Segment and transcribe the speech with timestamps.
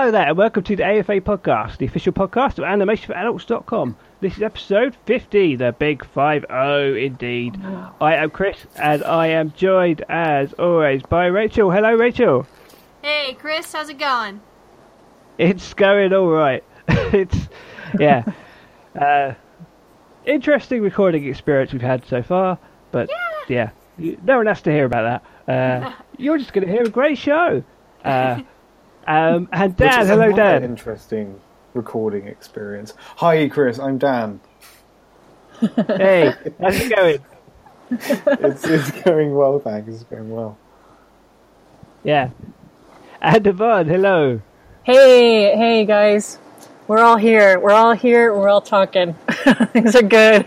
[0.00, 3.96] Hello there, and welcome to the AFA podcast, the official podcast of animationforadults.com.
[4.22, 7.60] This is episode 50, the big 5 0 indeed.
[8.00, 11.70] I am Chris, and I am joined, as always, by Rachael.
[11.70, 12.46] Hello, Rachael.
[13.02, 14.40] Hey, Chris, how's it going?
[15.36, 16.64] It's going alright.
[16.88, 17.48] it's,
[17.98, 18.24] yeah.
[18.98, 19.34] Uh,
[20.24, 22.58] interesting recording experience we've had so far,
[22.90, 23.10] but
[23.48, 25.84] yeah, you- no one has to hear about that.
[25.84, 27.62] Uh, you're just going to hear a great show.
[28.02, 28.40] Uh,
[29.06, 30.64] um, and Which Dan, is hello, Dan.
[30.64, 31.40] Interesting
[31.74, 32.94] recording experience.
[33.16, 33.78] Hi, Chris.
[33.78, 34.40] I'm Dan.
[35.86, 37.18] Hey, how's it going?
[37.92, 39.88] It's, it's going well, thanks.
[39.92, 40.56] It's going well.
[42.04, 42.30] Yeah.
[43.20, 44.40] And Yvonne, hello.
[44.84, 46.38] Hey, hey guys.
[46.86, 47.60] We're all here.
[47.60, 48.32] We're all here.
[48.32, 49.14] We're all talking.
[49.72, 50.46] Things are good.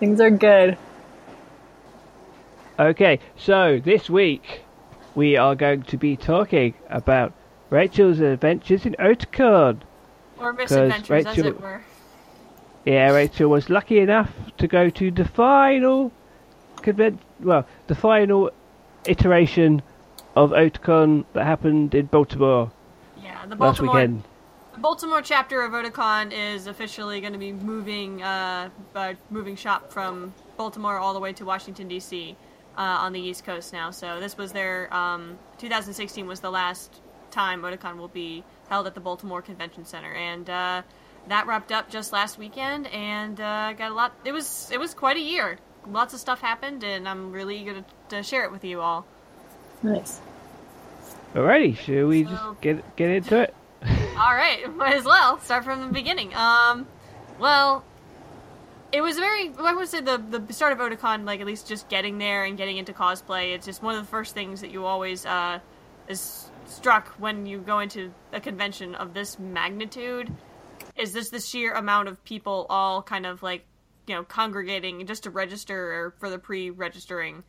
[0.00, 0.76] Things are good.
[2.78, 4.65] Okay, so this week
[5.16, 7.32] we are going to be talking about
[7.70, 9.80] Rachael's adventures in Otakon.
[10.38, 11.82] Or misadventures, as it were.
[12.84, 16.12] Yeah, Rachael was lucky enough to go to the final
[16.82, 18.50] convent, well, the final
[19.06, 19.82] iteration
[20.36, 22.70] of Otakon that happened in Baltimore
[23.20, 24.22] Yeah, the last Baltimore, weekend.
[24.74, 29.90] the Baltimore chapter of Otakon is officially going to be moving, uh, uh, moving shop
[29.90, 32.36] from Baltimore all the way to Washington D.C.
[32.76, 33.90] Uh, on the East Coast now.
[33.90, 38.94] So this was their um, 2016 was the last time Otakon will be held at
[38.94, 40.82] the Baltimore Convention Center, and uh,
[41.28, 42.86] that wrapped up just last weekend.
[42.88, 44.12] And uh, got a lot.
[44.26, 45.58] It was it was quite a year.
[45.88, 49.06] Lots of stuff happened, and I'm really eager to, to share it with you all.
[49.82, 50.20] Nice.
[51.34, 53.54] Alrighty, shall we So- just get get into it?
[54.18, 56.34] All right, might as well start from the beginning.
[56.34, 56.86] Um,
[57.38, 57.84] well,
[58.92, 59.52] it was very.
[59.58, 62.56] I would say the the start of Otakon, like at least just getting there and
[62.56, 63.54] getting into cosplay.
[63.54, 65.60] It's just one of the first things that you always uh,
[66.08, 70.32] is struck when you go into a convention of this magnitude.
[70.96, 73.64] Is this the sheer amount of people all kind of like
[74.06, 77.42] you know congregating just to register or for the pre-registering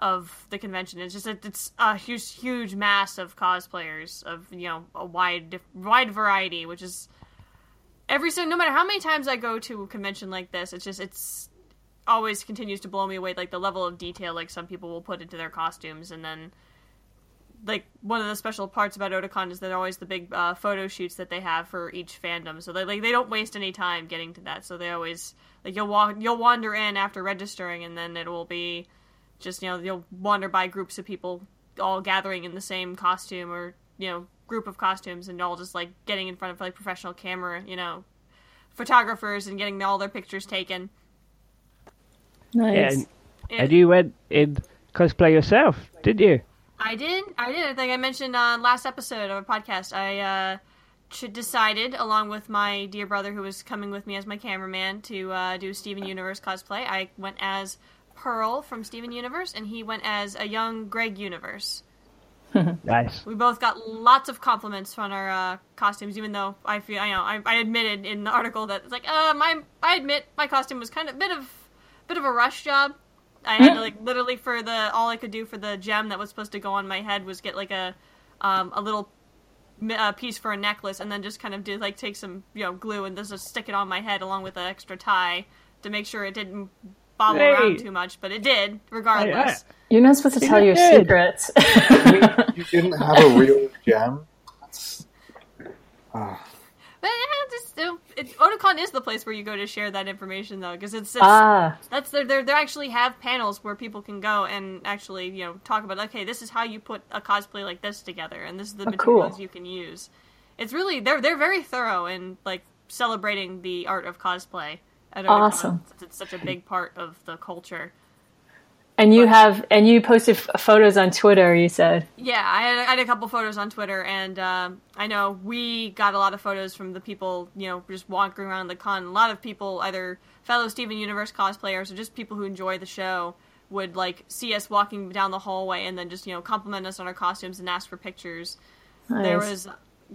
[0.00, 1.00] of the convention.
[1.00, 5.60] It's just a, it's a huge huge mass of cosplayers of you know a wide
[5.74, 7.08] wide variety, which is
[8.10, 10.84] every so no matter how many times I go to a convention like this, it's
[10.84, 11.48] just it's
[12.06, 15.02] always continues to blow me away like the level of detail like some people will
[15.02, 16.50] put into their costumes and then
[17.64, 20.54] like one of the special parts about Otakon is that they're always the big uh,
[20.54, 22.62] photo shoots that they have for each fandom.
[22.62, 24.64] So they like they don't waste any time getting to that.
[24.64, 25.34] So they always
[25.64, 28.86] like you'll walk you'll wander in after registering and then it will be
[29.38, 31.42] just you know you'll wander by groups of people
[31.78, 35.74] all gathering in the same costume or you know group of costumes and all just
[35.74, 38.04] like getting in front of like professional camera you know
[38.74, 40.90] photographers and getting all their pictures taken.
[42.54, 42.94] Nice.
[42.94, 43.06] And,
[43.48, 44.58] It- and you went in
[44.94, 46.40] cosplay yourself, didn't you?
[46.78, 47.24] I did.
[47.36, 47.66] I did.
[47.66, 49.92] I think I mentioned on last episode of a podcast.
[49.92, 50.58] I uh,
[51.28, 55.30] decided, along with my dear brother who was coming with me as my cameraman, to
[55.32, 56.86] uh, do Steven Universe cosplay.
[56.86, 57.76] I went as
[58.14, 61.82] Pearl from Steven Universe, and he went as a young Greg Universe.
[62.84, 63.24] Nice.
[63.24, 67.10] We both got lots of compliments on our uh, costumes, even though I feel, I
[67.10, 70.46] know, I, I admitted in the article that it's like, uh, my, I admit my
[70.46, 71.48] costume was kind of a bit of,
[72.08, 72.94] bit of a rush job.
[73.44, 76.18] I had to like literally for the all I could do for the gem that
[76.18, 77.94] was supposed to go on my head was get like a,
[78.40, 79.10] um, a little
[79.90, 82.62] uh, piece for a necklace, and then just kind of do like take some you
[82.62, 85.46] know glue and just stick it on my head along with an extra tie
[85.82, 86.68] to make sure it didn't
[87.20, 87.52] bobble Hey.
[87.52, 89.64] around too much, but it did regardless.
[89.90, 91.00] You're not supposed to tell your good.
[91.02, 91.50] secrets.
[92.56, 94.20] you didn't have a real gem?
[94.60, 95.06] That's...
[96.14, 96.40] Ah,
[97.02, 99.90] But yeah, just you know, it, Otakon is the place where you go to share
[99.90, 103.74] that information, though, because it's, it's ah, that's they they they actually have panels where
[103.74, 107.02] people can go and actually you know talk about okay, this is how you put
[107.10, 109.14] a cosplay like this together, and this is the Oh, cool.
[109.18, 110.10] materials you can use.
[110.58, 114.78] It's really they're they're very thorough in like celebrating the art of cosplay.
[115.12, 115.84] At Otakon, Awesome.
[116.00, 117.92] It's such a big part of the culture.
[118.98, 121.54] and you have and you posted f- photos on Twitter.
[121.54, 125.06] You said Yeah, I had, I had a couple photos on Twitter, and um, I
[125.06, 128.68] know we got a lot of photos from the people, you know, just walking around
[128.68, 129.04] the con.
[129.04, 132.86] A lot of people, either fellow Steven Universe cosplayers or just people who enjoy the
[132.86, 133.34] show,
[133.70, 137.00] would like see us walking down the hallway and then just you know compliment us
[137.00, 138.58] on our costumes and ask for pictures.
[139.08, 139.66] There was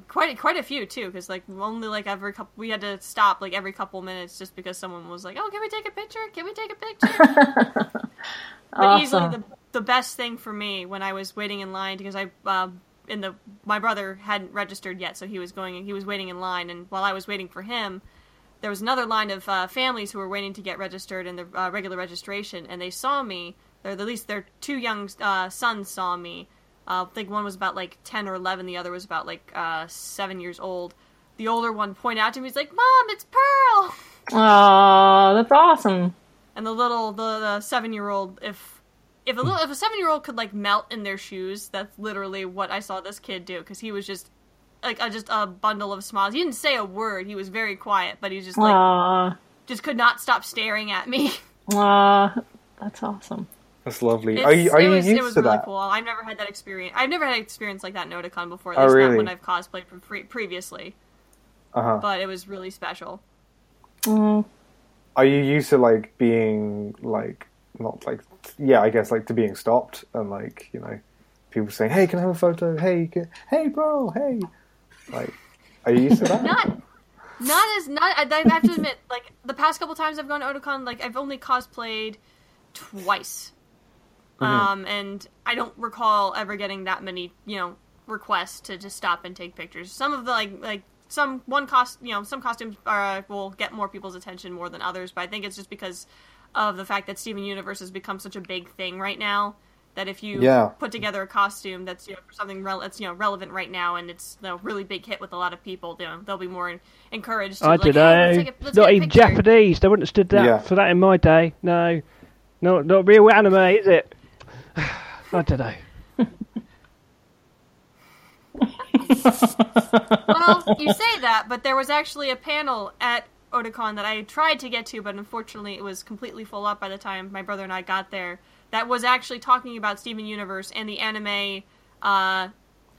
[0.08, 3.42] quite quite a few too, because like only like every couple we had to stop
[3.42, 6.20] like every couple minutes just because someone was like, "Oh, can we take a picture?
[6.34, 7.92] Can we take a picture?"
[8.78, 12.16] But easily the the best thing for me when I was waiting in line because
[12.16, 16.06] I um in the my brother hadn't registered yet, so he was going he was
[16.06, 18.02] waiting in line, and while I was waiting for him,
[18.62, 21.48] there was another line of uh, families who were waiting to get registered in the
[21.54, 23.56] uh, regular registration, and they saw me.
[23.84, 26.50] Or at least their two young uh, sons saw me
[26.88, 28.66] Uh, I think one was about like ten or eleven.
[28.66, 30.94] The other was about like uh, seven years old.
[31.38, 33.96] The older one pointed out to me, he's like, "Mom, it's Pearl."
[34.40, 36.16] Aw, that's awesome.
[36.56, 38.82] And the little the, the seven year old, if
[39.26, 41.98] if a little if a seven year old could like melt in their shoes, that's
[41.98, 44.30] literally what I saw this kid do because he was just
[44.84, 46.34] like a, just a bundle of smiles.
[46.34, 47.28] He didn't say a word.
[47.28, 50.92] He was very quiet, but he was just like Aw, just could not stop staring
[50.92, 51.32] at me.
[51.74, 52.34] aw,
[52.80, 53.48] that's awesome.
[53.86, 54.36] That's lovely.
[54.38, 55.66] It's, are you are it you was, used it was to really that?
[55.66, 55.78] cool.
[55.78, 56.94] I've never had that experience.
[56.98, 58.74] I've never had an experience like that in Otakon before.
[58.74, 59.10] At Oh, really?
[59.10, 60.96] not when I've cosplayed from pre- previously.
[61.74, 62.00] Uh huh.
[62.02, 63.22] But it was really special.
[64.02, 64.44] Mm,
[65.16, 67.48] Are you used to like being like
[67.80, 68.22] not like
[68.58, 71.00] yeah, I guess like to being stopped and like you know
[71.52, 72.78] people saying, "Hey, can I have a photo?
[72.78, 74.40] Hey, can, hey, bro, hey."
[75.12, 75.34] Like,
[75.86, 76.44] are you used to that?
[76.44, 76.82] Not,
[77.40, 78.02] not as not.
[78.18, 81.04] I, I have to admit, like the past couple times I've gone to Otakon, like
[81.04, 82.16] I've only cosplayed
[82.74, 83.52] twice,
[84.40, 87.76] um, and I don't recall ever getting that many, you know,
[88.08, 89.92] requests to just stop and take pictures.
[89.92, 93.72] Some of the like like some one cost, you know, some costumes are, will get
[93.72, 96.08] more people's attention more than others, but I think it's just because
[96.54, 99.56] of the fact that Steven Universe has become such a big thing right now.
[99.96, 100.72] That if you Yeah.
[100.78, 103.72] put together a costume that's you know for something rel- that's you know relevant right
[103.72, 106.20] now and it's you know, really big hit with a lot of people, you know,
[106.26, 106.82] they'll be more
[107.14, 107.60] encouraged.
[107.60, 108.38] To I like, don't "Hey, know.
[108.44, 109.10] let's a- let's not even.
[109.10, 109.80] Japanese.
[109.80, 110.58] They wouldn't have stood that Yeah.
[110.58, 111.54] for that in my day.
[111.62, 112.02] No,
[112.62, 114.15] not not real anime, is it?
[114.78, 115.74] I don't know.
[120.28, 124.60] well, you say that, but there was actually a panel at Otakon that I tried
[124.60, 127.64] to get to, but unfortunately it was completely full up by the time my brother
[127.64, 128.40] and I got there.
[128.72, 131.64] That was actually talking about Steven Universe and the anime
[132.02, 132.50] uh,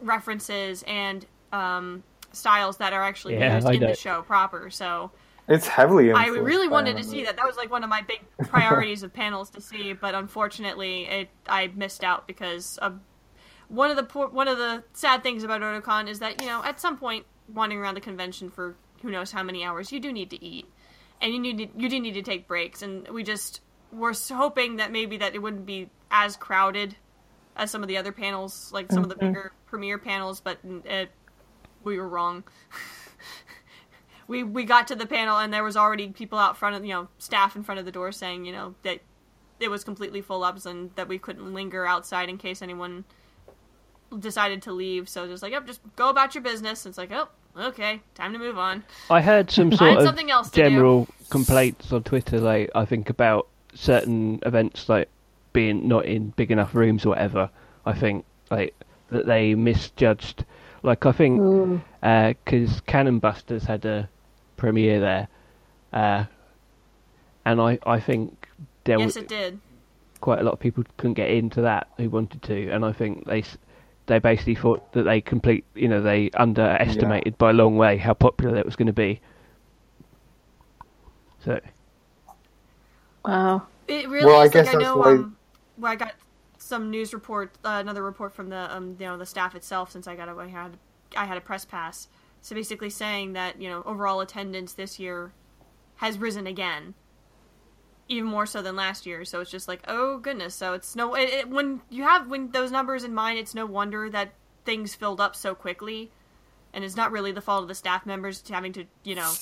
[0.01, 2.03] references and um,
[2.33, 3.89] styles that are actually Yeah, used I in know.
[3.89, 4.71] the show proper.
[4.71, 5.11] So
[5.49, 6.11] It's heavily.
[6.13, 7.37] I really wanted to see that.
[7.37, 11.29] That was like one of my big priorities of panels to see, but unfortunately, it
[11.47, 12.99] I missed out because of
[13.69, 16.63] one of the poor, one of the sad things about Otakon is that you know
[16.65, 20.13] at some point wandering around the convention for who knows how many hours you do
[20.13, 20.67] need to eat,
[21.21, 23.61] and you need to, you do need to take breaks, and we just
[23.93, 26.97] were hoping that maybe that it wouldn't be as crowded
[27.57, 29.29] as some of the other panels, like some of the mm-hmm.
[29.29, 31.11] bigger premiere panels, but it,
[31.85, 32.45] we were wrong.
[34.29, 36.93] we we got to the panel and there was already people out front of you
[36.93, 39.01] know staff in front of the door saying you know that
[39.61, 43.05] it was completely full up and that we couldn't linger outside in case anyone
[44.19, 45.09] decided to leave.
[45.09, 46.87] So just like, yep, just go about your business.
[46.87, 48.85] It's like, oh, okay, time to move on.
[49.11, 50.63] I heard some sort of something else to do.
[50.63, 55.09] general complaints on Twitter, like I think about certain events like
[55.53, 57.51] being not in big enough rooms or whatever.
[57.85, 58.75] I think like
[59.11, 60.45] that they misjudged.
[60.83, 61.77] Like I think hmm.
[62.03, 64.09] uh, because Cannon Busters had a
[64.57, 65.29] premiere there,
[65.93, 66.25] uh,
[67.45, 68.49] and I I think
[68.85, 69.61] there yes, was it did.
[70.21, 73.27] quite a lot of people couldn't get into that who wanted to, and I think
[73.27, 73.45] they
[74.07, 78.15] they basically thought that they complete you know they underestimated by a long way how
[78.15, 79.21] popular it was going to be.
[81.45, 81.61] So
[83.25, 83.67] Wow.
[83.89, 85.37] It really Well, I guess like I know why- um,
[85.77, 86.15] where I got
[86.59, 90.07] some news report, uh, another report from the um, you know the staff itself since
[90.07, 90.77] I got a, I had
[91.17, 92.09] I had a press pass.
[92.47, 95.33] So basically saying that you know overall attendance this year
[95.97, 96.95] has risen again,
[98.07, 99.25] even more so than last year.
[99.25, 100.55] So it's just like oh goodness.
[100.55, 103.67] So it's no it, it, when you have when those numbers in mind, it's no
[103.67, 104.35] wonder that
[104.65, 106.13] things filled up so quickly.
[106.73, 109.33] And it's not really the fault of the staff members having to, you know,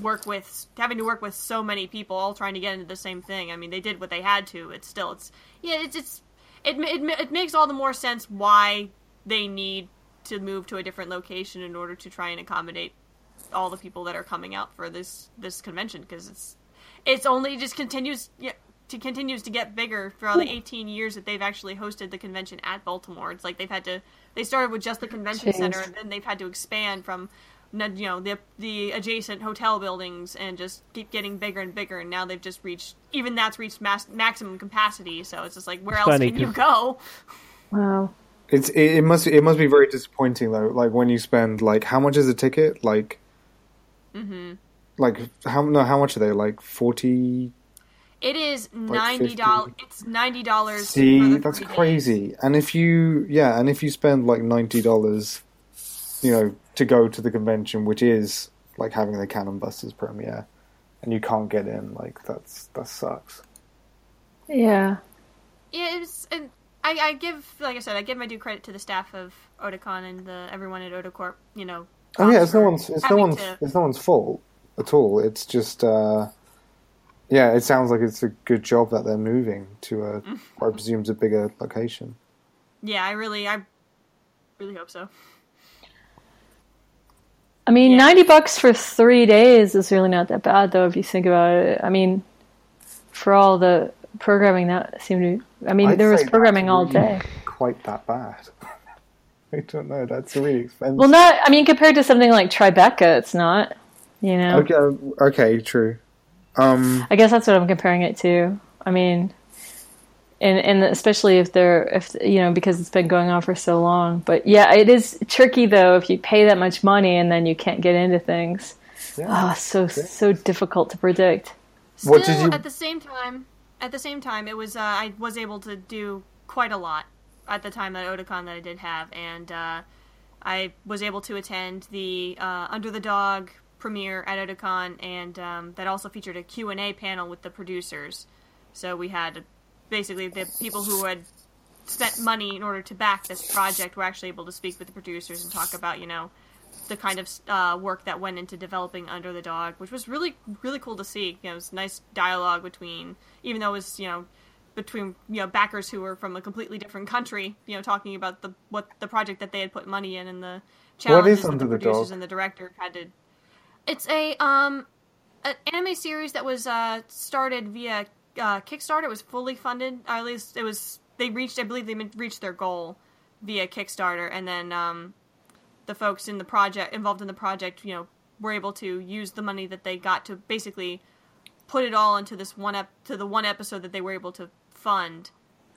[0.00, 2.94] work with having to work with so many people all trying to get into the
[2.94, 3.50] same thing.
[3.50, 4.70] I mean, they did what they had to.
[4.70, 6.22] It's still it's yeah, it's it's
[6.62, 8.90] it it, it makes all the more sense why
[9.26, 9.88] they need
[10.28, 12.92] to move to a different location in order to try and accommodate
[13.52, 16.56] all the people that are coming out for this this convention because it's
[17.06, 18.52] it's only just continues yeah,
[18.88, 22.18] to continues to get bigger for all the 18 years that they've actually hosted the
[22.18, 23.32] convention at Baltimore.
[23.32, 24.00] It's like they've had to
[24.34, 25.56] they started with just the convention Jeez.
[25.56, 27.28] center and then they've had to expand from
[27.72, 32.08] you know the the adjacent hotel buildings and just keep getting bigger and bigger and
[32.08, 35.98] now they've just reached even that's reached mass, maximum capacity so it's just like where
[35.98, 36.98] It's else can you go
[37.70, 38.10] Wow.
[38.50, 40.68] It's it, it must it must be very disappointing though.
[40.68, 42.82] Like when you spend like how much is a ticket?
[42.82, 43.18] Like,
[44.14, 44.54] mm-hmm.
[44.96, 46.32] like how no how much are they?
[46.32, 47.52] Like forty.
[48.20, 49.74] it is $90 50.
[49.84, 51.76] it's $90 See, the that's three days.
[51.76, 52.34] crazy.
[52.42, 55.42] And if you yeah, and if you spend like ninety dollars,
[56.22, 60.46] you know, to go to the convention, which is like having the Cannon Busters premiere,
[61.02, 63.42] and you can't get in, like that's that sucks.
[64.48, 64.96] Yeah.
[65.70, 66.48] Yeah, it's and
[66.84, 69.34] I, I give like I said, I give my due credit to the staff of
[69.62, 71.34] Otakon and the everyone at Otakorp.
[71.54, 71.86] You know.
[72.18, 74.40] Oh yeah, it's no one's it's no one's to- it's no one's fault
[74.78, 75.18] at all.
[75.20, 76.28] It's just uh
[77.30, 80.20] yeah, it sounds like it's a good job that they're moving to a
[80.58, 82.14] what I presume is a bigger location.
[82.82, 83.60] yeah, I really, I
[84.58, 85.08] really hope so.
[87.66, 87.98] I mean, Yeah.
[87.98, 91.52] 90 bucks for three days is really not that bad, though, if you think about
[91.54, 91.80] it.
[91.82, 92.22] I mean,
[93.12, 95.68] for all the programming that seemed to.
[95.68, 97.20] I mean, I'd there was say that's programming all really day.
[97.44, 98.36] Quite that bad.
[99.52, 100.04] I don't know.
[100.06, 100.96] That's really expensive.
[100.96, 101.36] Well, not.
[101.42, 103.76] I mean, compared to something like Tribeca, it's not.
[104.20, 104.58] You know.
[104.58, 105.96] Okay, okay, true.
[106.56, 108.58] Um, I guess that's what I'm comparing it to.
[108.84, 109.32] I mean,
[110.40, 113.80] and and especially if they're if you know because it's been going on for so
[113.80, 114.20] long.
[114.20, 117.54] But yeah, it is tricky though if you pay that much money and then you
[117.54, 118.74] can't get into things.
[119.16, 119.26] yeah.
[119.28, 121.52] Ah, so so difficult to predict.
[121.96, 123.46] Still, What did you- at the same time,
[123.80, 127.06] at the same time, it was uh, I was able to do quite a lot
[127.46, 129.82] at the time at Otakon that I did have, and uh,
[130.42, 135.72] I was able to attend the uh, Under the Dog premiere at Otakon, and um,
[135.76, 138.26] that also featured a Q and A panel with the producers.
[138.72, 139.44] So we had
[139.90, 141.20] basically the people who had
[141.86, 144.92] spent money in order to back this project were actually able to speak with the
[144.92, 146.30] producers and talk about you know
[146.88, 150.36] the kind of uh, work that went into developing Under the Dog, which was really
[150.62, 151.38] really cool to see.
[151.42, 154.24] You know, it was nice dialogue between, even though it was you know
[154.74, 158.42] between you know backers who were from a completely different country, you know, talking about
[158.42, 160.62] the what the project that they had put money in and the
[160.98, 162.12] challenges that Under the the producers Dog?
[162.12, 163.06] and the director had to.
[163.86, 164.86] It's a um
[165.44, 168.06] an anime series that was uh started via
[168.38, 169.04] uh, Kickstarter.
[169.04, 169.98] It was fully funded.
[170.06, 171.00] At least it was.
[171.16, 171.58] They reached.
[171.58, 172.96] I believe they reached their goal
[173.42, 175.14] via Kickstarter, and then um
[175.88, 178.06] the folks in the project involved in the project, you know,
[178.40, 181.02] were able to use the money that they got to basically
[181.66, 184.30] put it all into this one ep- to the one episode that they were able
[184.32, 185.32] to fund.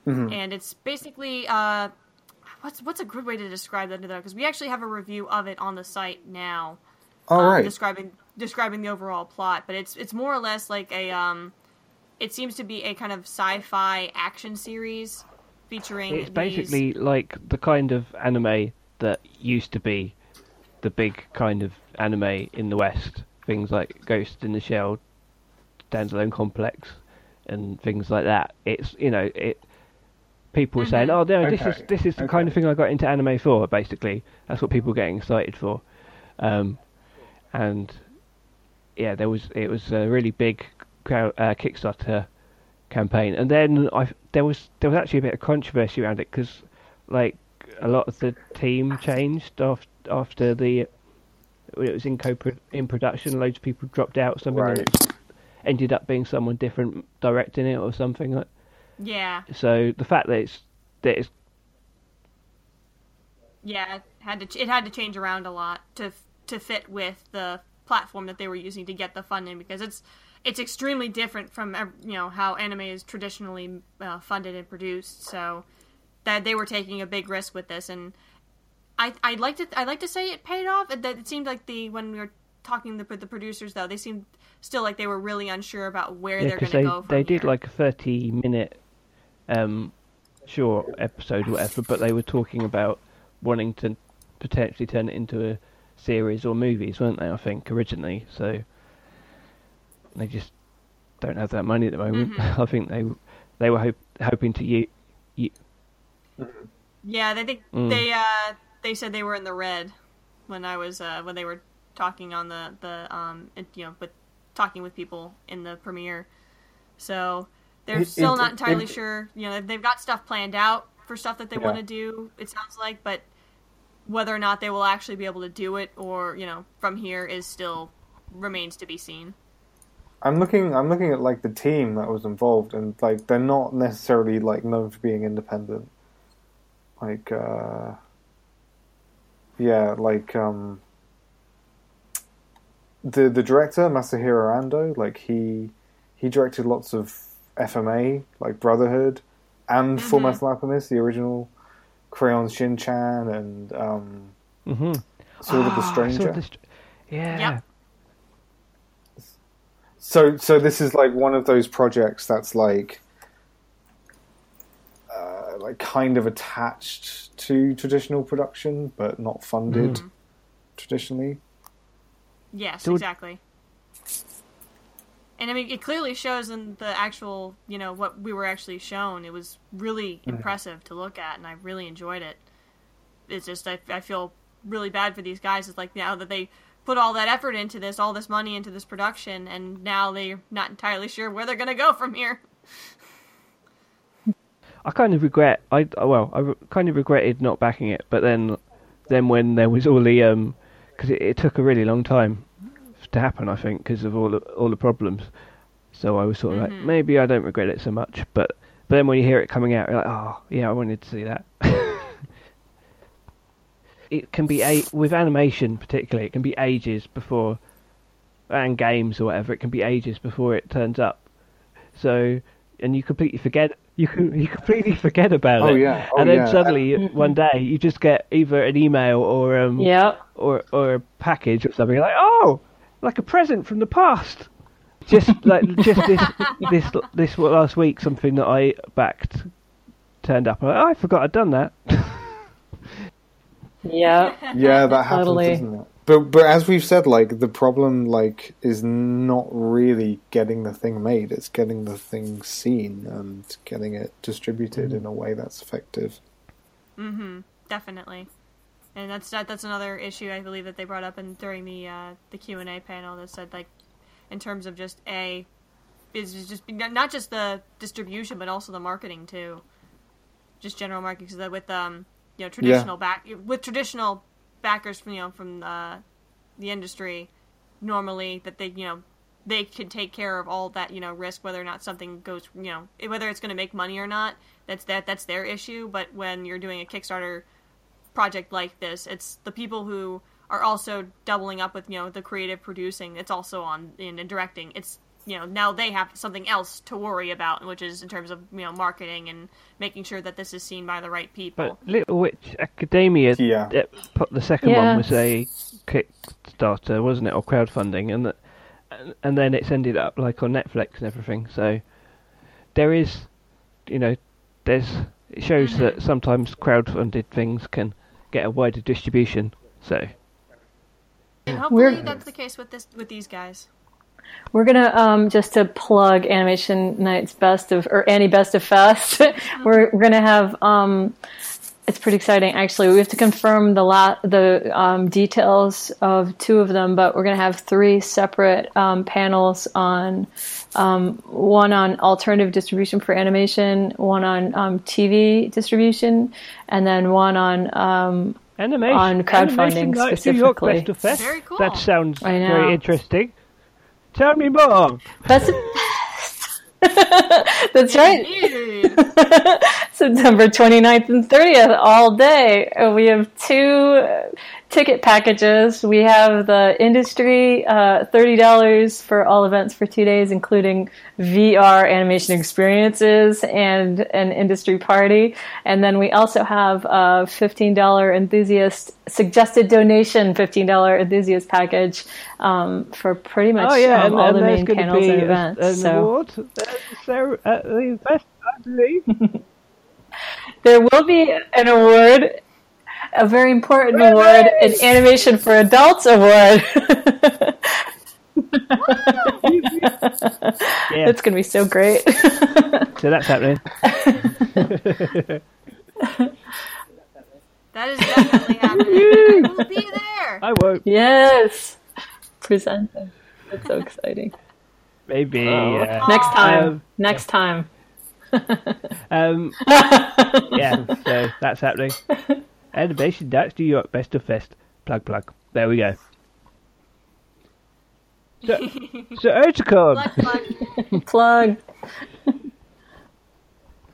[0.06, 1.90] And it's basically uh
[2.62, 5.48] what's what's a good way to describe that because we actually have a review of
[5.48, 6.78] it on the site now
[7.28, 7.64] all um, right.
[7.64, 11.54] describing describing the overall plot, but it's it's more or less like a um
[12.20, 15.24] it seems to be a kind of sci-fi action series
[15.68, 20.16] featuring It's these- basically like the kind of anime that used to be
[20.82, 23.24] the big kind of anime in the West.
[23.46, 24.98] Things like Ghost in the Shell,
[25.92, 26.90] Standalone Complex,
[27.48, 28.54] and things like that.
[28.66, 29.62] It's you know it.
[30.54, 32.90] People were saying, "Oh no, this is this is the kind of thing I got
[32.90, 35.82] into anime for." Basically, that's what people were getting excited for,
[36.40, 36.78] um,
[37.54, 37.92] and
[38.96, 40.66] yeah, there was it was a really big
[41.04, 42.28] crowd, uh, Kickstarter
[42.90, 46.30] campaign, and then I there was there was actually a bit of controversy around it
[46.30, 46.64] because
[47.08, 47.38] like
[47.80, 50.88] a lot of the team changed after after the
[51.76, 52.36] when it was in co
[52.72, 53.40] in production.
[53.40, 54.42] Loads of people dropped out.
[54.42, 54.80] Something Right.
[54.80, 55.14] it
[55.66, 58.34] ended up being someone different directing it or something.
[58.34, 58.48] Like,
[59.04, 60.60] yeah so the fact that it's
[61.02, 61.30] that it's
[63.64, 66.12] yeah it had to ch- it had to change around a lot to
[66.48, 70.02] to fit with the platform that they were using to get the funding because it's
[70.44, 75.24] it's extremely different from ev- you know how anime is traditionally uh, funded and produced
[75.24, 75.64] so
[76.24, 78.14] that they were taking a big risk with this and
[78.98, 81.66] I I'd like to I'd like to say it paid off that it seemed like
[81.66, 82.32] the when we were
[82.64, 84.26] talking with the producers though they seemed
[84.62, 87.24] still like they were really unsure about where yeah they're going to go from they
[87.24, 87.50] did here.
[87.50, 88.80] like a thirty minute
[89.50, 89.92] um
[90.46, 93.00] short episode or whatever, but they were talking about
[93.42, 93.96] wanting to
[94.40, 95.58] potentially turn it into a
[95.96, 97.30] series or movies, weren't they?
[97.30, 98.64] I think originally, so
[100.16, 100.52] they just
[101.20, 102.34] don't have that money at the moment.
[102.34, 102.62] Mm-hmm.
[102.62, 103.06] I think they
[103.60, 104.88] they were hope, hoping to u-
[105.36, 105.52] u-
[107.04, 107.90] Yeah, they think Mm.
[107.90, 109.92] they uh they said they were in the red
[110.48, 111.62] when I was uh when they were
[111.96, 114.12] talking on the the um you know but
[114.56, 116.28] talking with people in the premiere.
[116.98, 117.48] So
[117.86, 119.30] they're It- still it- not entirely it- sure.
[119.36, 121.64] You know, they've got stuff planned out for stuff that they Yeah.
[121.66, 122.30] want to do.
[122.38, 123.22] It sounds like, but
[124.08, 126.98] whether or not they will actually be able to do it or you know from
[126.98, 127.92] here is still
[128.34, 129.34] remains to be seen.
[130.24, 130.76] I'm looking.
[130.76, 134.64] I'm looking at like the team that was involved, and like they're not necessarily like
[134.64, 135.90] known for being independent.
[137.02, 137.94] Like, uh,
[139.58, 140.82] yeah, like um,
[143.04, 145.72] the the director Masahiro Ando, like he
[146.16, 147.18] he directed lots of
[147.58, 149.22] FMA, like Brotherhood,
[149.68, 150.24] and Full Mhm.
[150.24, 151.50] Metal Alchemist, the original
[152.12, 154.22] Crayon Shin-chan, and um,
[154.68, 155.02] Mhm.
[155.42, 156.18] Sword of the Ah, Stranger.
[156.18, 156.58] Sword of the Str-
[157.10, 157.40] yeah.
[157.54, 157.64] Yep.
[159.98, 163.02] So, so this is like one of those projects that's like
[165.80, 170.08] kind of attached to traditional production, but not funded Mm-hmm.
[170.78, 171.40] traditionally.
[172.54, 173.40] Yes, So- exactly.
[175.40, 178.78] And I mean, it clearly shows in the actual, you know, what we were actually
[178.78, 179.26] shown.
[179.26, 182.38] It was really impressive to look at, and I really enjoyed it.
[183.28, 185.68] It's just I, I feel really bad for these guys.
[185.68, 186.52] It's like now that they
[186.86, 190.42] put all that effort into this, all this money into this production, and now they're
[190.52, 192.42] not entirely sure where they're going to go from here.
[194.86, 195.62] I kind of regret.
[195.72, 198.58] I well, I re- kind of regretted not backing it, but then,
[199.10, 200.56] then when there was all the um,
[200.96, 202.46] because it, it took a really long time
[203.12, 205.24] to happen, I think, because of all the all the problems.
[205.92, 208.56] So I was sort of like, maybe I don't regret it so much, but
[208.88, 211.10] but then when you hear it coming out, you're like, oh yeah, I wanted to
[211.10, 211.46] see that.
[214.10, 217.60] it can be a with animation particularly, it can be ages before,
[218.50, 221.20] and games or whatever, it can be ages before it turns up.
[221.96, 222.42] So
[222.82, 225.80] and you completely forget you can you completely forget about Oh, it.
[225.82, 226.10] yeah.
[226.14, 226.52] Oh, and then yeah.
[226.52, 230.20] suddenly one day you just get either an email or um Yep.
[230.36, 232.60] or or a package or something like oh
[233.02, 234.48] like a present from the past.
[235.08, 236.22] Just like just this
[236.70, 239.38] this this last week something that I backed
[240.24, 240.62] turned up.
[240.62, 241.74] I'm like, oh, I forgot I'd done that.
[243.84, 244.54] yeah.
[244.56, 245.48] Yeah, that happens, Totally.
[245.50, 245.88] doesn't it?
[246.06, 251.04] But but as we've said, like the problem like is not really getting the thing
[251.04, 256.20] made; it's getting the thing seen and getting it distributed in a way that's effective.
[257.70, 258.28] definitely.
[258.96, 261.88] And that's that, that's another issue I believe that they brought up in during the
[261.88, 263.68] uh, the Q and A panel that said like
[264.30, 265.46] in terms of just a
[266.14, 269.62] is just not just the distribution but also the marketing too,
[270.60, 272.06] just general marketing because with um
[272.38, 274.24] you know traditional back with traditional
[274.62, 275.98] backers from you know from uh,
[276.60, 277.30] the industry
[277.82, 279.04] normally that they you know
[279.46, 282.48] they can take care of all that you know risk whether or not something goes
[282.56, 284.36] you know whether it's going to make money or not
[284.68, 285.90] that's that that's their issue.
[285.90, 287.44] But when you're doing a kickstarter
[288.14, 292.22] project like this it's the people who are also doubling up with you know the
[292.22, 294.72] creative producing it's also on in and directing.
[294.76, 298.32] It's you know now they have something else to worry about which is in terms
[298.32, 299.50] of you know marketing and
[299.80, 303.70] making sure that this is seen by the right people But Little Witch Academia, Yeah.
[304.14, 304.86] put the second Yeah.
[304.86, 305.48] one was a
[305.88, 308.36] Kickstarter, wasn't it, or crowdfunding, and that,
[308.92, 311.48] and- and then it's ended up like on Netflix and everything.
[311.48, 311.82] So
[312.76, 313.28] there is,
[313.88, 314.16] you know,
[314.66, 314.88] there's
[315.30, 316.06] it shows that mm-hmm.
[316.06, 317.94] sometimes crowdfunded things can
[318.32, 319.54] get a wider distribution.
[319.82, 320.08] So
[321.48, 323.68] and hopefully We're- that's the case with this with these guys
[324.54, 329.22] We're gonna um, just to plug Animation Night's Best of or Annie Best of Fest.
[329.64, 331.14] we're, we're gonna have um,
[331.88, 332.90] it's pretty exciting actually.
[332.90, 337.24] We have to confirm the la- the um, details of two of them, but we're
[337.24, 340.28] gonna have three separate um, panels on
[340.76, 346.34] um, one on alternative distribution for animation, one on um, TV distribution,
[346.70, 350.74] and then one on um, animation On crowdfunding animation night New York specifically.
[350.74, 351.22] Best of Fest.
[351.22, 351.58] Very cool.
[351.58, 353.34] That sounds very interesting.
[354.14, 355.00] Tell me more.
[355.28, 355.56] Best of
[357.74, 358.20] That's right.
[358.26, 358.92] Indeed.
[359.94, 362.72] September 29th and 30th all day.
[362.96, 363.56] We have two
[364.04, 364.30] uh,
[364.72, 365.84] ticket packages.
[365.84, 372.40] We have the industry uh, $30 for all events for two days, including VR animation
[372.40, 375.36] experiences and an industry party.
[375.66, 382.06] And then we also have a $15 enthusiast suggested donation $15 enthusiast package
[382.40, 385.62] um, for pretty much Oh yeah, um, and, all and the main panels and events.
[385.62, 386.00] an so.
[386.00, 386.64] award uh,
[387.06, 389.42] so, at the fest, I believe.
[390.64, 392.42] There will be an award,
[393.14, 396.64] a very important award, an Animation for Adults award.
[400.92, 402.02] Yeah, It's going to be so great.
[403.00, 403.60] so that's happening.
[407.74, 410.82] that is definitely happening I will be there I won't.
[410.86, 411.78] yes.
[412.40, 413.12] Presenting.
[413.52, 414.34] That's so exciting.
[415.08, 415.48] Maybe.
[415.48, 415.78] Oh.
[415.78, 416.64] uh, Next time.
[416.64, 417.70] Um, Next time.
[419.12, 421.92] Um, yeah, so that's happening.
[422.74, 424.56] Animation That's New York Best of Fest.
[424.86, 425.32] Plug, plug.
[425.54, 425.94] There we go.
[428.46, 428.58] So,
[429.20, 429.94] so Otakon.
[429.94, 431.06] Blood plug.
[431.06, 431.58] Plug.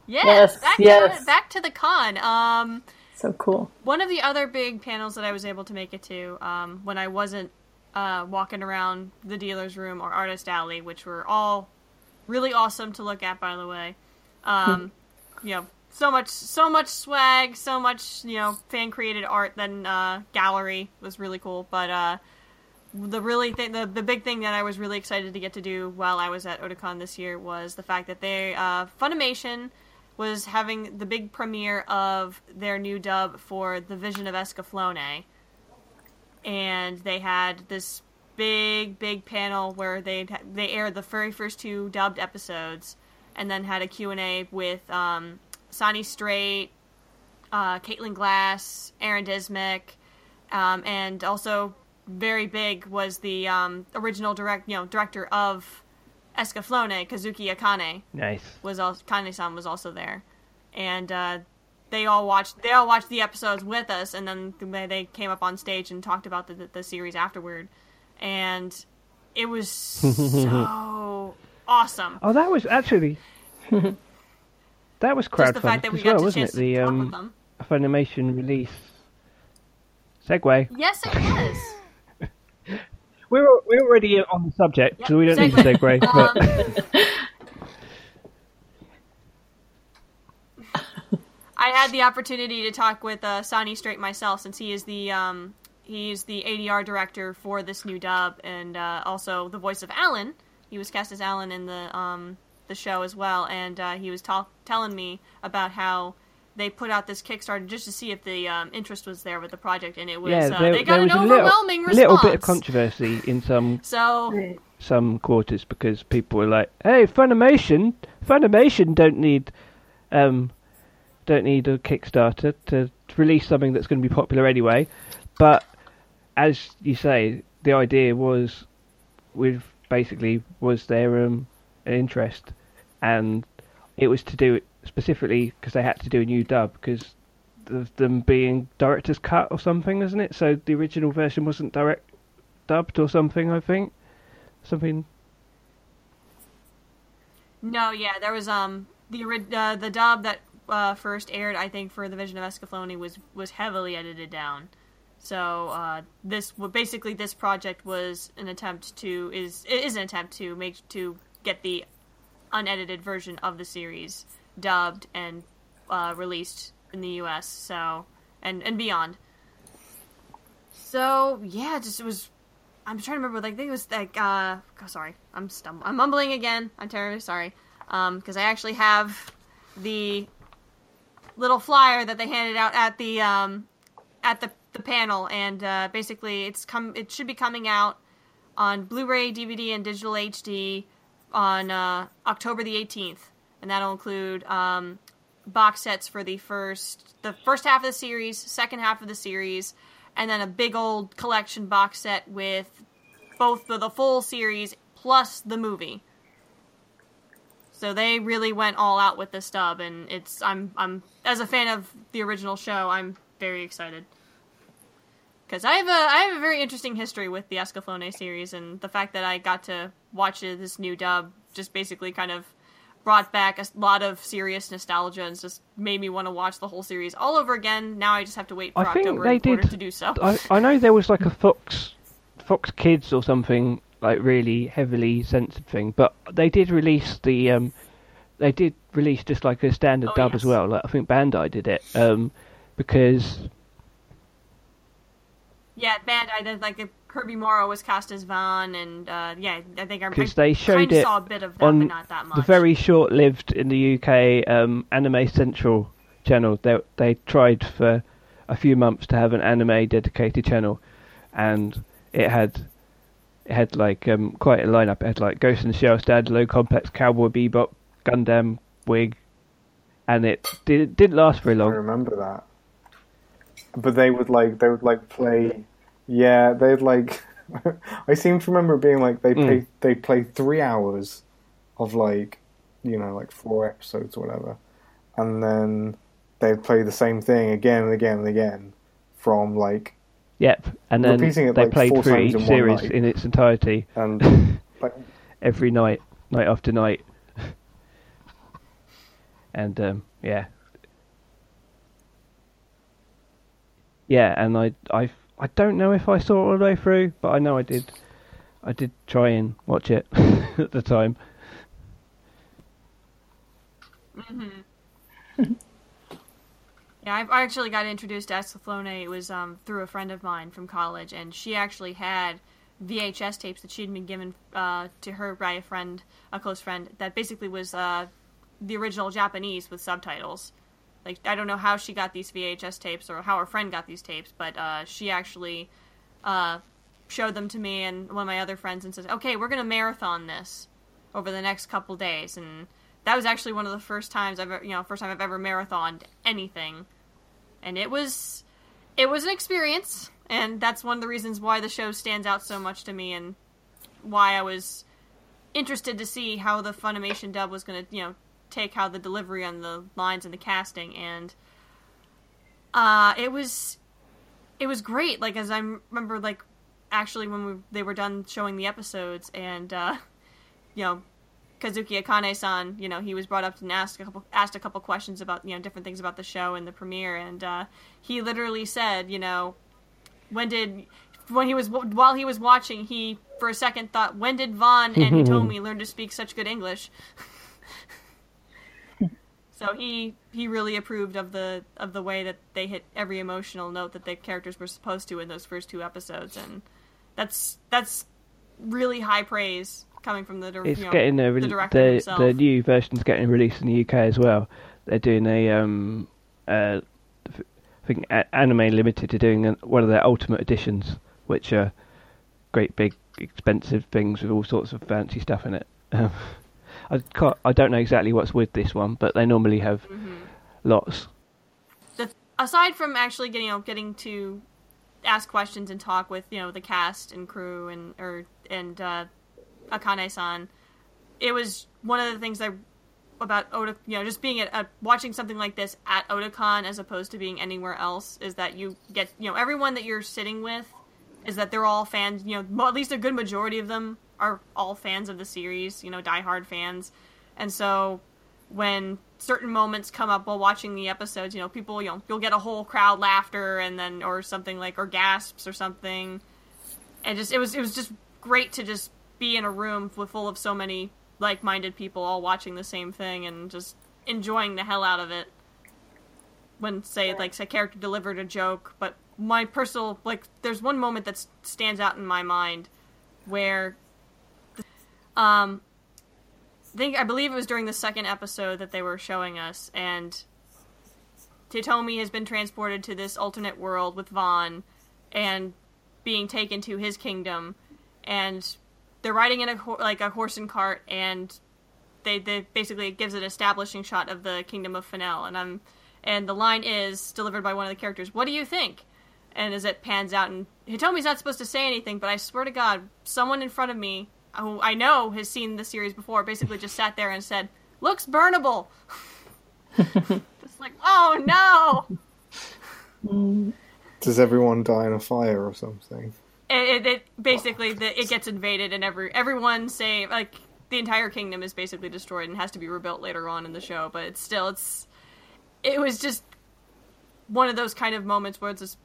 [0.10, 1.20] Yes, Yes, back, yes.
[1.20, 2.18] To, back to the con.
[2.20, 2.82] Um,
[3.14, 3.70] So cool.
[3.84, 6.80] one of the other big panels that I was able to make it to um,
[6.86, 7.52] when I wasn't
[7.94, 11.68] uh, walking around the dealer's room or artist alley, which were all
[12.26, 13.96] really awesome to look at, by the way.
[14.46, 14.94] Um,
[15.44, 19.54] you know, so much, so much swag, so much you know, fan created art.
[19.56, 22.18] Then uh, gallery was really cool, but uh,
[22.94, 25.62] the really th- the the big thing that I was really excited to get to
[25.62, 29.72] do while I was at Otakon this year was the fact that they uh, Funimation
[30.18, 35.24] was having the big premiere of their new dub for The Vision of Escaflowne.
[36.44, 38.02] And they had this
[38.36, 42.98] big, big panel where they they aired the very first two dubbed episodes,
[43.36, 46.72] and then had a Q and A with um, Sonny Strait,
[47.52, 49.96] uh, Caitlin Glass, Aaron Dismuke,
[50.52, 51.76] um, and also
[52.08, 55.84] very big was the um, original direct, you know, director of
[56.38, 58.44] Escaflowne, Kazuki Akane Nice.
[58.62, 60.24] was also Kane-san was also there,
[60.74, 61.40] and uh,
[61.90, 65.42] they all watched they all watched the episodes with us, and then they, came up
[65.42, 67.68] on stage and talked about the, the, the series afterward,
[68.22, 68.86] and
[69.36, 71.36] it was so
[71.68, 72.20] awesome.
[72.22, 73.18] Oh, that was actually
[75.00, 76.54] that was crowdfunded as well, wasn't it?
[76.54, 77.34] The to talk with um.
[77.64, 78.70] Funimation release.
[80.28, 80.68] segue.
[80.78, 81.58] Yes, it was.
[83.30, 86.00] We're we're already on the subject, Yep, so we don't need to segue.
[86.00, 86.86] segue.
[86.94, 87.06] But
[91.58, 95.12] I had the opportunity to talk with uh, Sonny Strait myself, since he is the
[95.12, 99.90] um, he's the ADR director for this new dub, and uh, also the voice of
[99.92, 100.34] Alan.
[100.70, 104.12] He was cast as Alan in the um, the show as well, and uh, he
[104.12, 106.16] was talk- telling me about how
[106.56, 109.52] they put out this Kickstarter just to see if the um, interest was there with
[109.52, 111.96] the project, and it was yeah, uh, there, they got an a little, response.
[111.96, 117.94] little bit of controversy in some So some quarters because people were like, "Hey, Funimation,
[118.26, 119.52] Funimation don't need
[120.12, 120.52] um
[121.26, 124.88] don't need a Kickstarter to release something that's going to be popular anyway."
[125.38, 125.64] But
[126.36, 128.66] as you say, the idea was
[129.34, 131.48] with basically was there um
[131.86, 132.52] an interest,
[133.02, 133.46] and
[133.98, 137.16] it was to do it specifically because they had to do a new dub because
[137.68, 140.34] of them being director's cut or something, isn't it?
[140.34, 142.10] So the original version wasn't direct
[142.68, 143.92] dubbed or something, I think.
[144.64, 145.06] Something
[147.62, 151.92] No, yeah, there was um the uh, the dub that uh, first aired, I think,
[151.92, 154.70] for the Vision of Escaflowne was was heavily edited down.
[155.20, 160.56] So uh, this basically this project was an attempt to is is an attempt to
[160.56, 161.86] make to get the
[162.52, 164.26] unedited version of the series
[164.60, 165.44] dubbed and
[165.90, 167.48] uh, released in the U.S.
[167.48, 168.06] So
[168.42, 169.18] and and beyond.
[170.72, 172.30] So yeah, just it was.
[172.86, 173.42] I'm trying to remember.
[173.42, 174.20] Like I think it was like.
[174.20, 176.72] Uh, oh, sorry, I'm stum- I'm mumbling again.
[176.80, 177.54] I'm terribly sorry.
[177.90, 179.34] Um, because I actually have
[179.78, 180.28] the
[181.38, 183.68] little flyer that they handed out at the um
[184.24, 186.94] at the the panel, and uh, basically it's come.
[186.96, 187.98] It should be coming out
[188.58, 190.86] on Blu-ray, DVD, and digital HD
[191.32, 193.30] on uh, October the 18th,
[193.62, 195.00] and that'll include um,
[195.46, 199.16] box sets for the first the first half of the series, second half of the
[199.16, 199.74] series,
[200.16, 202.70] and then a big old collection box set with
[203.38, 206.04] both the, the full series plus the movie.
[207.72, 211.48] So they really went all out with this dub, and it's I'm I'm as a
[211.48, 214.06] fan of the original show, I'm very excited
[215.48, 218.80] because I have a I have a very interesting history with the Escaflowne series, and
[218.82, 222.46] the fact that I got to watch this new dub just basically kind of
[223.04, 226.68] brought back a lot of serious nostalgia and just made me want to watch the
[226.68, 227.98] whole series all over again.
[227.98, 229.78] Now I just have to wait for I think October they in order did- to
[229.78, 230.14] do so.
[230.22, 231.94] I, I know there was like a Fox
[232.46, 237.72] Fox Kids or something like really heavily censored thing, but they did release the um
[238.40, 240.42] they did release just like a standard Oh, dub yes.
[240.42, 240.68] as well.
[240.68, 242.32] Like I think Bandai did it um
[242.76, 243.48] because
[245.78, 250.02] Yeah, Bandai did like Kirby Morrow was cast as Vaughn, and uh, yeah, I think
[250.02, 252.10] I, I because they showed kinda it saw a bit of that, on but not
[252.10, 252.36] that much.
[252.36, 255.92] the very short-lived in the UK um, Anime Central
[256.26, 256.60] channel.
[256.62, 258.04] They they tried for
[258.48, 260.82] a few months to have an anime dedicated channel,
[261.32, 262.68] and it had
[263.46, 265.02] it had like um, quite a lineup.
[265.02, 269.14] It had like Ghost in the Shell, Standalone, Complex, Cowboy Bebop, Gundam, Wing,
[270.08, 271.72] and it did, didn't last very long.
[271.74, 271.86] I long.
[271.86, 272.44] remember that.
[273.76, 275.64] But they would like they would like play.
[276.08, 277.22] Yeah, they'd like.
[278.08, 279.66] I seem to remember it being like they play Mm.
[279.82, 281.24] they play three hours
[281.78, 282.40] of like
[282.84, 284.58] you know like four episodes or whatever,
[285.16, 285.96] and then
[286.40, 288.74] they'd play the same thing again and again and again
[289.18, 289.94] from like
[290.40, 292.82] Yep, and then Repeating it, they like, played four through times each in one series
[292.84, 292.92] night.
[292.92, 294.94] in its entirety and like
[295.42, 297.02] every night, night after night,
[299.54, 300.46] and um, yeah,
[304.08, 307.14] yeah, and I, I, I don't know if I saw it all the way through,
[307.22, 307.92] but I know I did.
[308.64, 310.06] I did try and watch it
[310.58, 311.16] at the time.
[317.06, 319.02] Yeah, I've- I actually got introduced to Escaflowne.
[319.02, 322.42] It was um, through a friend of mine from college, and she actually had
[322.86, 326.60] VHS tapes that she had been given uh, to her by a friend, a close
[326.60, 328.08] friend, that basically was uh,
[328.60, 330.52] the original Japanese with subtitles.
[331.08, 333.88] Like I don't know how she got these VHS tapes or how her friend got
[333.88, 335.70] these tapes, but uh, she actually
[336.22, 336.60] uh,
[337.08, 339.64] showed them to me and one of my other friends and says, "Okay, we're gonna
[339.64, 340.68] marathon this
[341.16, 342.68] over the next couple days." And
[343.06, 345.40] that was actually one of the first times I've you know, first time I've ever
[345.40, 346.86] marathoned anything,
[347.64, 348.44] and it was
[348.98, 352.44] it was an experience, and that's one of the reasons why the show stands out
[352.44, 353.36] so much to me and
[354.02, 354.84] why I was
[355.54, 358.16] interested to see how the Funimation dub was gonna, you know,
[358.50, 361.34] take how the delivery on the lines and the casting, and
[362.74, 363.78] uh, it was
[364.60, 365.20] it was great.
[365.20, 366.44] Like as I remember, like
[366.92, 369.96] actually when we, they were done showing the episodes, and uh,
[370.76, 371.02] you know,
[371.60, 374.80] Kazuki Akane-san, you know, he was brought up and asked a couple asked a couple
[374.82, 377.66] questions about you know different things about the show and the premiere, and uh,
[378.02, 379.56] he literally said, you know,
[380.30, 380.86] when did
[381.30, 384.96] when he was while he was watching, he for a second thought, when did Vaughn
[384.96, 386.90] and Hitomi learn to speak such good English?
[389.58, 393.72] so he he really approved of the of the way that they hit every emotional
[393.72, 396.62] note that the characters were supposed to in those first two episodes, and
[397.16, 398.06] that's that's
[398.60, 402.20] really high praise coming from the It's you know, getting a the director the himself.
[402.20, 404.48] the new version's getting released in the UK as well.
[404.86, 406.08] They're doing a um
[406.48, 406.82] uh
[407.26, 411.72] I think Anime Limited are doing one of their Ultimate Editions, which are
[412.52, 415.66] great big expensive things with all sorts of fancy stuff in it.
[415.94, 416.12] Um,
[416.90, 420.16] I can't, I don't know exactly what's with this one, but they normally have Mm-hmm.
[420.64, 421.08] lots.
[421.98, 424.42] the, aside from actually getting you know getting to
[425.06, 429.06] ask questions and talk with you know the cast and crew and or and uh,
[429.72, 430.50] Akane-san,
[431.20, 432.52] it was one of the things I
[433.20, 436.78] about Oda, you know, just being at, at watching something like this at Otakon as
[436.80, 440.44] opposed to being anywhere else is that you get you know everyone that you're sitting
[440.44, 440.72] with
[441.26, 442.24] is that they're all fans.
[442.26, 445.84] You know, at least a good majority of them are all fans of the series.
[445.84, 446.92] You know, diehard fans,
[447.38, 448.02] and so
[448.50, 452.20] when certain moments come up while watching the episodes, you know, people, you know, you'll
[452.20, 456.22] get a whole crowd laughter and then or something like or gasps or something.
[457.04, 460.28] And just it was it was just great to just be in a room full
[460.28, 463.76] of so many like-minded people all watching the same thing and just
[464.06, 465.28] enjoying the hell out of it.
[466.60, 471.06] When say like say character delivered a joke, but my personal like there's one moment
[471.06, 472.70] that stands out in my mind
[473.26, 473.76] where
[475.18, 475.62] um
[476.74, 479.72] I think I believe it was during the second episode that they were showing us,
[479.74, 480.24] and
[481.50, 484.64] Hitomi has been transported to this alternate world with Vaughn,
[485.12, 485.54] and
[486.04, 487.56] being taken to his kingdom,
[488.04, 488.58] and
[489.02, 491.40] they're riding in a like a horse and cart, and
[492.04, 495.62] they they basically it gives an establishing shot of the kingdom of Fennel, and I'm
[496.04, 498.14] and the line is delivered by one of the characters.
[498.14, 498.86] What do you think?
[499.36, 502.44] And as it pans out, and Hitomi's not supposed to say anything, but I swear
[502.44, 506.24] to God, someone in front of me, who I know has seen the series before,
[506.24, 507.50] basically just sat there and said,
[507.82, 508.68] "Looks burnable."
[510.58, 511.86] It's like, oh
[513.04, 513.54] no!
[514.00, 516.14] Does everyone die in a fire or something?
[516.50, 520.34] It, it, it basically the, it gets invaded, and every everyone say like
[520.70, 523.62] the entire kingdom is basically destroyed and has to be rebuilt later on in the
[523.62, 523.90] show.
[523.94, 524.88] But it's still it's
[525.64, 526.24] it was just
[527.28, 528.80] one of those kind of moments where it's just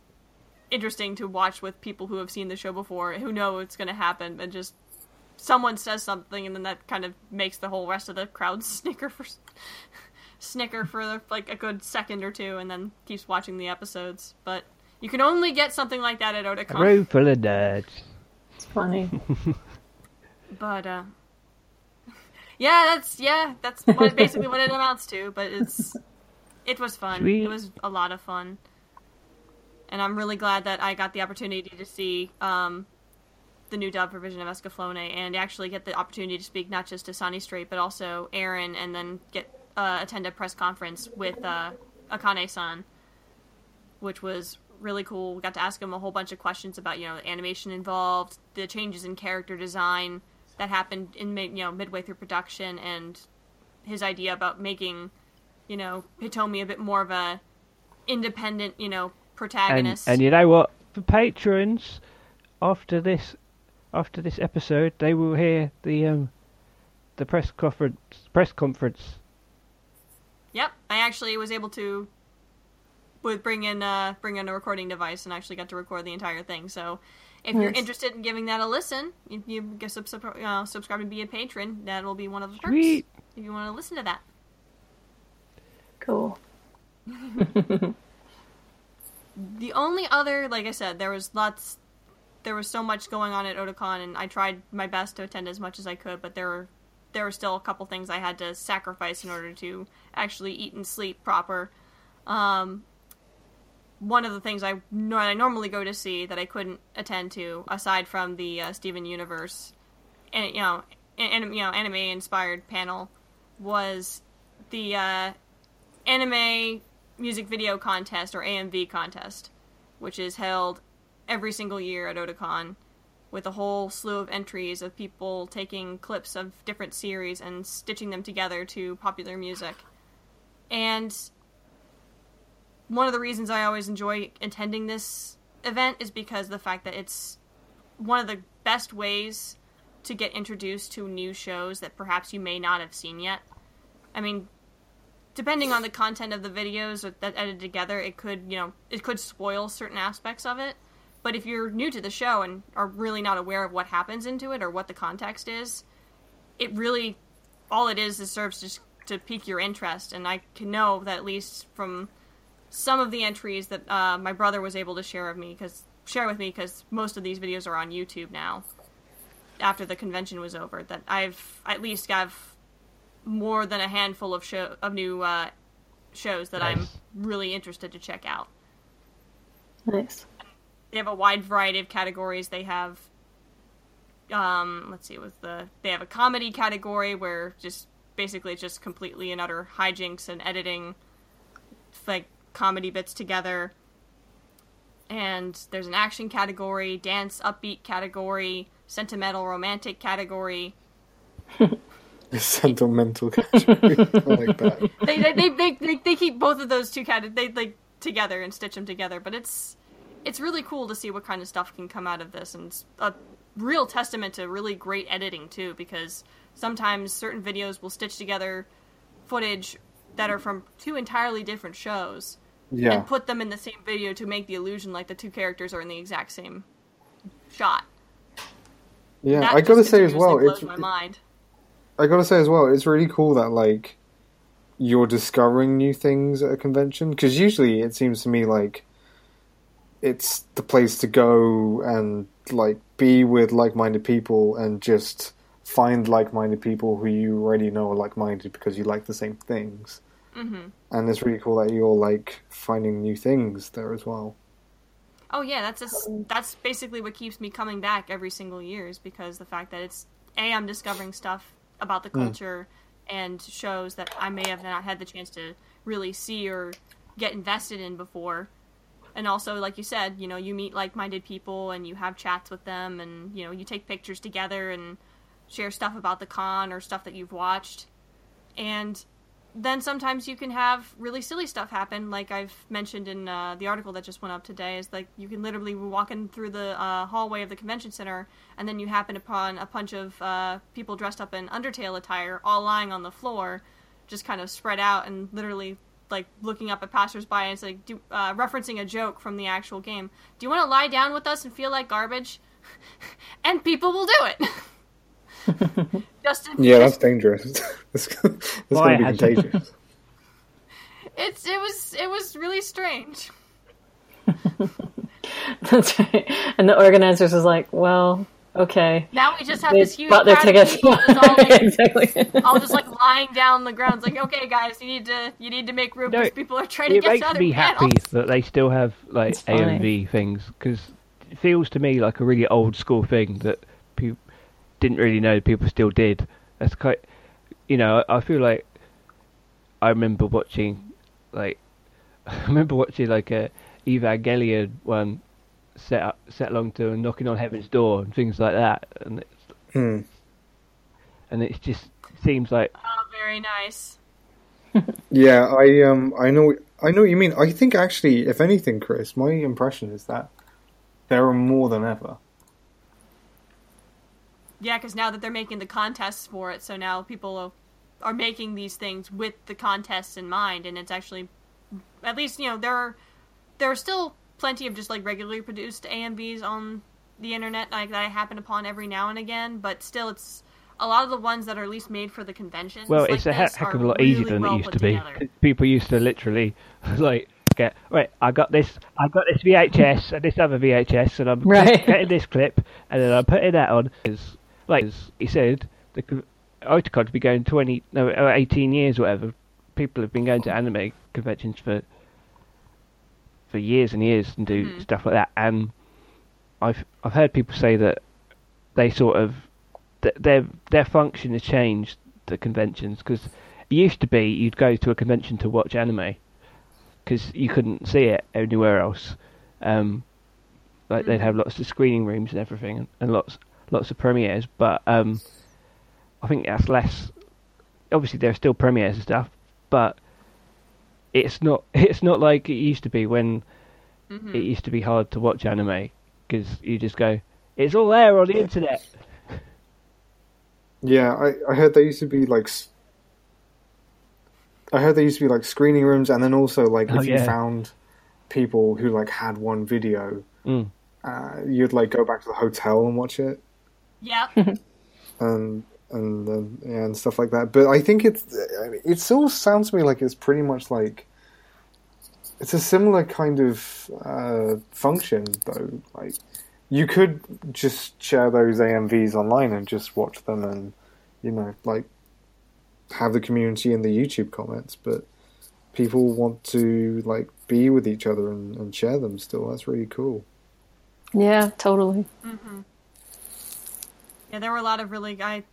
[0.70, 3.88] interesting to watch with people who have seen the show before, who know it's going
[3.88, 4.74] to happen, and just
[5.42, 8.62] someone says something, and then that kind of makes the whole rest of the crowd
[8.76, 9.26] snicker for
[10.38, 14.34] snicker for like a good second or two, and then keeps watching the episodes.
[14.44, 14.64] But
[15.00, 16.78] you can only get something like that at A Otakon.
[16.78, 17.86] room full of nerds.
[18.54, 19.10] It's funny.
[20.58, 21.04] But uh
[22.58, 25.96] Yeah, that's yeah, that's what, basically what it amounts to, but it's
[26.66, 27.20] it was fun.
[27.20, 27.44] Sweet.
[27.44, 28.58] It was a lot of fun.
[29.88, 32.86] And I'm really glad that I got the opportunity to see um
[33.72, 37.06] the new dub version of Escaflowne and actually get the opportunity to speak not just
[37.06, 41.42] to Sonny Strait but also Aaron and then get uh, attend a press conference with
[41.42, 41.70] uh,
[42.10, 42.84] Akane-san,
[44.00, 45.34] which was really cool.
[45.34, 47.72] We got to ask him a whole bunch of questions about you know the animation
[47.72, 50.20] involved, the changes in character design
[50.58, 53.18] that happened in you know midway through production, and
[53.84, 55.10] his idea about making
[55.66, 57.40] you know Hitomi a bit more of a
[58.06, 60.08] independent you know And protagonist.
[60.08, 60.70] and you know what?
[60.92, 62.00] For patrons,
[62.60, 63.34] after this
[63.92, 66.30] after this episode, they will hear the um
[67.16, 67.98] the press conference
[68.32, 69.18] press conference.
[70.52, 72.08] Yep, I actually was able to
[73.22, 76.12] would bring in uh bring in a recording device and actually got to record the
[76.12, 76.68] entire thing.
[76.68, 76.98] So
[77.44, 81.00] if you're interested in giving that a listen, if you get sub- sub- uh, subscribe
[81.00, 82.70] and be a patron, that will be one of the perks.
[82.70, 83.06] Sweet.
[83.36, 84.20] If you want to listen to that.
[85.98, 86.38] Cool.
[89.36, 91.78] The only other, like I said, there was lots,
[92.42, 95.48] there was so much going on at Otakon, and I tried my best to attend
[95.48, 96.68] as much as I could, but there were
[97.12, 100.72] there were still a couple things I had to sacrifice in order to actually eat
[100.72, 101.70] and sleep proper.
[102.26, 102.84] Um,
[103.98, 104.80] one of the things I,
[105.12, 109.04] I normally go to see that I couldn't attend to, aside from the uh, Steven
[109.04, 109.72] Universe,
[110.32, 110.82] and you know,
[111.18, 113.10] and, you know, anime inspired panel,
[113.58, 114.22] was
[114.70, 115.32] the uh,
[116.06, 116.80] anime
[117.18, 119.50] music video contest or AMV contest,
[119.98, 120.80] which is held
[121.32, 122.76] every single year at Otakon.
[123.32, 128.10] with a whole slew of entries of people taking clips of different series and stitching
[128.10, 129.74] them together to popular music.
[130.70, 131.16] And
[132.88, 136.94] one of the reasons I always enjoy attending this event is because the fact that
[136.94, 137.38] it's
[137.96, 139.56] one of the best ways
[140.04, 143.40] to get introduced to new shows that perhaps you may not have seen yet.
[144.14, 144.48] I mean,
[145.34, 149.02] depending on the content of the videos that edited together, it could, you know, it
[149.02, 150.74] could spoil certain aspects of it.
[151.22, 154.26] But if you're new to the show and are really not aware of what happens
[154.26, 155.84] into it or what the context is,
[156.58, 157.16] it really
[157.70, 160.12] all it is is serves just to pique your interest.
[160.12, 162.08] And I can know that at least from
[162.70, 165.84] some of the entries that uh, my brother was able to share of me because
[166.04, 168.64] share with me because most of these videos are on YouTube now.
[169.60, 172.30] After the convention was over, that I've at least got
[173.24, 175.50] more than a handful of show of new uh,
[176.12, 176.76] shows that nice.
[176.76, 178.48] I'm really interested to check out.
[179.86, 180.26] Nice.
[180.92, 182.48] They have a wide variety of categories.
[182.48, 183.00] They have,
[184.30, 188.82] um, let's see, with the they have a comedy category where just basically it's just
[188.82, 190.94] completely and utter hijinks and editing,
[192.06, 193.72] like comedy bits together.
[195.08, 200.74] And there's an action category, dance upbeat category, sentimental romantic category.
[202.38, 203.96] sentimental category.
[203.98, 204.90] I like that.
[205.04, 208.52] They, they, they, they, they, keep both of those two categories they like together and
[208.52, 209.76] stitch them together, but it's
[210.24, 212.66] it's really cool to see what kind of stuff can come out of this, and
[212.66, 213.14] it's a
[213.56, 218.66] real testament to really great editing too, because sometimes certain videos will stitch together
[219.26, 219.78] footage
[220.16, 222.36] that are from two entirely different shows
[222.70, 222.92] yeah.
[222.92, 225.72] and put them in the same video to make the illusion like the two characters
[225.72, 226.64] are in the exact same
[227.50, 227.84] shot.
[229.22, 231.18] Yeah, that I gotta say as well, it's my mind.
[231.98, 233.96] I gotta say as well, it's really cool that like
[234.78, 238.84] you're discovering new things at a convention because usually it seems to me like
[240.02, 245.32] it's the place to go and like be with like-minded people and just
[245.64, 250.00] find like-minded people who you already know are like-minded because you like the same things.
[250.36, 250.68] Mm-hmm.
[250.90, 254.34] And it's really cool that you're like finding new things there as well.
[255.30, 258.98] Oh yeah, that's just, that's basically what keeps me coming back every single year is
[258.98, 262.24] because the fact that it's a I'm discovering stuff about the hmm.
[262.24, 263.14] culture mm.
[263.14, 266.72] and shows that I may have not had the chance to really see or
[267.18, 268.48] get invested in before.
[269.14, 272.50] And also, like you said, you know, you meet like-minded people and you have chats
[272.50, 274.96] with them, and you know, you take pictures together and
[275.48, 277.86] share stuff about the con or stuff that you've watched.
[278.56, 279.04] And
[279.54, 283.66] then sometimes you can have really silly stuff happen, like I've mentioned in uh, the
[283.66, 284.78] article that just went up today.
[284.78, 288.28] Is like you can literally be walking through the uh, hallway of the convention center,
[288.56, 292.40] and then you happen upon a bunch of uh, people dressed up in Undertale attire,
[292.44, 293.62] all lying on the floor,
[294.06, 295.76] just kind of spread out, and literally
[296.12, 299.46] like looking up at passersby and it's like do, uh, referencing a joke from the
[299.48, 300.10] actual game.
[300.38, 302.38] Do you want to lie down with us and feel like garbage?
[303.44, 306.02] and people will do it.
[306.24, 306.62] Justin.
[306.62, 307.44] Yeah, that's dangerous.
[307.44, 307.62] it's,
[307.94, 309.72] it's going to be contagious.
[311.14, 313.30] It's it was it was really strange.
[315.70, 316.24] that's right.
[316.56, 320.24] And the organizers was like, "Well, okay." Now we just have they this huge bought
[320.24, 320.76] their tickets.
[320.84, 322.42] All like, exactly.
[322.42, 323.96] all just like lying down on the ground.
[323.96, 326.66] It's like, okay, guys, you need to you need to make room because people are
[326.66, 327.80] trying to get to other It makes me panels.
[327.80, 330.92] happy that they still have like AMV things because
[331.30, 333.58] it feels to me like a really old school thing that
[333.96, 334.18] people
[334.80, 336.26] didn't really know people still did.
[336.58, 337.00] That's quite,
[337.68, 338.66] you know, I, I feel like
[339.80, 340.92] I remember watching,
[341.32, 341.58] like,
[342.26, 343.50] I remember watching like a
[343.86, 345.22] Evangelion one
[345.76, 349.20] set up, set along to and knocking on heaven's door and things like that, and
[349.20, 350.00] it's, hmm.
[351.30, 351.88] and it just
[352.22, 353.98] seems like oh, very nice.
[355.10, 357.34] yeah, I um, I know, I know what you mean.
[357.38, 360.28] I think actually, if anything, Chris, my impression is that
[361.08, 362.16] there are more than ever.
[364.60, 367.52] Yeah, because now that they're making the contests for it, so now people
[368.00, 371.28] are making these things with the contests in mind, and it's actually,
[372.02, 372.96] at least you know there are
[373.58, 376.82] there are still plenty of just like regularly produced AMVs on
[377.20, 380.42] the internet like that I happen upon every now and again, but still it's
[380.80, 382.88] a lot of the ones that are at least made for the conventions.
[382.88, 384.80] Well, like it's a heck of a lot really easier than well it used to
[384.80, 385.00] be.
[385.40, 386.56] People used to literally
[386.98, 388.10] like get right.
[388.20, 388.80] I got this.
[388.98, 391.86] I got this VHS and this other VHS, and I'm right.
[391.86, 393.92] getting this clip, and then I'm putting that on.
[394.04, 394.36] Cause
[394.66, 394.86] like
[395.20, 396.02] he said, the
[396.62, 399.34] Otakon to be going 20, no, uh, 18 years, whatever.
[399.76, 401.82] People have been going to anime conventions for
[403.52, 404.82] for years and years and do mm.
[404.82, 405.30] stuff like that.
[405.36, 405.70] And
[406.60, 408.02] I've I've heard people say that
[408.74, 409.34] they sort of
[410.00, 414.74] th- their their function has changed the conventions because it used to be you'd go
[414.74, 416.16] to a convention to watch anime
[417.04, 419.16] because you couldn't see it anywhere else.
[419.60, 420.02] Um,
[420.88, 423.38] like they'd have lots of screening rooms and everything, and, and lots
[423.70, 424.46] lots of premieres.
[424.58, 425.20] But um,
[426.22, 427.12] I think that's less.
[427.92, 429.30] Obviously, there are still premieres and stuff,
[429.68, 429.98] but
[431.12, 433.42] it's not it's not like it used to be when
[434.10, 434.34] Mm-hmm.
[434.36, 435.88] it used to be hard to watch anime
[436.28, 437.18] because you just go,
[437.56, 438.84] it's all there on the internet.
[440.82, 442.50] Yeah, I, I heard there used to be like.
[444.70, 447.06] I heard there used to be like screening rooms, and then also like Oh, if
[447.06, 447.70] you found
[448.28, 450.70] people who like had one video, Mm.
[451.04, 453.40] uh, you'd like go back to the hotel and watch it,
[454.02, 454.28] Yeah.
[455.92, 457.52] and and and stuff like that.
[457.52, 461.06] But I think it's I it still sounds to me like it's pretty much like
[462.40, 465.80] it's a similar kind of uh, function though.
[465.94, 466.14] Like
[466.68, 467.20] you could
[467.52, 470.72] just share those AMVs online and just watch them, and
[471.22, 471.84] you know, like
[472.92, 474.74] have the community in the YouTube comments.
[474.74, 475.06] But
[475.72, 479.48] people want to like be with each other and, and share them still.
[479.48, 480.24] That's really cool.
[481.14, 482.06] Yeah, totally.
[484.32, 485.44] Yeah, there were a lot of really I,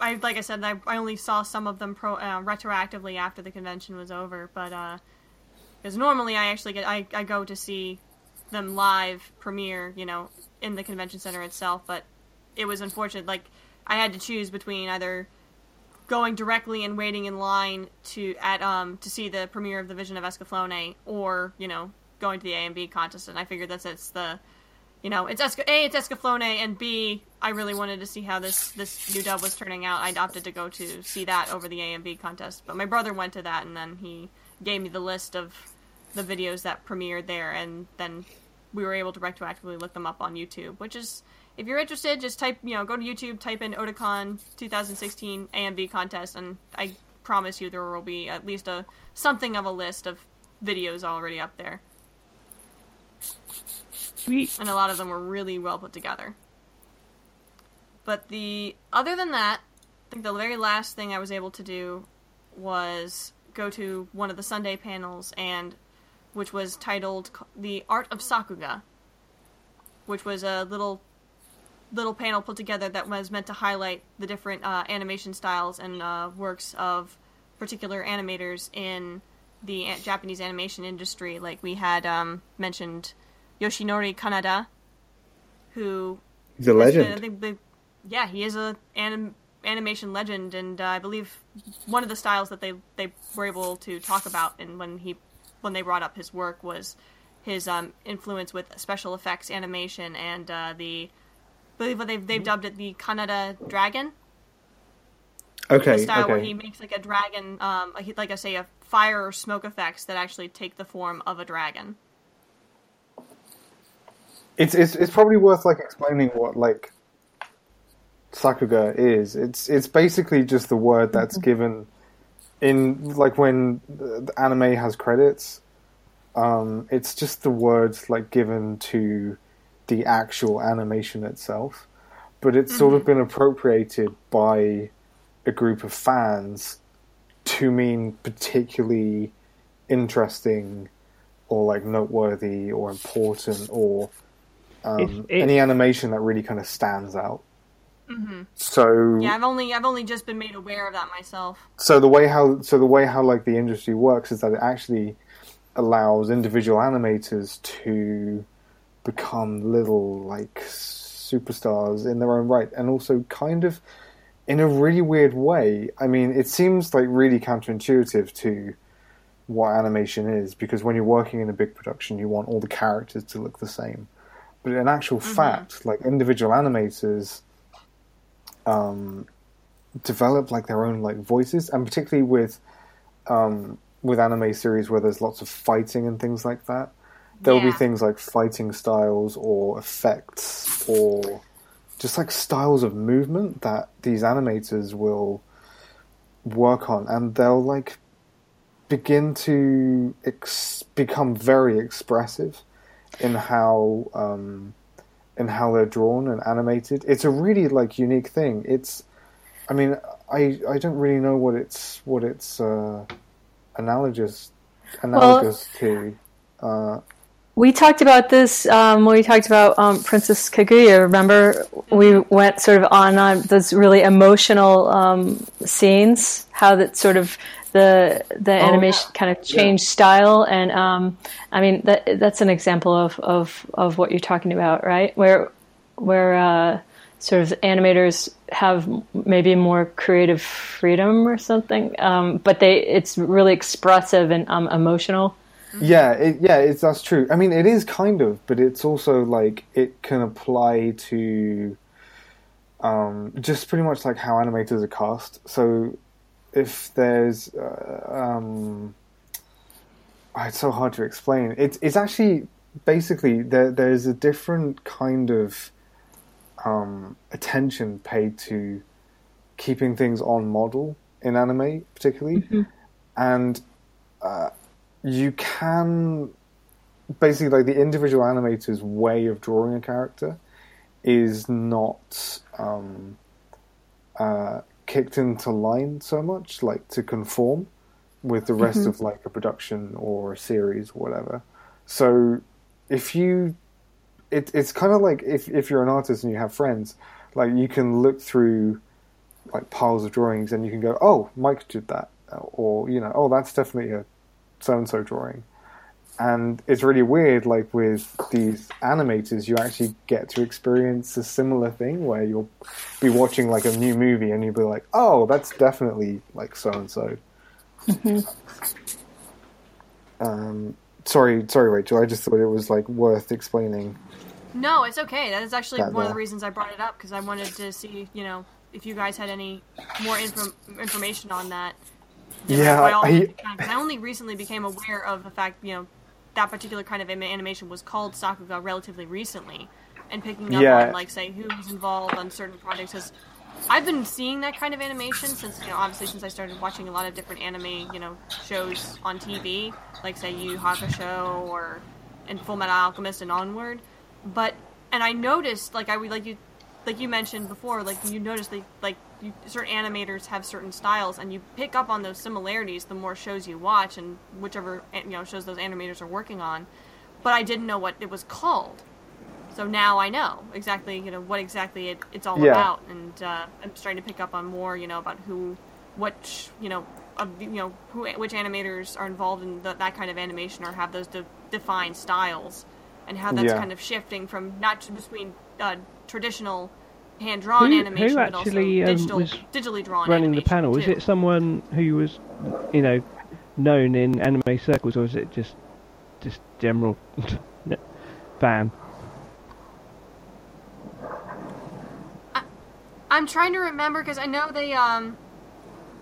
[0.00, 3.42] I like I said, I, I only saw some of them pro uh, retroactively after
[3.42, 5.00] the convention was over, but
[5.82, 7.98] because normally I actually get I, I go to see
[8.50, 10.28] them live premiere, you know,
[10.60, 12.04] in the convention center itself, but
[12.56, 13.26] it was unfortunate.
[13.26, 13.44] Like
[13.86, 15.28] I had to choose between either
[16.08, 19.94] going directly and waiting in line to at um to see the premiere of the
[19.94, 23.86] Vision of Escaflowne, or you know going to the AMV contest, and I figured that's
[23.86, 24.38] it's the
[25.02, 28.38] you know, it's Esca- A, it's Escaflowne, and B, I really wanted to see how
[28.38, 30.00] this this new dub was turning out.
[30.00, 33.34] I opted to go to see that over the AMV contest, but my brother went
[33.34, 34.28] to that, and then he
[34.62, 35.54] gave me the list of
[36.14, 38.24] the videos that premiered there, and then
[38.72, 40.78] we were able to retroactively look them up on YouTube.
[40.78, 41.22] Which is,
[41.56, 45.90] if you're interested, just type, you know, go to YouTube, type in Otakon 2016 AMV
[45.90, 48.84] contest, and I promise you there will be at least a
[49.14, 50.24] something of a list of
[50.64, 51.80] videos already up there
[54.14, 54.58] Sweet.
[54.58, 56.34] and a lot of them were really well put together.
[58.06, 61.62] But the other than that, I think the very last thing I was able to
[61.62, 62.06] do
[62.56, 65.74] was go to one of the Sunday panels and
[66.32, 68.82] which was titled "The Art of Sakuga,"
[70.06, 71.02] which was a little
[71.92, 76.00] little panel put together that was meant to highlight the different uh, animation styles and
[76.02, 77.16] uh, works of
[77.58, 79.22] particular animators in
[79.62, 81.38] the a- Japanese animation industry.
[81.38, 83.14] Like we had um, mentioned
[83.60, 84.68] Yoshinori Kanada,
[85.70, 86.18] who
[86.56, 87.14] He's a has been- legend.
[87.14, 87.40] I think
[88.08, 89.34] yeah, he is a anim,
[89.64, 91.38] animation legend, and uh, I believe
[91.86, 95.16] one of the styles that they they were able to talk about, and when he
[95.60, 96.96] when they brought up his work was
[97.42, 102.42] his um, influence with special effects animation and uh, the I believe what they've they've
[102.42, 104.12] dubbed it the Kanada Dragon
[105.68, 108.66] Okay, the style where he makes like a dragon, um, like, like I say, a
[108.82, 111.96] fire or smoke effects that actually take the form of a dragon.
[114.56, 116.92] It's it's it's probably worth like explaining what like
[118.36, 119.34] sakuga is.
[119.36, 121.86] It's it's basically just the word that's given
[122.60, 125.60] in like when the anime has credits.
[126.34, 129.38] Um, it's just the words like given to
[129.86, 131.86] the actual animation itself,
[132.42, 134.90] but it's sort of been appropriated by
[135.46, 136.78] a group of fans
[137.44, 139.32] to mean particularly
[139.88, 140.88] interesting
[141.48, 144.10] or like noteworthy or important or
[144.84, 147.40] um, It's- it- any animation that really kind of stands out.
[148.10, 148.42] Mm-hmm.
[148.54, 151.58] So Yeah, I've only I've only just been made aware of that myself.
[151.76, 154.60] so the way how so the way how like the industry works is that it
[154.62, 155.16] actually
[155.74, 158.44] allows individual animators to
[159.04, 163.80] become little like superstars in their own right and also kind of
[164.46, 165.90] in a really weird way.
[165.98, 168.74] I mean it seems like really counterintuitive to
[169.48, 172.68] what animation is because when you're working in a big production you want all the
[172.68, 174.06] characters to look the same.
[174.62, 175.34] But in actual mm-hmm.
[175.34, 177.42] fact like individual animators
[178.66, 179.26] um
[180.04, 182.58] develop like their own like voices and particularly with
[183.28, 186.92] um with anime series where there's lots of fighting and things like that.
[187.40, 191.42] There'll be things like fighting styles or effects or
[191.98, 195.42] just like styles of movement that these animators will
[196.44, 197.06] work on.
[197.08, 197.98] And they'll like
[198.88, 202.62] begin to ex- become very expressive
[203.20, 204.74] in how um
[205.36, 209.02] in how they're drawn and animated it's a really like unique thing it's
[209.68, 209.96] I mean,
[210.32, 213.04] I I don't really know what it's what it's uh,
[213.76, 214.52] analogous
[215.02, 216.16] analogous to.
[216.60, 217.00] Uh,
[217.56, 221.00] We talked about this um, when we talked about um, Princess Kaguya.
[221.00, 226.46] Remember, we went sort of on on those really emotional um, scenes.
[226.52, 227.36] How that sort of
[227.76, 231.18] the the Oh, animation kind of changed style, and um,
[231.52, 235.16] I mean that that's an example of, of of what you're talking about, right?
[235.16, 235.52] Where
[235.96, 236.80] where uh,
[237.18, 243.52] sort of animators have maybe more creative freedom or something, um, but they it's really
[243.52, 245.36] expressive and um, emotional.
[245.78, 247.26] Yeah, it, yeah, it's that's true.
[247.30, 251.76] I mean, it is kind of, but it's also like it can apply to
[252.80, 255.46] um, just pretty much like how animators are cast.
[255.48, 255.98] So
[256.56, 258.94] if there's, uh, um,
[260.34, 261.54] oh, it's so hard to explain.
[261.58, 262.48] It's it's actually
[262.84, 263.70] basically there.
[263.70, 265.70] There's a different kind of
[266.64, 268.82] um, attention paid to
[269.56, 272.44] keeping things on model in anime, particularly,
[273.16, 273.60] and
[274.22, 274.50] uh,
[275.02, 276.30] you can
[277.20, 280.38] basically like the individual animator's way of drawing a character
[281.04, 283.16] is not um,
[284.18, 287.66] uh, kicked into line so much, like to conform
[288.22, 288.88] with the rest mm-hmm.
[288.88, 291.42] of like a production or a series or whatever.
[291.86, 292.40] So
[292.88, 293.56] if you,
[294.30, 296.96] it, it's kind of like if if you're an artist and you have friends,
[297.34, 298.80] like you can look through
[299.52, 303.12] like piles of drawings and you can go, oh, Mike did that, or you know,
[303.14, 304.04] oh, that's definitely a
[304.60, 305.44] so and so drawing.
[306.18, 311.70] And it's really weird, like with these animators, you actually get to experience a similar
[311.70, 312.48] thing where you'll
[313.00, 316.70] be watching like a new movie and you'll be like, oh, that's definitely like so
[316.70, 317.16] and so.
[320.20, 322.02] Um, sorry, sorry, Rachael.
[322.02, 323.96] I just thought it was like worth explaining.
[324.54, 325.30] No, it's okay.
[325.30, 327.46] That is actually That one of the reasons I brought it up because I wanted
[327.56, 329.62] to see, you know, if you guys had any
[330.02, 331.74] more info- information on that.
[332.48, 335.86] You Yeah, by all- I- I only recently became aware of the fact, you know,
[336.36, 339.68] that particular kind of animation was called Sakuga relatively recently,
[340.10, 340.86] and picking up Yeah.
[340.86, 343.12] on like say who's involved on certain projects has.
[343.70, 346.88] I've been seeing that kind of animation since, you know, obviously since I started watching
[346.88, 348.14] a lot of different anime, you know,
[348.44, 349.72] shows on TV,
[350.04, 351.80] like say Yu Hakusho or
[352.28, 353.80] and Full Metal Alchemist and onward.
[354.26, 354.54] But
[354.92, 356.36] and I noticed, like I would like you,
[356.84, 361.18] like you mentioned before, like you noticed like like you, certain animators have certain styles,
[361.18, 365.10] and you pick up on those similarities the more shows you watch and whichever you
[365.10, 366.66] know shows those animators are working on.
[367.22, 368.82] But I didn't know what it was called.
[369.54, 372.50] So now I know exactly, you know, what exactly it, it's all Yeah.
[372.50, 375.56] about, and uh, I'm starting to pick up on more, you know, about who,
[375.96, 376.84] what, you know,
[377.16, 380.72] of, you know, who, which animators are involved in th that kind of animation or
[380.72, 382.66] have those de- defined styles,
[383.08, 383.58] and how that's Yeah.
[383.58, 386.70] kind of shifting from not just between uh, traditional
[387.20, 390.08] hand drawn Who- who animation, but actually, also um, was digitally drawn.
[390.08, 390.76] running the panel.
[390.76, 392.18] Is it someone who was,
[392.72, 393.02] you know,
[393.56, 395.56] known in anime circles, or is it just
[396.20, 396.96] just general
[398.40, 398.70] fan?
[403.10, 405.16] I'm trying to remember because I know they um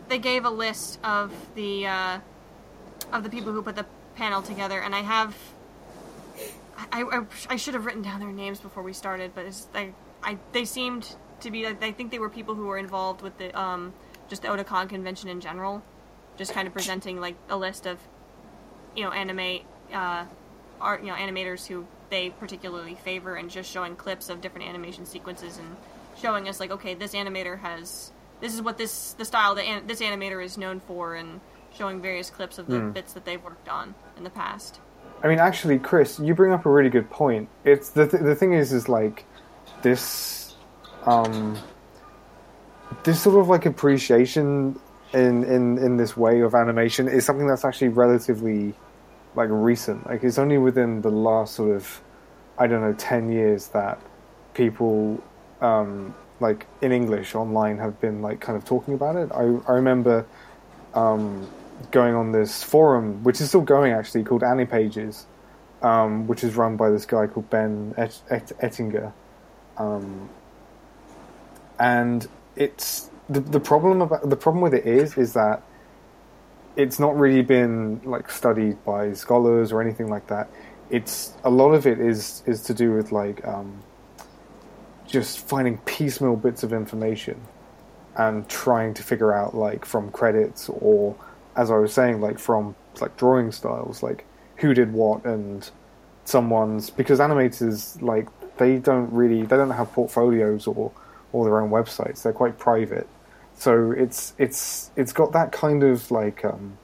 [0.09, 2.19] they gave a list of the uh,
[3.13, 3.87] of the people who put the
[4.17, 5.37] panel together, and I have
[6.77, 9.93] I, I, I should have written down their names before we started, but it's they
[10.25, 13.37] I they seemed to be like I think they were people who were involved with
[13.39, 13.93] the um
[14.29, 15.83] just the Otakon convention in general,
[16.37, 17.99] just kind of presenting like a list of
[18.97, 19.61] you know anime
[19.93, 20.25] uh
[20.81, 25.05] art you know animators who they particularly favor and just showing clips of different animation
[25.07, 25.77] sequences and
[26.21, 29.87] showing us like okay this animator has this is what this the style that an,
[29.87, 31.41] this animator is known for and
[31.77, 34.81] showing various clips of the bits that they've worked on in the past
[35.23, 37.49] I mean, actually, Chris, you bring up a really good point.
[37.65, 39.25] It's the th- the thing is, is like
[39.85, 40.57] this,
[41.07, 41.57] um,
[43.05, 44.81] this sort of like appreciation
[45.13, 48.75] in in in this way of animation is something that's actually relatively
[49.37, 50.07] like recent.
[50.09, 52.01] Like it's only within the last sort of,
[52.59, 54.01] I don't know, ten years that
[54.55, 55.23] people,
[55.61, 59.31] um, like in English online have been like kind of talking about it.
[59.33, 60.27] I I remember
[60.95, 61.47] um,
[61.91, 65.25] going on this forum, which is still going actually, called Anipages,
[65.83, 69.13] um, which is run by this guy called Ben Et- Et- Ettinger.
[69.77, 70.29] Um,
[71.79, 75.63] and it's the the problem about the problem with it is is that
[76.77, 80.49] it's not really been like studied by scholars or anything like that.
[80.91, 83.83] It's a lot of it is is to do with like um,
[85.07, 87.41] just finding piecemeal bits of information
[88.17, 91.17] and trying to figure out like from credits or
[91.57, 94.25] as I was saying like from like drawing styles like
[94.57, 95.69] who did what and
[96.25, 98.29] someone's because animators like
[98.59, 100.93] they don't really they don't have portfolios or
[101.33, 102.23] or their own websites.
[102.23, 103.09] They're quite private.
[103.57, 106.79] So it's it's it's got that kind of like um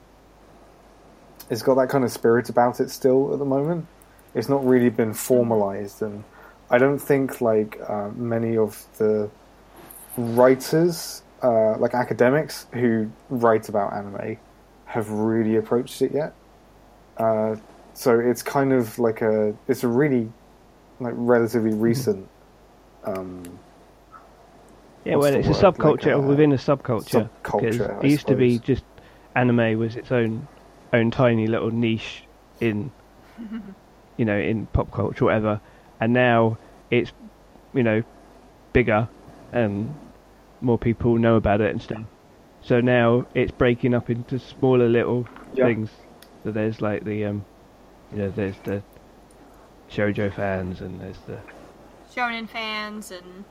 [1.51, 3.85] it's got that kind of spirit about it still at the moment.
[4.33, 6.01] It's not really been formalized.
[6.01, 6.23] And
[6.69, 9.29] I don't think like uh, many of the
[10.15, 14.37] writers, uh, like academics who write about anime,
[14.85, 16.33] have really approached it yet.
[17.17, 17.57] Uh,
[17.93, 20.31] so it's kind of like a it's a really
[21.01, 22.29] like relatively recent
[23.05, 23.59] um,
[25.05, 25.55] Yeah, well, the it's a word?
[25.77, 27.29] Like, subculture uh, within a subculture.
[27.43, 28.83] subculture, because I it used to be just
[29.35, 30.47] anime was its own
[30.93, 32.23] own tiny little niche
[32.59, 32.91] in
[34.17, 35.59] you know in pop culture, whatever,
[35.99, 36.57] and now
[36.91, 37.11] it's
[37.73, 38.03] you know
[38.73, 39.07] bigger
[39.53, 39.93] and
[40.61, 42.03] more people know about it and stuff.
[42.61, 45.65] So now it's breaking up into smaller little Yeah.
[45.65, 45.89] things.
[46.43, 47.45] So there's like the um,
[48.11, 48.83] you know, there's the
[49.91, 51.37] shojo fans and there's the
[52.15, 53.43] Shonen fans and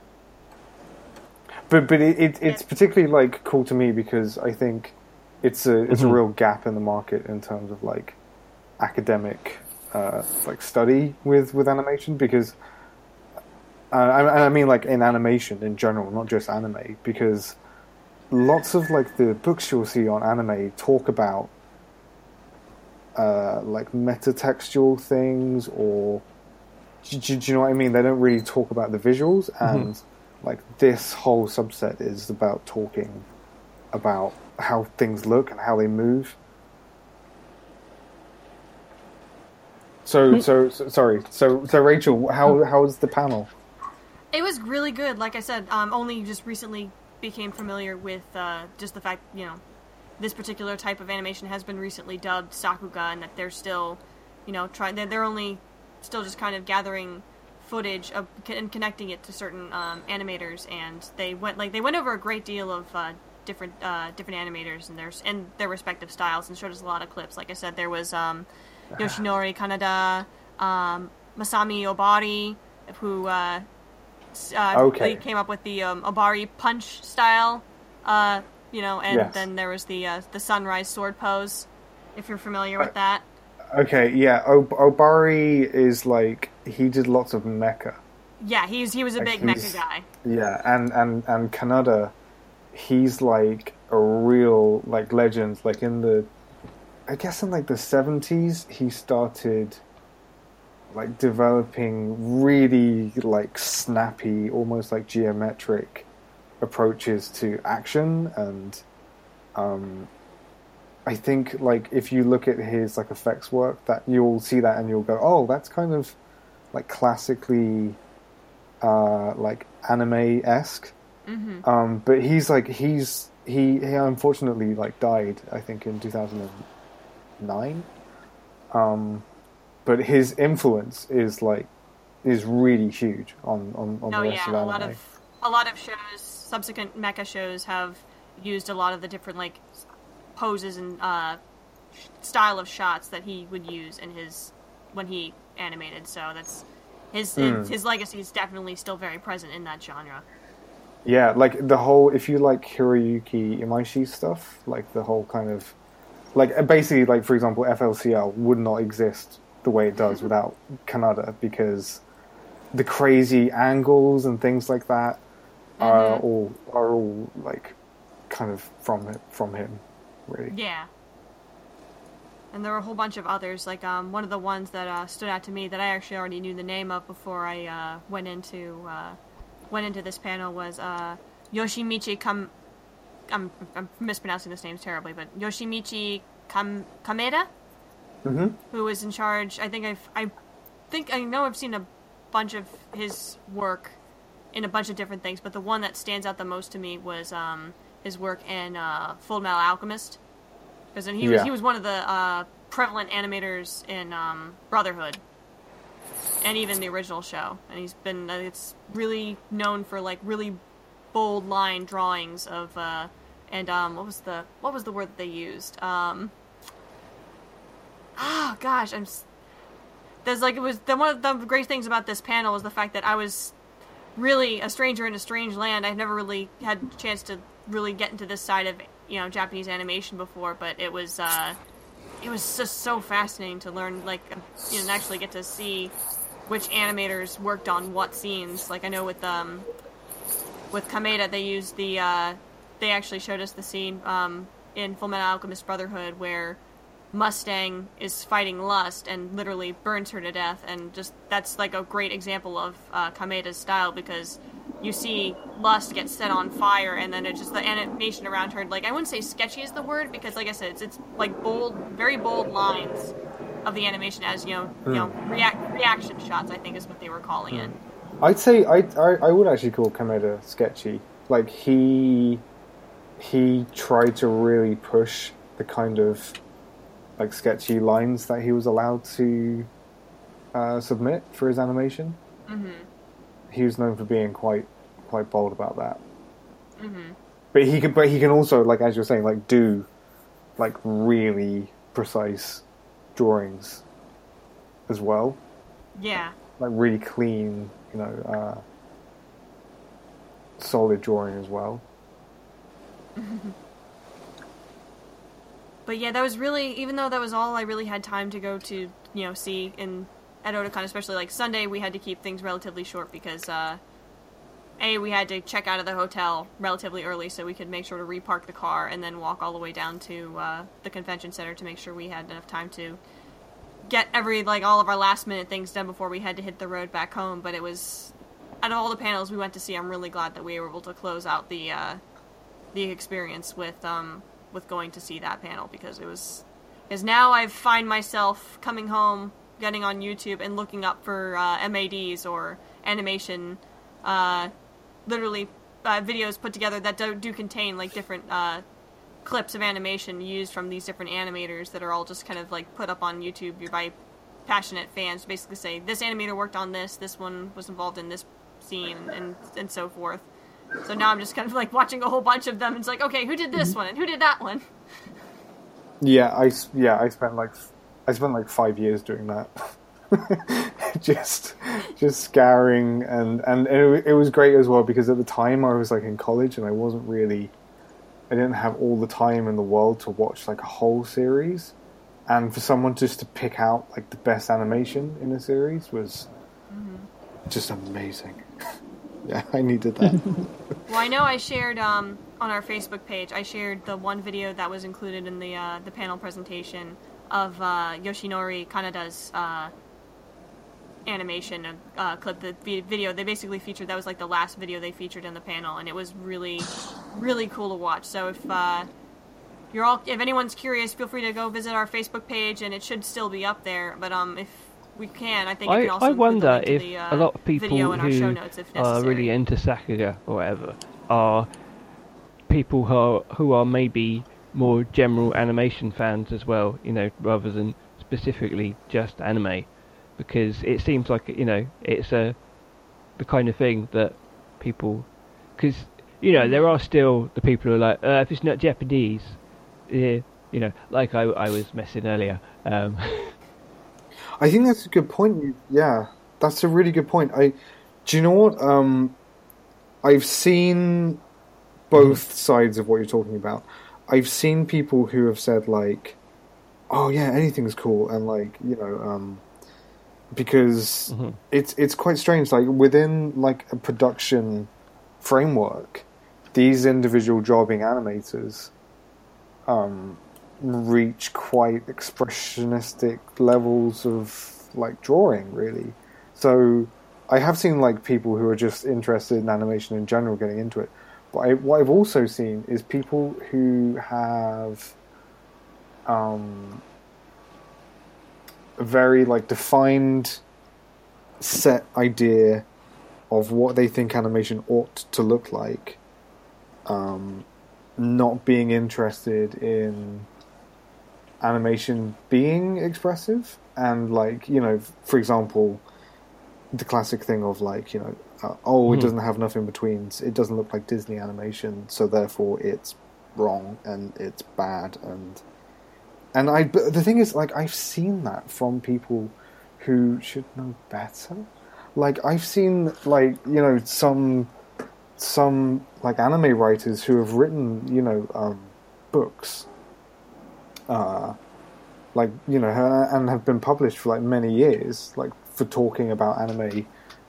[1.69, 4.93] but but it, it, it's particularly like cool to me because I think
[5.43, 6.11] it's a it's Mhm.
[6.11, 8.15] a real gap in the market in terms of like
[8.81, 9.59] academic
[9.95, 12.55] uh, like study with with animation because
[13.93, 17.57] uh, I, I mean like in animation in general, not just anime, because
[18.31, 21.49] lots of like the books you'll see on anime talk about
[23.21, 26.23] uh, like metatextual things or
[27.05, 27.93] do, do, do you know what I mean?
[27.93, 30.01] They don't really talk about the visuals, and
[30.43, 33.25] like this whole subset is about talking
[33.93, 36.37] about how things look and how they move.
[40.05, 41.23] So, so, so sorry.
[41.31, 43.49] So, so Rachael, how how was the panel?
[44.33, 45.19] It was really good.
[45.19, 46.91] Like I said, um, only just recently
[47.21, 49.55] became familiar with uh, just the fact, you know,
[50.21, 53.99] this particular type of animation has been recently dubbed Sakuga, and that they're still,
[54.47, 54.95] you know, trying.
[54.95, 55.59] They're, they're only
[56.03, 57.23] still just kind of gathering
[57.67, 61.97] footage of and connecting it to certain um, animators, and they went like they went
[61.97, 63.13] over a great deal of uh,
[63.45, 67.03] different uh, different animators and their and their respective styles, and showed us a lot
[67.03, 67.37] of clips.
[67.37, 68.47] Like I said, there was um,
[68.93, 70.27] Yoshinori Kanada,
[70.59, 72.57] um, Masami Obari,
[73.01, 73.27] who.
[73.27, 73.61] Uh,
[74.57, 75.17] uh, Okay.
[75.17, 77.63] came up with the um, Obari punch style,
[78.05, 78.43] uh,
[78.73, 79.35] you know, and Yes.
[79.35, 81.67] then there was the uh, the sunrise sword pose,
[82.17, 83.23] if you're familiar with that.
[83.79, 84.43] Okay, yeah.
[84.47, 87.95] Ob- Obari is like he did lots of mecha.
[88.45, 90.03] Yeah, he's he was a Like, big mecha guy.
[90.25, 92.13] Yeah, and and and Kanada,
[92.73, 95.61] he's like a real like legend.
[95.65, 96.25] Like in the,
[97.09, 99.77] I guess in like the seventies, he started
[100.95, 106.07] like developing really like snappy, almost like geometric
[106.61, 108.83] approaches to action, and
[109.57, 110.11] um,
[111.07, 114.79] I think like if you look at his like effects work, that you'll see that
[114.79, 116.17] and you'll go, oh, that's kind of
[116.73, 118.01] like classically
[118.83, 120.95] uh, like anime esque.
[121.27, 126.11] hmm Um, but he's like he's he he unfortunately like died I think in two
[126.11, 126.67] thousand and
[127.39, 127.89] nine.
[128.73, 129.27] Um,
[129.85, 131.69] but his influence is like
[132.25, 134.67] is really huge on on, on Oh the rest yeah, of a anime.
[134.67, 134.97] lot of
[135.43, 137.97] a lot of shows, subsequent mecha shows have
[138.43, 139.61] used a lot of the different like
[140.35, 141.37] poses and uh,
[142.23, 144.53] style of shots that he would use in his
[144.93, 146.07] when he animated.
[146.07, 146.65] So that's
[147.13, 147.63] his Hmm.
[147.63, 150.23] his legacy is definitely still very present in that genre.
[151.05, 155.73] Yeah, like the whole if you like Hiroyuki Imaishi stuff, like the whole kind of
[156.35, 160.57] like uh, basically like for example FLCL would not exist the way it does without
[160.87, 162.01] Kanada because
[162.75, 165.19] the crazy angles and things like that
[165.81, 166.25] are Mhm.
[166.25, 167.75] all are all like
[168.29, 169.79] kind of from it from him
[170.29, 170.53] really.
[170.57, 170.87] Yeah.
[172.53, 173.67] And there were a whole bunch of others.
[173.67, 176.17] Like um, one of the ones that uh, stood out to me that I actually
[176.17, 179.15] already knew the name of before I uh, went into uh,
[179.71, 181.17] went into this panel was uh,
[181.53, 182.51] Yoshimichi Kam.
[183.33, 187.47] I'm, I'm mispronouncing this name terribly, but Yoshimichi Kam- Kameda,
[188.25, 188.49] Mm-hmm.
[188.73, 189.59] who was in charge.
[189.61, 190.31] I think I've I
[190.91, 191.87] think I know I've seen a
[192.33, 193.93] bunch of his work
[194.53, 196.79] in a bunch of different things, but the one that stands out the most to
[196.79, 200.19] me was um, his work in uh, Full Metal Alchemist,
[200.93, 205.19] because he was he was one of the uh, prevalent animators in um, Brotherhood,
[206.45, 207.59] and even the original show.
[207.71, 210.57] And he's been uh, it's really known for like really
[211.13, 213.09] bold line drawings of uh,
[213.51, 215.81] and um, what was the what was the word that they used?
[215.83, 216.31] Um,
[218.19, 219.07] oh gosh, I'm.
[220.25, 222.71] There's like it was the one of the great things about this panel was the
[222.71, 223.53] fact that I was
[224.21, 225.87] really a stranger in a strange land.
[225.87, 228.77] I've never really had a chance to really get into this side of
[229.09, 231.55] you know Japanese animation before, but it was uh,
[232.23, 234.21] it was just so fascinating to learn like
[234.71, 235.89] you know actually get to see
[236.49, 238.71] which animators worked on what scenes.
[238.71, 239.65] Like I know with um
[240.73, 242.35] with Kameda they used the uh,
[242.81, 246.57] they actually showed us the scene um, in Fullmetal Alchemist Brotherhood where
[247.13, 251.83] Mustang is fighting Lust and literally burns her to death, and just that's like a
[251.83, 254.39] great example of uh, Kameda's style because
[254.81, 258.65] you see Lust get set on fire, and then it just the animation around her.
[258.65, 261.43] Like I wouldn't say sketchy is the word because, like I said, it's, it's like
[261.43, 263.13] bold, very bold lines
[263.67, 266.53] of the animation as you know, you know, react reaction shots.
[266.53, 267.71] I think is what they were calling it.
[268.23, 271.01] I'd say I, I I would actually call Kameda sketchy.
[271.29, 272.39] Like he
[273.19, 276.33] he tried to really push the kind of
[277.21, 279.65] like sketchy lines that he was allowed to
[280.55, 282.15] uh, submit for his animation.
[282.49, 282.71] hmm
[283.51, 284.67] He was known for being quite
[285.09, 286.01] quite bold about that.
[286.81, 287.13] hmm
[287.53, 289.85] But he could but he can also like as you're saying like do
[290.57, 292.63] like really precise
[293.17, 293.83] drawings
[294.89, 295.37] as well.
[296.01, 296.33] Yeah.
[296.59, 298.61] Like really clean, you know, uh,
[300.59, 301.81] solid drawing as well.
[305.91, 308.39] But yeah, that was really even though that was all I really had time to
[308.39, 310.07] go to, you know, see in
[310.45, 313.77] at Otakon, especially like Sunday, we had to keep things relatively short because uh
[314.81, 317.87] A, we had to check out of the hotel relatively early so we could make
[317.87, 320.91] sure to repark the car and then walk all the way down to uh, the
[320.91, 322.97] convention center to make sure we had enough time to
[323.89, 326.61] get every like all of our last minute things done before we had to hit
[326.61, 327.41] the road back home.
[327.41, 328.13] But it was
[328.63, 330.69] out of all the panels we went to see, I'm really glad that we were
[330.69, 331.97] able to close out the uh,
[332.75, 334.23] the experience with um,
[334.53, 336.45] with going to see that panel because it was
[336.89, 341.69] because now I find myself coming home, getting on YouTube and looking up for uh,
[341.69, 343.59] MADs or animation,
[344.05, 344.49] uh,
[345.07, 345.49] literally
[345.85, 348.63] uh, videos put together that do, do contain like different uh,
[349.25, 352.75] clips of animation used from these different animators that are all just kind of like
[352.75, 353.93] put up on YouTube by
[354.47, 355.25] passionate fans.
[355.25, 358.25] Basically, say this animator worked on this, this one was involved in this
[358.59, 360.21] scene, and and so forth.
[360.87, 362.75] So now I'm just kind of like watching a whole bunch of them.
[362.75, 363.77] And it's like, okay, who did this mhm.
[363.77, 364.63] one and who did that one?
[366.01, 367.53] Yeah, I yeah I spent like
[368.07, 369.51] I spent like five years doing that.
[371.01, 371.55] just
[371.97, 375.73] just scouring and and it, it was great as well because at the time I
[375.75, 377.49] was like in college and I wasn't really
[378.31, 381.75] I didn't have all the time in the world to watch like a whole series
[382.29, 386.29] and for someone just to pick out like the best animation in a series was
[386.73, 386.97] mm-hmm.
[387.49, 388.43] just amazing.
[389.27, 390.21] yeah, I needed that.
[390.89, 393.33] Well, I know I shared um, on our Facebook page.
[393.33, 396.97] I shared the one video that was included in the uh, the panel presentation
[397.31, 399.69] of uh, Yoshinori Kanada's uh,
[401.07, 401.67] animation
[401.97, 402.41] uh, clip.
[402.41, 405.41] The video they basically featured that was like the last video they featured in the
[405.41, 406.61] panel, and it was really,
[407.17, 408.05] really cool to watch.
[408.05, 408.85] So if uh,
[409.73, 412.83] you're all, if anyone's curious, feel free to go visit our Facebook page, and it
[412.83, 413.97] should still be up there.
[414.01, 414.49] But um, if
[415.01, 417.35] we can, I think you I, can also I wonder if the, uh, a lot
[417.35, 420.77] of people in our show who are really into Sakuga or whatever
[421.09, 421.49] are
[422.51, 424.23] people who are, who are maybe
[424.53, 429.65] more general animation fans as well, you know, rather than specifically just anime,
[430.19, 432.37] because it seems like you know it's a
[433.17, 434.15] the kind of thing that
[434.61, 435.07] people,
[435.57, 435.87] because
[436.21, 439.23] you know there are still the people who are like, uh, if it's not Japanese,
[439.91, 440.19] yeah,
[440.51, 442.39] you know, like I I was messing earlier.
[442.67, 442.99] Um,
[444.41, 445.57] I think that's a good point.
[445.69, 446.07] Yeah,
[446.41, 447.33] that's a really good point.
[447.35, 447.53] I
[448.07, 448.61] do you know what?
[448.63, 449.15] Um,
[450.03, 451.21] I've seen
[451.91, 453.65] both sides of what you're talking about.
[454.09, 456.17] I've seen people who have said like,
[456.91, 459.41] "Oh yeah, anything's cool," and like you know, um,
[460.35, 461.35] because Mhm.
[461.53, 462.53] it's it's quite strange.
[462.53, 464.69] Like within like a production
[465.21, 466.05] framework,
[466.55, 468.71] these individual jobbing animators
[469.69, 470.17] um,
[470.61, 475.93] reach quite expressionistic levels of like drawing, really.
[476.35, 476.87] So
[477.29, 480.81] I have seen like people who are just interested in animation in general getting into
[480.81, 480.91] it.
[481.33, 484.95] But I, what I've also seen is people who have
[486.07, 486.83] um,
[488.79, 490.41] a very like defined
[491.39, 492.65] set idea
[493.31, 495.99] of what they think animation ought to look like.
[496.87, 497.45] Um,
[497.97, 500.27] not being interested in
[501.43, 505.81] animation being expressive and like you know for example
[506.73, 509.01] the classic thing of like you know uh, oh it Mhm.
[509.03, 512.95] doesn't have enough in betweens it doesn't look like disney animation so therefore it's
[513.37, 515.43] wrong and it's bad and
[516.35, 519.31] and i but the thing is like i've seen that from people
[519.79, 521.37] who should know better
[521.97, 524.49] like i've seen like you know some
[525.17, 528.61] some like anime writers who have written you know um,
[529.13, 529.67] books
[530.91, 531.35] uh,
[532.15, 532.69] like you know
[533.13, 536.87] and have been published for like many years like for talking about anime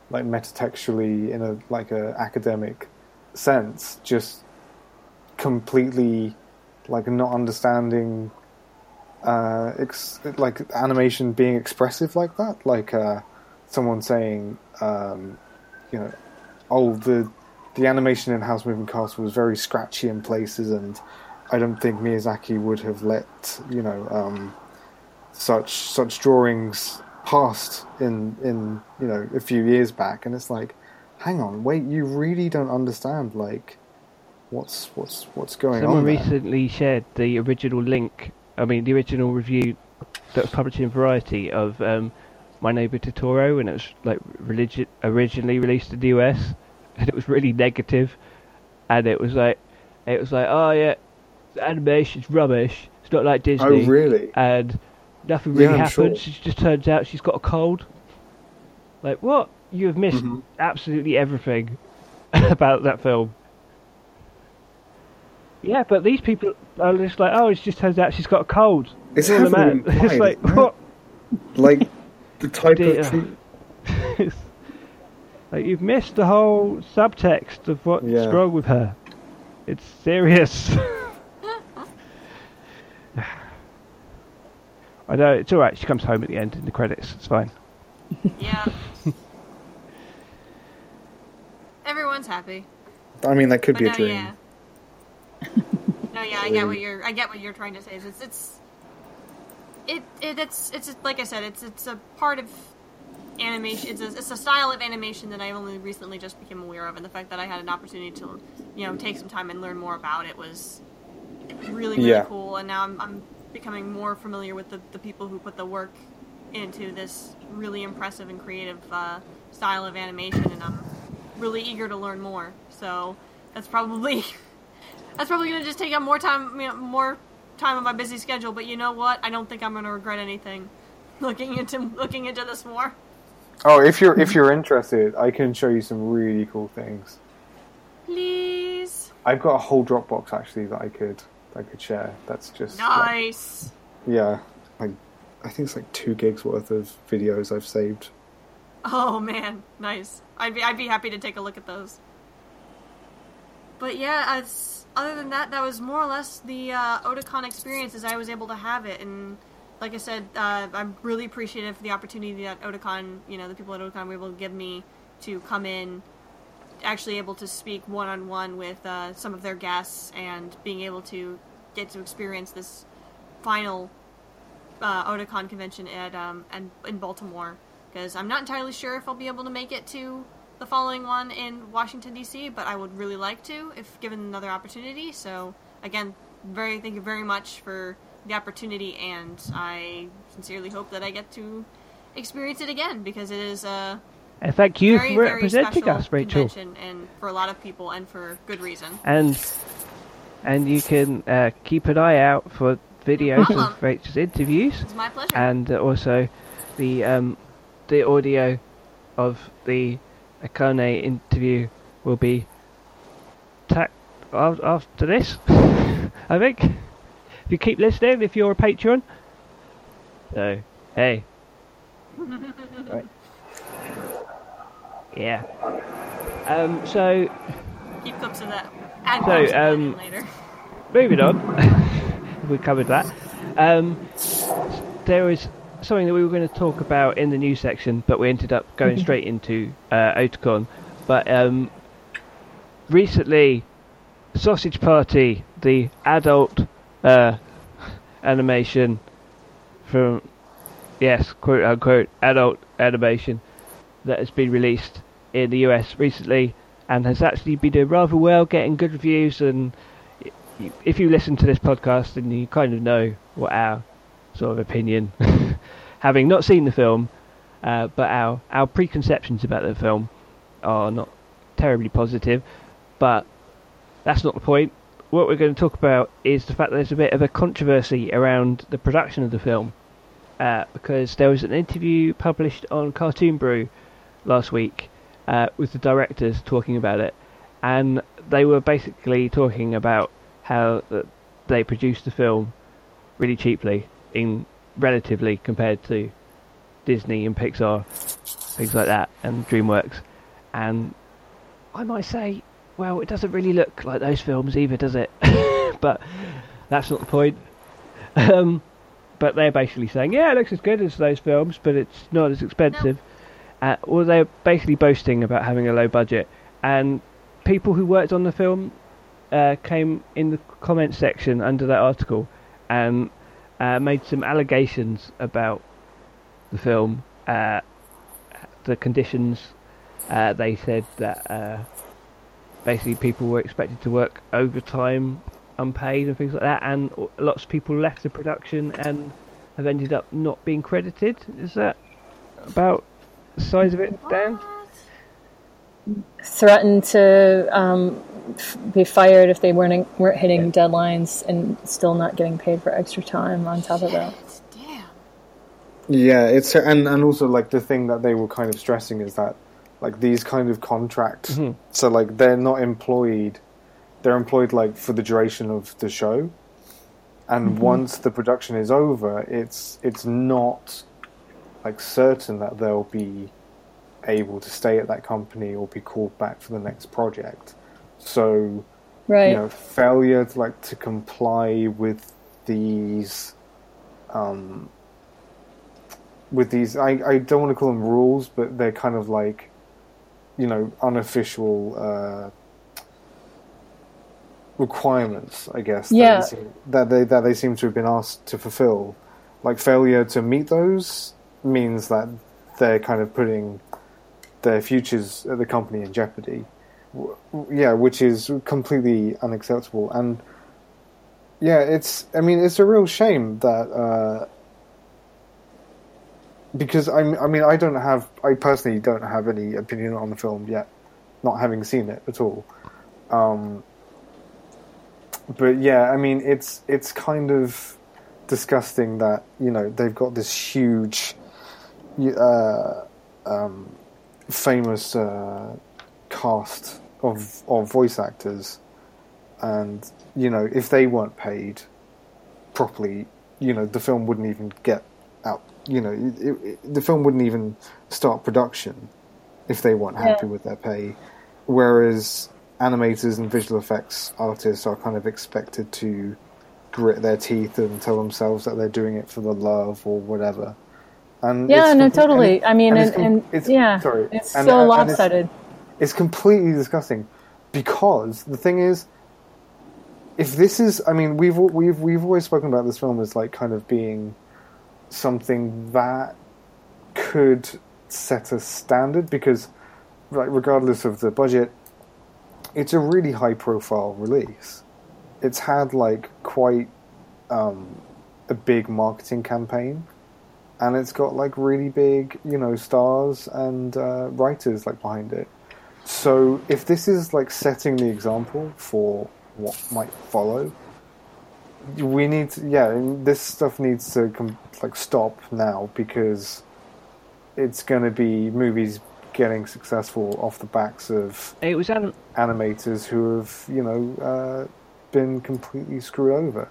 [0.10, 2.90] like metatextually in a like a academic
[3.34, 4.44] sense just
[5.38, 6.36] completely
[6.88, 8.32] like not understanding
[9.24, 12.58] uh ex- like animation being expressive like that.
[12.66, 13.22] Like uh
[13.68, 15.38] someone saying um
[15.92, 16.14] you know
[16.70, 17.30] oh the
[17.76, 21.00] the animation in Howl's Moving Castle was very scratchy in places, and
[21.52, 24.56] I don't think Miyazaki would have let you know um,
[25.34, 30.76] such such drawings past in in you know a few years back, and it's like,
[31.20, 33.78] hang on, wait, you really don't understand like
[34.50, 36.18] what's what's what's going Someone on.
[36.18, 38.32] Someone recently shared the original link.
[38.58, 39.76] I mean, the original review
[40.34, 42.12] that was published in Variety of um,
[42.62, 46.54] My Neighbor Totoro, and it was like religi- originally released in the US,
[46.98, 48.16] and it was really negative,
[48.90, 49.58] and it was like,
[50.06, 50.96] it was like, oh yeah,
[51.54, 52.90] the animation's rubbish.
[53.04, 53.66] It's not like Disney.
[53.68, 54.30] Oh really?
[54.36, 54.78] and
[55.28, 56.06] nothing really Yeah, I'm sure.
[56.06, 56.28] happens.
[56.28, 57.86] It just turns out she's got a cold.
[59.04, 59.50] Like what?
[59.72, 60.42] You have missed Mhm.
[60.60, 61.78] absolutely everything
[62.34, 63.34] about that film.
[65.64, 68.46] Yeah, but these people are just like, oh, it just turns out she's got a
[68.46, 68.90] cold.
[69.16, 69.84] It's all heavily.
[69.88, 70.74] It's like what?
[71.56, 71.88] Like
[72.40, 72.88] the type of
[74.20, 74.34] It's-
[75.52, 78.26] like you've missed the whole subtext of what's Yeah.
[78.26, 78.96] wrong with her.
[79.68, 80.76] It's serious.
[85.12, 85.78] I know it's all right.
[85.78, 87.14] She comes home at the end in the credits.
[87.16, 87.52] It's fine.
[88.40, 88.66] Yeah.
[91.86, 92.66] Everyone's happy.
[93.26, 94.10] I mean, that could But be no, a dream.
[94.10, 94.32] yeah.
[96.14, 97.04] no, yeah, I get what you're.
[97.04, 97.92] I get what you're trying to say.
[97.96, 98.60] It's it's
[99.88, 101.44] it, it it's it's like I said.
[101.44, 102.50] It's it's a part of
[103.40, 103.90] animation.
[103.90, 106.96] It's a, it's a style of animation that I only recently just became aware of,
[106.96, 108.40] and the fact that I had an opportunity to
[108.76, 110.82] you know take some time and learn more about it was
[111.70, 112.26] really really Yeah.
[112.26, 112.56] cool.
[112.58, 113.24] And now I'm I'm
[113.54, 115.92] becoming more familiar with the the people who put the work
[116.54, 119.20] into this really impressive and creative uh,
[119.52, 120.84] style of animation, and I'm
[121.38, 122.54] really eager to learn more.
[122.70, 123.16] So
[123.54, 124.24] that's probably
[125.18, 127.18] that's probably gonna just take up more time, you know, more
[127.58, 128.52] time on my busy schedule.
[128.52, 129.20] But you know what?
[129.24, 130.70] I don't think I'm gonna regret anything
[131.20, 132.94] looking into looking into this more.
[133.64, 137.20] Oh, if you're if you're interested, I can show you some really cool things.
[138.06, 141.22] Please, I've got a whole Dropbox actually that I could
[141.56, 142.14] I could share.
[142.28, 143.72] That's just like- nice.
[144.08, 144.40] yeah,
[144.80, 144.92] like
[145.44, 148.10] I think it's like two gigs worth of videos I've saved.
[148.86, 150.22] Oh man, nice.
[150.38, 152.00] I'd be I'd be happy to take a look at those.
[153.80, 157.96] But yeah, it's, other than that, that was more or less the uh, Otakon experience
[157.96, 159.02] as I was able to have it.
[159.02, 159.40] And
[159.80, 163.56] like I said, uh, I'm really appreciative for the opportunity that Otakon, you know, the
[163.56, 164.84] people at Otakon were able to give me
[165.22, 166.04] to come in,
[166.84, 170.82] actually able to speak one on one with uh, some of their guests, and being
[170.82, 171.40] able to
[171.76, 172.86] get to experience this
[173.42, 173.90] final
[174.82, 177.58] uh, Otakon convention at um, and in Baltimore
[177.92, 180.24] because I'm not entirely sure if I'll be able to make it to
[180.60, 184.50] the following one in Washington D.C., but I would really like to if given another
[184.50, 185.12] opportunity.
[185.12, 185.54] So
[185.84, 191.12] again, very thank you very much for the opportunity, and I sincerely hope that I
[191.12, 191.66] get to
[192.16, 194.00] experience it again because it is a
[194.42, 196.50] And thank you very for representing us, Rachael.
[196.58, 199.00] and for a lot of people, and for good reason.
[199.04, 199.40] And
[200.44, 203.74] and you can uh, keep an eye out for videos problem.
[203.74, 205.36] of Rachael's interviews, It's my pleasure.
[205.36, 206.28] and uh, also
[206.78, 207.38] the um,
[207.88, 208.60] the audio
[209.18, 210.00] of the
[210.44, 211.68] Akane interview
[212.04, 212.48] will be
[213.68, 213.94] tacked
[214.34, 215.38] after this.
[215.48, 216.64] I think.
[216.64, 219.04] If you keep listening, if you're a patron.
[220.34, 220.62] So
[220.96, 221.24] hey.
[222.18, 223.06] right.
[225.16, 225.44] Yeah.
[226.48, 226.86] Um.
[226.86, 227.30] So
[228.04, 228.72] Keep clips of that.
[229.04, 230.28] Add So, clips of that in um, later.
[230.94, 233.12] moving on, we covered that.
[233.58, 234.08] Um,
[235.06, 235.48] there was
[235.82, 238.54] something that we were going to talk about in the news section, but we ended
[238.54, 240.68] up going straight into uh, Otakon.
[241.08, 241.70] But um,
[242.90, 243.64] recently,
[244.36, 246.66] Sausage Party, the adult
[247.04, 247.38] uh,
[248.24, 249.00] animation
[249.86, 250.22] from
[251.00, 253.42] yes, quote unquote adult animation
[254.06, 255.02] that has been released
[255.34, 256.54] in the US recently
[256.90, 259.42] and has actually been doing rather well, getting good reviews.
[259.42, 259.72] And
[260.84, 263.84] if you listen to this podcast, then you kind of know what our
[264.34, 265.12] sort of opinion,
[266.00, 267.10] having not seen the film,
[267.64, 270.10] uh, but our our preconceptions about the film
[270.64, 271.10] are not
[271.58, 272.44] terribly positive.
[273.00, 273.26] But
[274.04, 274.72] that's not the point.
[275.12, 277.28] What we're going to talk about is the fact that there's a bit of a
[277.28, 279.74] controversy around the production of the film.
[280.40, 283.70] Uh, because there was an interview published on Cartoon Brew
[284.26, 284.90] last week
[285.28, 287.14] uh, with the directors talking about it,
[287.62, 290.12] and they were basically talking about
[290.44, 290.84] how
[291.48, 292.54] they produced the film
[293.18, 294.46] really cheaply, in
[294.78, 296.12] relatively compared to
[296.86, 297.86] Disney and Pixar,
[298.56, 300.02] things like that, and DreamWorks,
[300.54, 300.94] and
[301.74, 302.44] I might say,
[302.78, 305.12] well, it doesn't really look like those films either, does it?
[305.82, 306.02] but
[306.70, 307.38] that's not the point.
[308.14, 308.62] Um,
[309.20, 312.32] but they're basically saying, yeah, it looks as good as those films, but it's not
[312.32, 312.98] as expensive.
[313.62, 316.28] Uh, well, they're basically boasting about having a low budget,
[316.64, 317.02] and
[317.44, 318.72] people who worked on the film
[319.32, 322.28] uh, came in the comment section under that article
[322.70, 323.10] and
[323.60, 325.62] uh, made some allegations about
[326.52, 327.62] the film, uh,
[328.64, 329.40] the conditions.
[330.10, 331.64] Uh, they said that uh,
[332.66, 335.22] basically people were expected to work overtime,
[335.58, 339.12] unpaid, and things like that, and lots of people left the production and
[339.58, 341.18] have ended up not being credited.
[341.38, 341.78] Is that
[342.48, 342.84] about
[343.38, 344.40] size of it, Dan?
[346.24, 348.04] Threatened to um,
[348.38, 352.72] f- be fired if they weren't weren't hitting deadlines and still not getting paid for
[352.72, 354.14] extra time on top of that.
[354.54, 354.84] Damn.
[355.90, 359.16] Yeah, it's and and also like the thing that they were kind of stressing is
[359.16, 359.36] that
[359.82, 361.56] like these kind of contracts, Mhm.
[361.72, 363.40] so like they're not employed,
[364.04, 366.30] they're employed like for the duration of the show,
[367.28, 370.84] and once the production is over, it's it's not
[371.66, 373.34] like certain that they'll be
[374.08, 377.56] able to stay at that company or be called back for the next project.
[378.00, 378.66] So
[379.08, 379.26] Right.
[379.26, 382.14] you know failure to like to comply with
[382.46, 383.36] these
[384.14, 384.72] um
[386.32, 389.54] with these I, I don't want to call them rules but they're kind of like
[390.38, 392.32] you know unofficial uh
[394.60, 396.16] requirements i guess that, Yeah.
[396.16, 399.00] they seem, that they that they seem to have been asked to fulfill
[399.44, 402.08] like failure to meet those means that
[402.60, 403.60] they're kind of putting
[404.42, 406.46] their futures at the company in jeopardy
[407.50, 409.92] yeah, which is completely unacceptable.
[409.92, 410.20] And
[411.40, 414.26] yeah, it's I mean it's a real shame that uh,
[416.56, 420.16] because I I mean I don't have I personally don't have any opinion on the
[420.16, 420.68] film yet,
[421.24, 422.46] not having seen it at all.
[423.10, 423.64] Um,
[425.38, 427.78] but yeah, I mean it's it's kind of
[428.28, 431.16] disgusting that you know they've got this huge,
[432.00, 432.86] uh,
[433.26, 433.76] um,
[434.30, 434.96] famous.
[434.96, 435.56] Uh,
[436.12, 438.60] cast of of voice actors,
[439.42, 441.62] and you know if they weren't paid
[442.54, 443.08] properly,
[443.40, 444.84] you know the film wouldn't even get
[445.26, 445.42] out.
[445.68, 447.56] You know it, it, the film wouldn't even
[447.90, 448.90] start production
[449.48, 450.96] if they weren't happy with their pay.
[451.48, 452.30] Whereas
[452.60, 456.16] animators and visual effects artists are kind of expected to
[456.72, 460.56] grit their teeth and tell themselves that they're doing it for the love or whatever.
[461.24, 462.38] And Yeah, no, totally.
[462.38, 464.08] and- I mean, and and, it's com- and, it's- yeah, sorry.
[464.12, 465.30] it's And- so and- and it's- lopsided.
[465.80, 467.08] it's completely disgusting
[467.52, 468.86] because the thing is
[470.18, 473.32] if this is i mean we've we've we've always spoken about this film as like
[473.32, 474.14] kind of being
[474.90, 476.16] something that
[476.96, 477.48] could
[477.88, 479.48] set a standard because
[480.12, 481.52] like regardless of the budget
[482.56, 484.64] it's a really high profile release
[485.22, 486.68] it's had like quite
[487.30, 487.66] um,
[488.30, 489.86] a big marketing campaign
[490.62, 495.28] and it's got like really big, you know, stars and uh, writers like behind it.
[495.84, 500.52] So if this is like setting the example for what might follow,
[501.78, 506.44] we need to, yeah, this stuff needs to com- like stop now because
[507.36, 508.80] it's going to be movies
[509.14, 514.48] getting successful off the backs of It was anim- animators who have, you know, uh,
[514.92, 516.48] been completely screwed over.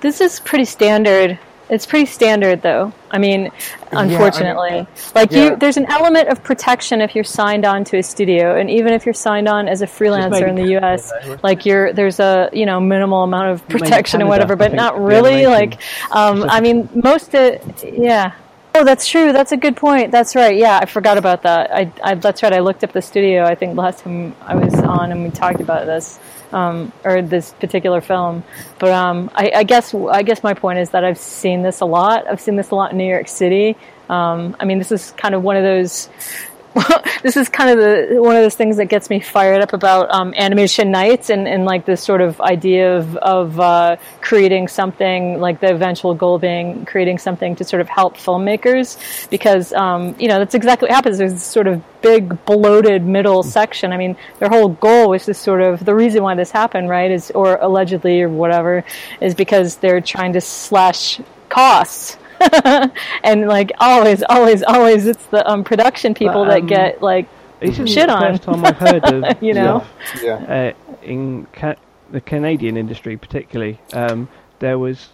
[0.00, 1.38] This is pretty standard.
[1.68, 2.92] It's pretty standard, though.
[3.10, 3.50] I mean,
[3.92, 5.50] unfortunately, like yeah.
[5.50, 8.92] you, there's an element of protection if you're signed on to a studio, and even
[8.92, 12.66] if you're signed on as a freelancer in the U.S., like you're there's a you
[12.66, 15.46] know minimal amount of protection and whatever, but not really.
[15.46, 18.32] Like, um, I mean, most of yeah.
[18.74, 19.32] Oh, that's true.
[19.32, 20.10] That's a good point.
[20.10, 20.56] That's right.
[20.56, 21.70] Yeah, I forgot about that.
[21.70, 22.52] I, I that's right.
[22.52, 23.44] I looked up the studio.
[23.44, 26.18] I think last time I was on and we talked about this,
[26.52, 28.44] um, or this particular film.
[28.78, 31.86] But um, I, I guess I guess my point is that I've seen this a
[31.86, 32.26] lot.
[32.26, 33.76] I've seen this a lot in New York City.
[34.08, 36.08] Um, I mean, this is kind of one of those.
[37.22, 40.10] this is kind of the one of those things that gets me fired up about
[40.10, 45.38] um, animation nights and, and like this sort of idea of of uh, creating something
[45.40, 50.28] like the eventual goal being creating something to sort of help filmmakers because um, you
[50.28, 51.18] know that's exactly what happens.
[51.18, 53.92] There's this sort of big bloated middle section.
[53.92, 57.10] I mean, their whole goal was to sort of the reason why this happened, right?
[57.10, 58.84] Is or allegedly or whatever
[59.20, 62.16] is because they're trying to slash costs.
[63.24, 67.28] and like always, always, always, it's the um, production people But, um, that get like
[67.60, 68.20] This isn't Shit the on.
[68.32, 69.86] first time I've heard of You know?
[70.22, 70.72] Yeah.
[70.72, 71.76] uh, in ca-
[72.10, 73.80] the Canadian industry, particularly.
[73.92, 74.28] Um,
[74.58, 75.08] there was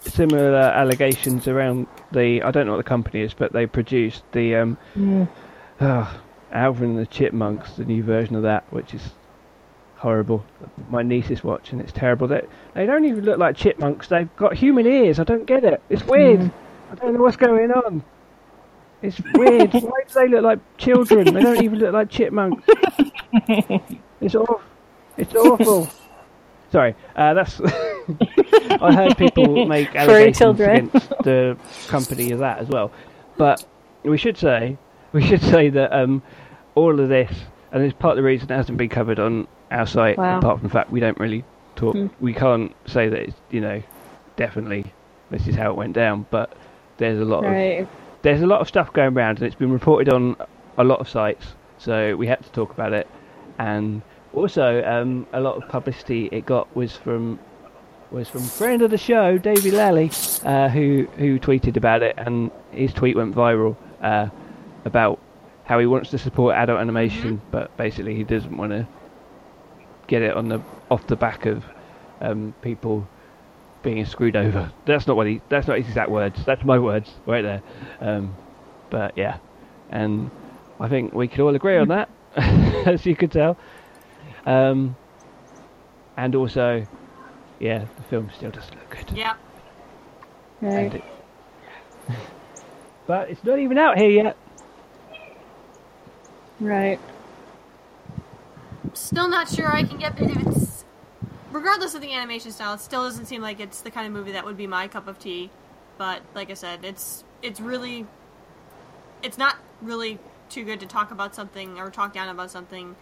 [0.00, 2.42] similar allegations around the.
[2.42, 5.28] I don't know what the company is, but they produced the um,
[5.80, 6.20] ah,
[6.52, 9.02] Alvin and the Chipmunks, the new version of that, which is
[9.98, 10.44] horrible.
[10.88, 11.80] My niece is watching.
[11.80, 12.28] It's terrible.
[12.28, 12.42] They
[12.74, 14.08] they don't even look like chipmunks.
[14.08, 15.18] They've got human ears.
[15.18, 15.82] I don't get it.
[15.90, 16.50] It's weird.
[16.90, 18.02] I don't know what's going on.
[19.02, 19.72] It's weird.
[19.74, 21.34] Why do they look like children?
[21.34, 22.64] They don't even look like chipmunks.
[24.20, 24.60] It's awful.
[25.16, 25.88] It's awful.
[26.72, 27.60] Sorry, uh, that's.
[28.80, 30.88] I heard people make allegations children.
[30.88, 32.90] against the company of that as well,
[33.36, 33.64] but
[34.02, 34.76] we should say
[35.12, 36.22] we should say that um,
[36.74, 37.32] all of this,
[37.72, 40.18] and it's part of the reason it hasn't been covered on our site.
[40.18, 40.38] Wow.
[40.38, 41.44] Apart from the fact we don't really
[41.76, 43.82] talk, we can't say that it's you know
[44.36, 44.92] definitely
[45.30, 46.52] this is how it went down, but
[46.96, 47.88] there's a lot of
[48.22, 50.36] there's a lot of stuff going around, and it's been reported on
[50.76, 51.46] a lot of sites,
[51.78, 53.06] so we had to talk about it.
[53.58, 54.02] And
[54.32, 57.38] also, um, a lot of publicity it got was from
[58.10, 60.10] was from friend of the show, Davey Lally,
[60.44, 64.28] uh, who who tweeted about it, and his tweet went viral uh,
[64.84, 65.20] about
[65.64, 68.88] how he wants to support adult animation, but basically he doesn't want to
[70.08, 71.64] get it on the off the back of
[72.20, 73.06] um, people
[73.82, 74.72] being screwed over.
[74.86, 75.40] That's not what he.
[75.48, 76.44] That's not his exact words.
[76.44, 77.62] That's my words right there.
[78.00, 78.34] Um,
[78.90, 79.38] but yeah,
[79.90, 80.30] and
[80.80, 83.56] I think we could all agree on that, as you could tell.
[84.46, 84.96] Um,
[86.16, 86.86] and also,
[87.60, 89.16] yeah, the film still doesn't look good.
[89.16, 89.36] Yeah.
[90.60, 90.94] Right.
[90.94, 91.04] it-
[93.06, 94.36] but it's not even out here yet.
[96.60, 96.98] Right.
[98.94, 100.84] Still not sure I can get if it's.
[101.50, 104.32] Regardless of the animation style, it still doesn't seem like it's the kind of movie
[104.32, 105.50] that would be my cup of tea.
[105.96, 108.06] But like I said, it's it's really,
[109.22, 110.18] it's not really
[110.48, 112.96] too good to talk about something or talk down about something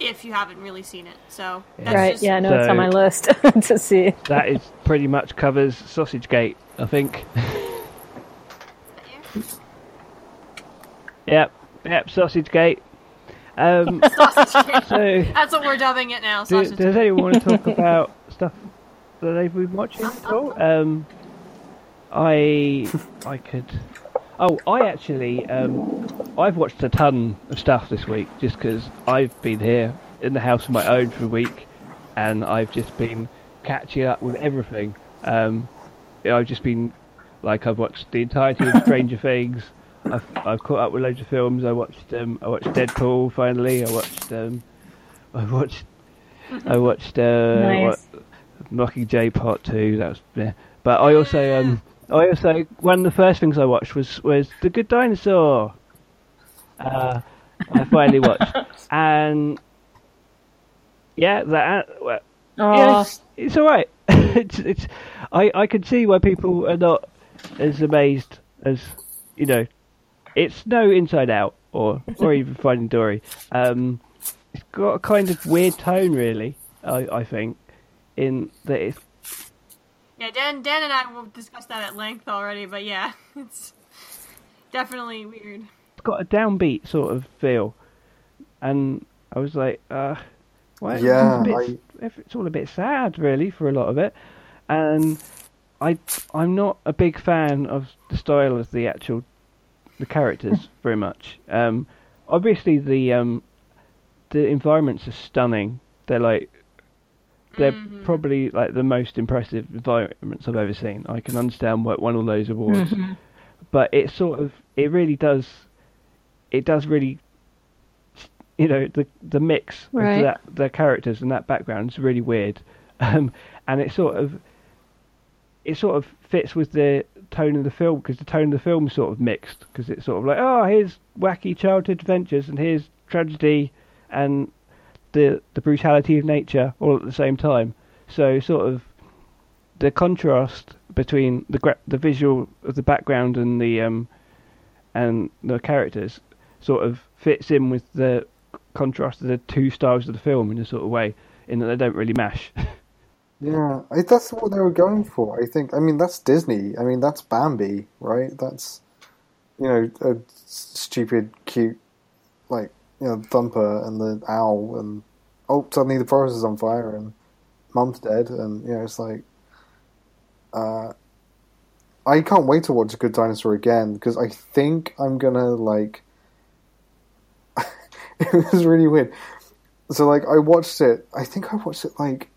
[0.00, 1.16] if you haven't really seen it.
[1.28, 2.12] So that's right.
[2.12, 2.40] just, Yeah.
[2.40, 3.24] No, it's on my list
[3.62, 4.14] to see.
[4.28, 7.24] That is pretty much covers Sausage Gate, I think.
[11.26, 11.52] yep,
[11.84, 12.82] yep, Sausage Gate.
[13.58, 14.00] Um,
[14.86, 15.22] so.
[15.34, 16.44] That's what we're dubbing it now.
[16.44, 18.52] Do, does anyone want to talk about stuff
[19.20, 20.62] that they've been watching at all?
[20.62, 21.04] Um,
[22.12, 22.88] I
[23.26, 23.64] I could.
[24.38, 26.06] Oh, I actually um,
[26.38, 29.92] I've watched a ton of stuff this week just because I've been here
[30.22, 31.66] in the house on my own for a week,
[32.14, 33.28] and I've just been
[33.64, 34.94] catching up with everything.
[35.24, 35.68] Um,
[36.24, 36.92] I've just been
[37.42, 39.64] like I've watched the entirety of Stranger Things.
[40.04, 41.64] I've I've caught up with loads of films.
[41.64, 43.84] I watched um, I watched Deadpool finally.
[43.84, 44.62] I watched um,
[45.34, 45.84] I watched
[46.66, 48.06] I watched uh, Nice.
[48.12, 48.24] what,
[48.72, 49.96] Mockingjay Part Two.
[49.98, 50.52] That was yeah.
[50.82, 54.48] But I also um I also one of the first things I watched was was
[54.62, 55.74] The Good Dinosaur.
[56.80, 57.20] Uh,
[57.72, 58.56] I finally watched
[58.90, 59.60] and
[61.16, 62.20] yeah that well,
[62.60, 63.88] Oh, yeah, it's, it's all right.
[64.08, 64.86] it's it's
[65.32, 67.08] I I can see why people are not
[67.58, 68.80] as amazed as
[69.36, 69.66] you know.
[70.34, 73.22] It's no Inside Out or or even Finding Dory.
[73.52, 74.00] Um,
[74.54, 76.56] it's got a kind of weird tone, really.
[76.84, 77.56] I I think
[78.16, 78.98] in that it's
[80.18, 83.72] Yeah, Dan, Dan and I will discuss that at length already, but yeah, it's
[84.72, 85.62] definitely weird.
[85.92, 87.74] It's got a downbeat sort of feel,
[88.60, 90.16] and I was like, uh,
[90.80, 90.98] why?
[90.98, 94.14] Yeah, it's, a bit, it's all a bit sad, really, for a lot of it,
[94.68, 95.22] and
[95.80, 95.98] I
[96.34, 99.24] I'm not a big fan of the style of the actual
[99.98, 101.38] the characters very much.
[101.48, 101.86] Um,
[102.28, 103.42] obviously the um
[104.30, 105.80] the environments are stunning.
[106.06, 106.50] They're like
[107.56, 107.74] they're
[108.04, 111.04] probably like the most impressive environments I've ever seen.
[111.08, 112.92] I can understand what won all those awards,
[113.70, 115.48] but it sort of it really does
[116.50, 117.18] it does really
[118.58, 120.16] you know the the mix Right.
[120.18, 122.60] of that the characters and that background is really weird,
[123.00, 123.32] um,
[123.66, 124.32] and it sort of
[125.64, 128.58] it sort of fits with the tone of the film because the tone of the
[128.58, 132.58] film sort of mixed because it's sort of like oh here's wacky childhood adventures and
[132.58, 133.70] here's tragedy
[134.10, 134.50] and
[135.12, 137.74] the the brutality of nature all at the same time.
[138.08, 138.82] So sort of
[139.78, 144.08] the contrast between the gra- the visual of the background and the um
[144.94, 146.20] and the characters
[146.60, 148.26] sort of fits in with the
[148.74, 151.14] contrast of the two styles of the film in a sort of way
[151.46, 152.52] in that they don't really mash.
[153.40, 155.40] Yeah, I, that's what they were going for.
[155.42, 155.72] I think.
[155.72, 156.76] I mean, that's Disney.
[156.76, 158.36] I mean, that's Bambi, right?
[158.36, 158.80] That's
[159.58, 160.16] you know a
[160.46, 161.78] stupid, cute,
[162.50, 162.70] like
[163.00, 165.02] you know Thumper and the owl, and
[165.48, 167.12] oh, suddenly the forest is on fire and
[167.74, 169.24] Mum's dead, and you know it's like.
[170.52, 170.92] Uh,
[172.06, 176.02] I can't wait to watch A Good Dinosaur again because I think I'm gonna like.
[178.20, 179.12] it was really weird.
[179.90, 181.06] So like I watched it.
[181.14, 182.28] I think I watched it like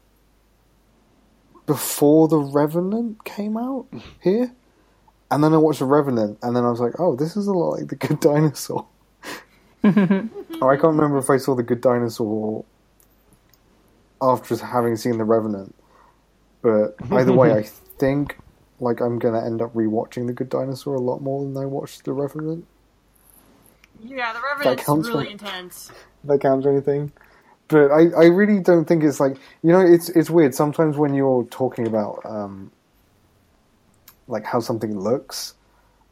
[1.66, 3.88] before the Revenant came out
[4.22, 4.54] here,
[5.30, 7.54] and then I watched the Revenant, and then I was like, oh, this is a
[7.54, 8.88] lot like the Good Dinosaur.
[9.84, 9.92] or
[10.62, 12.66] oh, I can't remember if I saw the Good Dinosaur
[14.22, 15.76] after having seen the Revenant,
[16.62, 17.64] but either way, I
[18.00, 18.38] think
[18.80, 22.06] like I'm gonna end up rewatching the Good Dinosaur a lot more than I watched
[22.06, 22.66] the Revenant.
[24.04, 25.92] Yeah, the Revenant's counts really for- intense.
[26.26, 27.12] that counts or anything.
[27.72, 31.14] But I, I really don't think it's like you know it's it's weird sometimes when
[31.14, 32.72] you're talking about um,
[34.28, 35.56] like how something looks,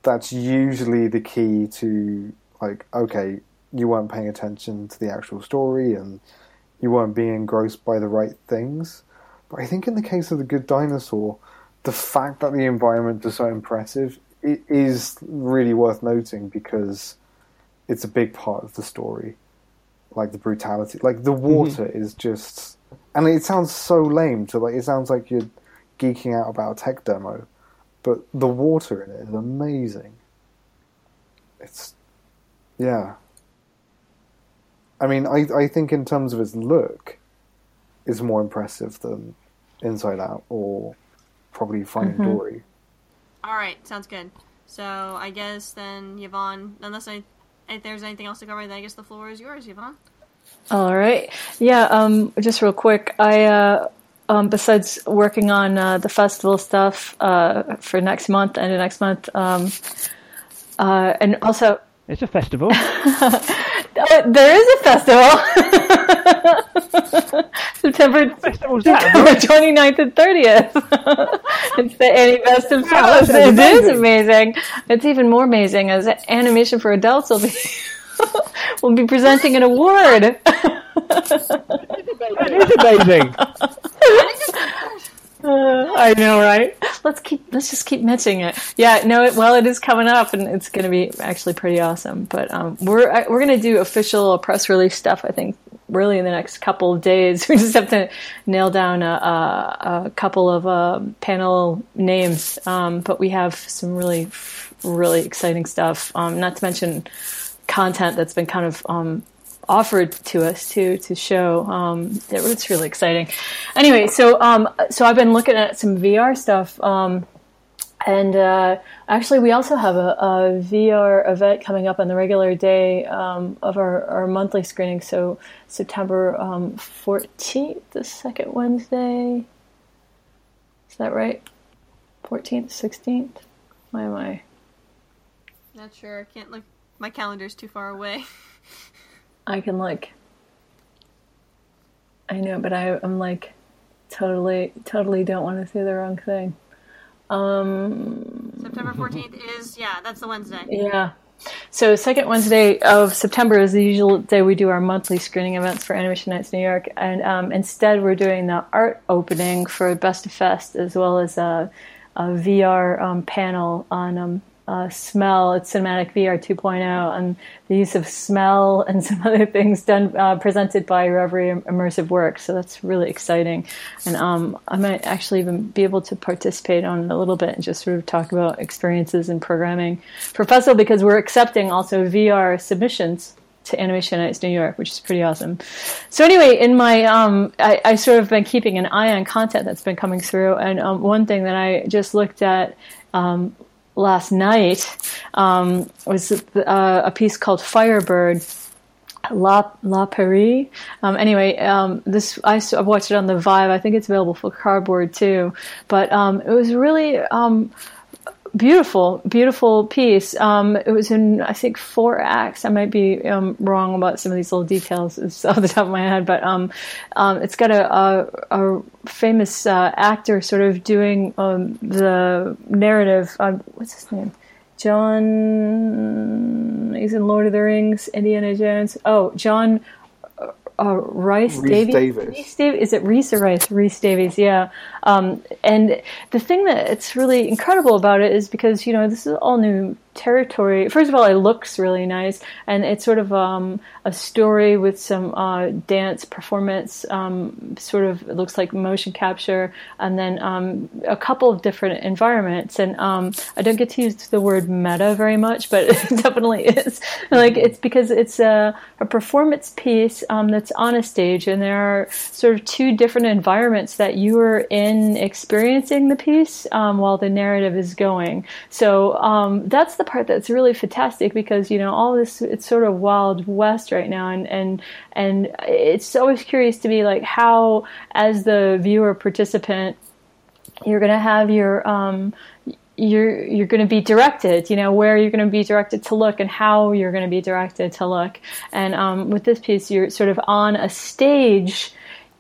[0.02, 3.42] that's usually the key to like okay
[3.74, 6.20] you weren't paying attention to the actual story and
[6.82, 9.04] you weren't being engrossed by the right things.
[9.50, 11.38] But I think in the case of the Good Dinosaur,
[11.84, 17.16] the fact that the environment is so impressive it is really worth noting because
[17.88, 19.36] it's a big part of the story
[20.16, 22.02] like the brutality like the water mm-hmm.
[22.02, 22.78] is just
[23.16, 25.50] and it sounds so lame to like it sounds like you're
[26.00, 27.46] geeking out about a tech demo
[28.04, 30.14] but the water in it is amazing.
[31.60, 31.94] It's
[32.78, 33.16] yeah.
[35.02, 37.18] I mean i i think in terms of its look
[38.06, 39.36] it's more impressive than
[39.82, 40.96] inside out or
[41.54, 42.38] probably finding mm-hmm.
[42.38, 42.64] dory.
[43.44, 44.32] All right, sounds good.
[44.66, 47.24] So I guess then Yvonne, unless I,
[47.70, 49.96] if there's anything else to cover, then I guess the floor is yours, Yvonne.
[50.72, 51.30] All right.
[51.60, 53.88] Yeah, um, just real quick, I, uh,
[54.30, 59.02] um, besides working on uh, the festival stuff uh, for next month and the next
[59.02, 59.72] month, um,
[60.78, 62.72] uh, and also It's a festival.
[63.98, 65.30] uh, there is a festival.
[67.76, 70.72] September Festival's that, September 29th and 30th.
[71.78, 73.40] it's the Annie Best of that It sounds is
[73.90, 73.98] amazing.
[73.98, 74.56] amazing.
[74.90, 77.52] It's even more amazing as animation for adults will be
[78.82, 80.38] will be presenting an award.
[81.10, 82.72] That is
[83.08, 83.36] amazing.
[85.44, 86.76] Uh, I know, right?
[87.04, 87.54] Let's keep.
[87.54, 88.58] Let's just keep mentioning it.
[88.76, 89.24] Yeah, no.
[89.24, 92.26] It, well, it is coming up, and it's going to be actually pretty awesome.
[92.26, 95.24] But um, we're I- we're going to do official press release stuff.
[95.24, 95.56] I think
[95.88, 97.46] really in the next couple of days.
[97.50, 98.10] We just have to
[98.46, 102.60] nail down a, a, a couple of uh, panel names.
[102.68, 104.28] Um, but we have some really
[104.84, 106.12] really exciting stuff.
[106.16, 107.08] Um, not to mention
[107.68, 109.24] content that's been kind of um,
[109.70, 111.66] offered to us to to show.
[111.68, 113.30] Um, it- it's really exciting.
[113.76, 117.26] Anyway, so um, so I've been looking at some VR stuff, um,
[118.06, 122.56] and uh, actually we also have a, a VR event coming up on the regular
[122.56, 125.02] day um, of our, our monthly screening.
[125.02, 125.38] So
[125.68, 126.36] September
[126.78, 129.46] fourteenth, the second Wednesday.
[130.90, 131.42] Is that right?
[132.24, 133.40] Fourteenth, sixteenth.
[133.92, 134.42] Why am I?
[135.76, 136.22] Not sure.
[136.22, 136.64] I can't look.
[136.98, 138.26] My calendar's too far away.
[139.50, 140.14] I can like
[142.30, 143.54] I know, but I, I'm like
[144.10, 146.56] totally totally don't want to say the wrong thing.
[147.30, 150.66] Um September 14th is, yeah, that's the Wednesday.
[150.70, 151.12] yeah.
[151.72, 155.84] So second Wednesday of September is the usual day we do our monthly screening events
[155.86, 160.26] for Animation Nights New York, and um, instead we're doing the art opening for Best
[160.26, 161.72] of Fest as well as a,
[162.18, 165.54] a VR um, panel on um, uh, smell.
[165.54, 167.36] It's cinematic VR 2.0 and
[167.68, 172.44] the use of smell and some other things done uh, presented by Reverie Immersive Works.
[172.44, 173.66] So that's really exciting,
[174.06, 177.56] and um, I might actually even be able to participate on it a little bit
[177.56, 182.06] and just sort of talk about experiences and programming for festival because we're accepting also
[182.06, 183.36] VR submissions
[183.66, 185.60] to Animation Nights New York, which is pretty awesome.
[186.10, 189.66] So anyway, in my um, I, I sort of been keeping an eye on content
[189.66, 192.78] that's been coming through, and um, one thing that I just looked at
[193.16, 193.56] um,
[194.00, 194.98] last night
[195.34, 198.44] um, was uh, a piece called Firebird.
[199.32, 200.70] La La Péri.
[201.04, 203.70] Um, anyway, um, this I, I watched it on the Vive.
[203.70, 205.54] I think it's available for cardboard too.
[205.88, 207.72] But um, it was really um,
[208.56, 210.36] beautiful, beautiful piece.
[210.40, 212.66] Um, it was in I think four acts.
[212.66, 215.92] I might be um, wrong about some of these little details off the top of
[215.92, 216.72] my head, but um,
[217.16, 223.36] um, it's got a, a, a famous uh, actor sort of doing um, the narrative.
[223.40, 224.32] Um, what's his name?
[224.78, 226.16] John.
[226.96, 228.98] He's in Lord of the Rings, Indiana Jones.
[229.06, 229.82] Oh, John
[230.38, 232.16] uh, uh, Rice Davies.
[232.16, 232.82] Rhys Davies.
[232.82, 233.70] Is it Reese or Rice?
[233.70, 234.38] Reese Davies.
[234.38, 234.70] Yeah.
[235.04, 236.02] Um, and
[236.32, 239.98] the thing that's really incredible about it is because you know this is all new
[240.20, 240.90] territory.
[240.90, 245.00] First of all, it looks really nice, and it's sort of um, a story with
[245.00, 247.06] some uh, dance performance.
[247.10, 252.04] Um, sort of it looks like motion capture, and then um, a couple of different
[252.04, 252.80] environments.
[252.80, 256.66] And um, I don't get to use the word meta very much, but it definitely
[256.66, 257.00] is.
[257.32, 261.78] Like it's because it's a, a performance piece um, that's on a stage, and there
[261.78, 267.18] are sort of two different environments that you are in experiencing the piece um, while
[267.18, 268.46] the narrative is going.
[268.70, 269.16] So
[269.66, 273.48] that's the part that's really fantastic because you know all this it's sort of wild
[273.48, 274.82] west right now, and and
[275.14, 279.96] and it's always curious to me like how as the viewer participant
[280.86, 282.34] you're going to have your um,
[282.98, 284.70] you're you're going to be directed.
[284.70, 287.30] You know where you're going to be directed to look and how you're going to
[287.30, 288.40] be directed to look.
[288.72, 291.94] And um, with this piece, you're sort of on a stage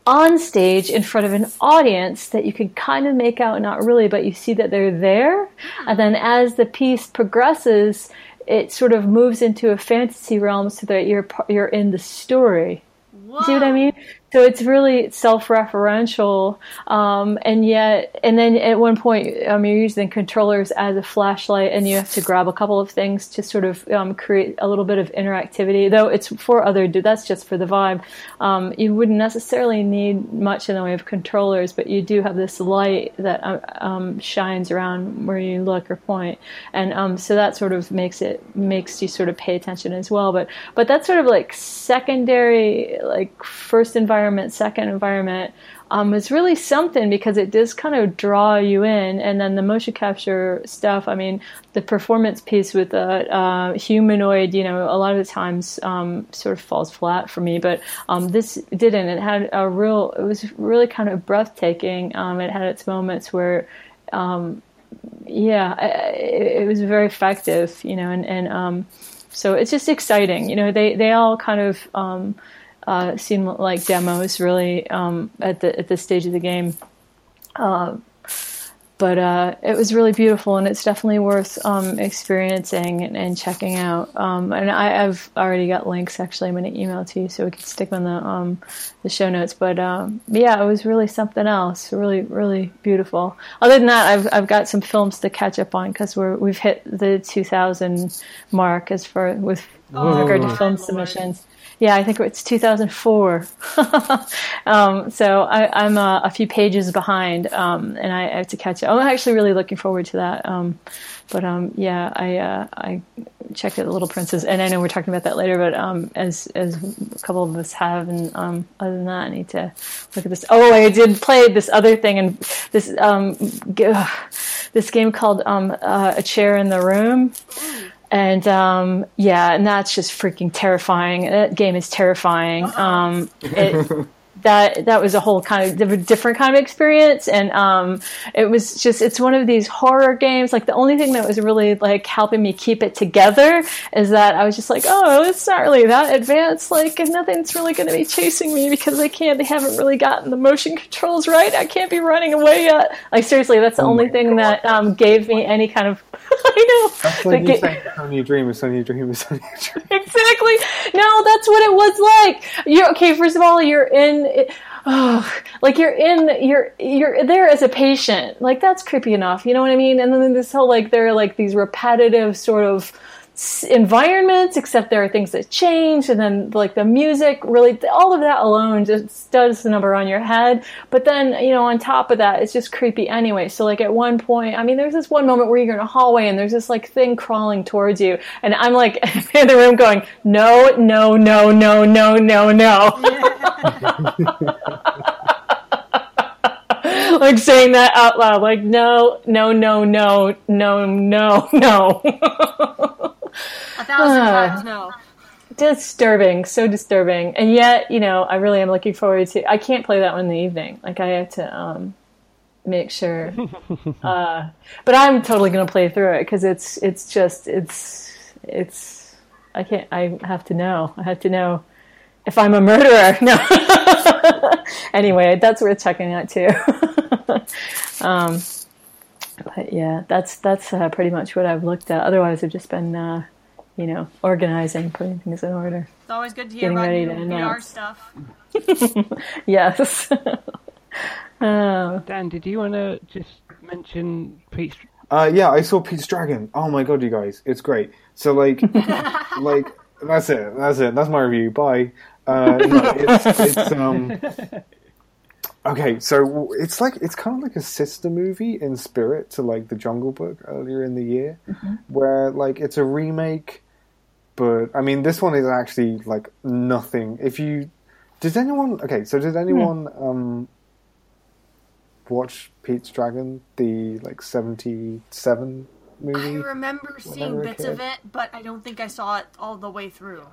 [0.09, 3.85] on stage in front of an audience that you can kind of make out, not
[3.85, 5.47] really, but you see that they're there.
[5.85, 8.09] And then as the piece progresses,
[8.47, 12.81] it sort of moves into a fantasy realm so that you're you're in the story.
[13.11, 13.41] Whoa.
[13.43, 13.93] See what I mean?
[14.31, 20.07] So it's really self-referential, um, and yet, and then at one point, um, you're using
[20.07, 23.65] controllers as a flashlight, and you have to grab a couple of things to sort
[23.65, 25.89] of um, create a little bit of interactivity.
[25.89, 28.01] Though it's for other, that's just for the Vive.
[28.39, 32.35] Um, you wouldn't necessarily need much in the way of controllers, but you do have
[32.35, 36.37] this light that uh, um, shines around where you look or point,
[36.71, 40.11] and um, so that sort of makes it makes you sort of pay attention as
[40.11, 40.31] well.
[40.31, 45.53] But but that's sort of like secondary, like first environment environment, second environment,
[45.91, 49.19] um, was really something because it does kind of draw you in.
[49.19, 51.41] And then the motion capture stuff, I mean,
[51.73, 56.27] the performance piece with the uh, humanoid, you know, a lot of the times um,
[56.31, 57.59] sort of falls flat for me.
[57.59, 59.07] But um, this didn't.
[59.07, 62.15] It had a real, it was really kind of breathtaking.
[62.15, 63.67] Um, it had its moments where,
[64.11, 64.61] um,
[65.25, 65.79] yeah,
[66.13, 68.85] it, was very effective, you know, and, and um,
[69.31, 70.49] so it's just exciting.
[70.49, 71.87] You know, they, they all kind of,
[72.89, 76.75] uh, seem like demos really um, at the at this stage of the game.
[77.55, 77.97] Uh,
[78.97, 83.75] but uh, it was really beautiful, and it's definitely worth um, experiencing and, and, checking
[83.75, 84.13] out.
[84.13, 86.19] Um, and I, have already got links.
[86.19, 88.61] Actually, I'm going to email to you so we can stick them on the um,
[89.03, 89.53] the show notes.
[89.53, 91.93] But um, yeah, it was really something else.
[91.93, 93.37] Really, really beautiful.
[93.61, 96.57] Other than that, I've I've got some films to catch up on because we're we've
[96.57, 98.21] hit the 2,000
[98.51, 101.45] mark as far with regard to film submissions.
[101.79, 103.47] Yeah, I think it's 2004.
[104.65, 108.83] um, so I, I'm uh, a few pages behind, um, and I have to catch
[108.83, 108.91] up.
[108.91, 110.45] I'm actually really looking forward to that.
[110.45, 110.77] Um,
[111.31, 113.01] but um, yeah, I uh, I
[113.53, 115.57] checked out the Little Princess, and I know we're talking about that later.
[115.57, 119.29] But um, as as a couple of us have, and um, other than that, I
[119.29, 119.71] need to
[120.15, 120.43] look at this.
[120.49, 122.37] Oh, I did play this other thing, and
[122.71, 123.37] this um,
[123.73, 123.93] g-
[124.73, 127.31] this game called uh, A Chair in the Room.
[128.11, 131.29] And um, yeah, and that's just freaking terrifying.
[131.29, 132.65] That game is terrifying.
[132.75, 134.07] Um, it,
[134.41, 138.01] that that was a whole kind of different kind of experience, and um,
[138.33, 140.53] it was just it's one of these horror games.
[140.53, 143.63] Like the only thing that was really like helping me keep it together
[143.95, 146.71] is that I was just like, oh, it's not really that advanced.
[146.71, 149.37] Like nothing's really going to be chasing me because I can't.
[149.37, 151.53] They haven't really gotten the motion controls right.
[151.55, 152.95] I can't be running away yet.
[153.11, 154.39] Like seriously, that's the Oh only thing God.
[154.39, 156.03] that um, gave me any kind of.
[156.31, 156.95] I know.
[157.01, 158.47] That's you it- saying it's dream, only dream,
[158.83, 159.41] dream.
[159.91, 160.55] exactly.
[160.93, 162.65] No, that's what it was like.
[162.67, 163.15] You're okay.
[163.15, 164.25] First of all, you're in.
[164.85, 166.43] Oh, like you're in.
[166.43, 168.41] You're you're there as a patient.
[168.41, 169.45] Like that's creepy enough.
[169.45, 169.99] You know what I mean?
[169.99, 172.91] And then this whole like there are like these repetitive sort of
[173.63, 178.21] environments except there are things that change and then like the music really all of
[178.21, 180.63] that alone just does the number on your head.
[180.89, 183.49] But then you know on top of that it's just creepy anyway.
[183.49, 185.85] So like at one point i mean there's this one moment where you're in a
[185.85, 188.97] hallway and there's this like thing crawling towards you and i'm like
[189.35, 192.99] in the room going no no no no no no no.
[197.19, 202.01] Like saying that out loud like no no no no no no no
[203.77, 204.47] A thousand Ah.
[204.47, 204.91] times no.
[205.57, 207.35] disturbing, so disturbing.
[207.35, 209.49] And yet, you know, I really am looking forward to.
[209.49, 210.79] I can't play that one in the evening.
[210.83, 211.93] Like I have to um,
[212.65, 213.33] make sure.
[214.03, 214.49] uh,
[214.85, 218.13] but I'm totally going to play through it because it's it's just it's
[218.43, 219.15] it's.
[219.55, 219.87] I can't.
[219.91, 220.93] I have to know.
[220.97, 221.63] I have to know
[222.25, 223.17] if I'm a murderer.
[223.21, 223.35] No.
[224.93, 226.49] anyway, that's worth checking out too.
[228.05, 228.39] um,
[229.43, 232.01] but yeah, that's that's uh, pretty much what I've looked at.
[232.01, 232.95] Otherwise, I've just been.
[232.95, 233.25] Uh,
[233.77, 235.87] you know, organizing, putting things in order.
[236.01, 237.65] It's always good to hear Getting about ready new to VR announce.
[237.65, 238.13] stuff.
[239.45, 240.11] Yes.
[241.39, 243.29] oh, Dan, did you want to just
[243.61, 244.75] mention Pete's?
[245.09, 246.49] Uh, yeah, I saw Pete's Dragon.
[246.53, 247.91] Oh my god, you guys, it's great.
[248.15, 248.61] So like,
[249.39, 249.67] like
[250.03, 250.57] that's it.
[250.57, 250.93] That's it.
[250.93, 251.51] That's my review.
[251.51, 251.93] Bye.
[252.27, 254.19] Uh, no, it's, it's um.
[255.65, 259.67] Okay, so it's like it's kind of like a sister movie in spirit to like
[259.67, 261.37] the Jungle Book earlier in the year,
[261.89, 263.61] where like it's a remake,
[264.37, 267.19] but I mean this one is actually like nothing.
[267.21, 267.69] If you
[268.21, 270.47] did anyone okay, so did anyone um
[272.07, 275.67] watch Pete's Dragon, the like seventy seven
[275.99, 276.37] movie?
[276.37, 279.69] I remember seeing bits of it, but I don't think I saw it all the
[279.69, 280.23] way through.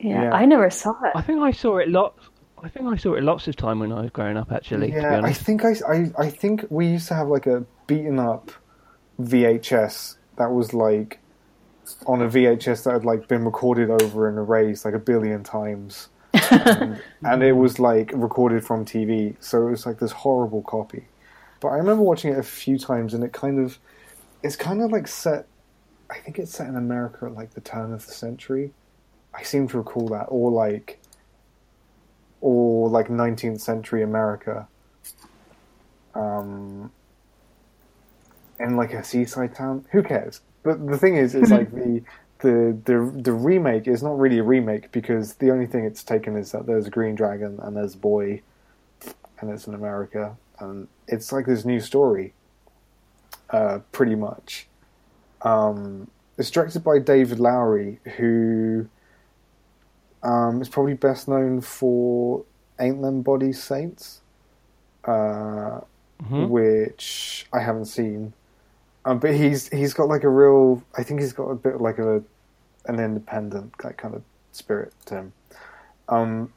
[0.00, 0.32] yeah, Yeah.
[0.32, 1.12] I never saw it.
[1.14, 2.28] I think I saw it lots.
[2.62, 4.52] I think I saw it lots of time when I was growing up.
[4.52, 7.46] Actually, to be Yeah, I think I, I, I think we used to have like
[7.46, 8.50] a beaten up
[9.20, 11.20] VHS that was like
[12.06, 16.08] on a VHS that had like been recorded over and erased like a billion times,
[16.50, 21.06] and, and it was like recorded from TV, so it was like this horrible copy.
[21.60, 23.78] But I remember watching it a few times, and it kind of
[24.42, 25.46] it's kind of like set.
[26.10, 28.72] I think it's set in America at like the turn of the century.
[29.34, 30.97] I seem to recall that, or like,
[32.40, 34.68] or like 19th century America.
[36.14, 36.90] Um,
[38.58, 39.84] in like a seaside town.
[39.92, 40.40] Who cares?
[40.62, 42.02] But the thing is, it's like the
[42.40, 46.36] the the the remake is not really a remake because the only thing it's taken
[46.36, 48.42] is that there's a green dragon and there's a boy,
[49.40, 52.34] and it's in America, and it's like this new story.
[53.50, 54.68] Uh, pretty much.
[55.40, 58.88] Um, it's directed by David Lowery, who
[60.22, 62.44] um, is probably best known for
[62.80, 64.20] Ain't Them Bodies Saints,
[65.04, 65.80] uh,
[66.22, 66.48] Mhm.
[66.48, 68.32] which I haven't seen.
[69.04, 70.82] Um, but he's he's got like a real.
[70.96, 72.22] I think he's got a bit like a
[72.86, 74.22] an independent like kind of
[74.52, 75.32] spirit to him.
[76.08, 76.52] Um,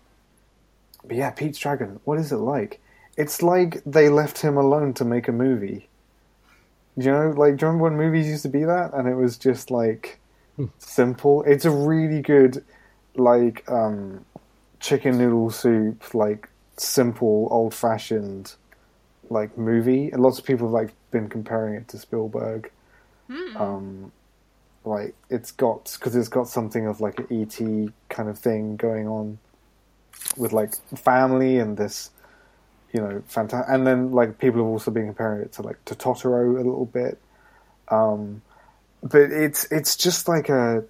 [1.05, 1.99] but yeah, Pete's Dragon.
[2.05, 2.79] What is it like?
[3.17, 5.87] It's like they left him alone to make a movie.
[6.97, 9.37] You know, like do you remember when movies used to be that, and it was
[9.37, 10.19] just like
[10.79, 11.43] simple.
[11.43, 12.63] It's a really good,
[13.15, 14.25] like um,
[14.79, 18.55] chicken noodle soup, like simple, old fashioned,
[19.29, 20.09] like movie.
[20.09, 22.71] And lots of people have like been comparing it to Spielberg.
[23.55, 24.11] Um,
[24.83, 29.07] like it's got because it's got something of like an ET kind of thing going
[29.07, 29.37] on
[30.37, 32.09] with like family and this,
[32.91, 33.71] you know, fantastic.
[33.73, 36.85] And then like people have also been comparing it to like to Totoro a little
[36.85, 37.19] bit.
[37.89, 38.41] Um,
[39.03, 40.83] but it's it's just like a-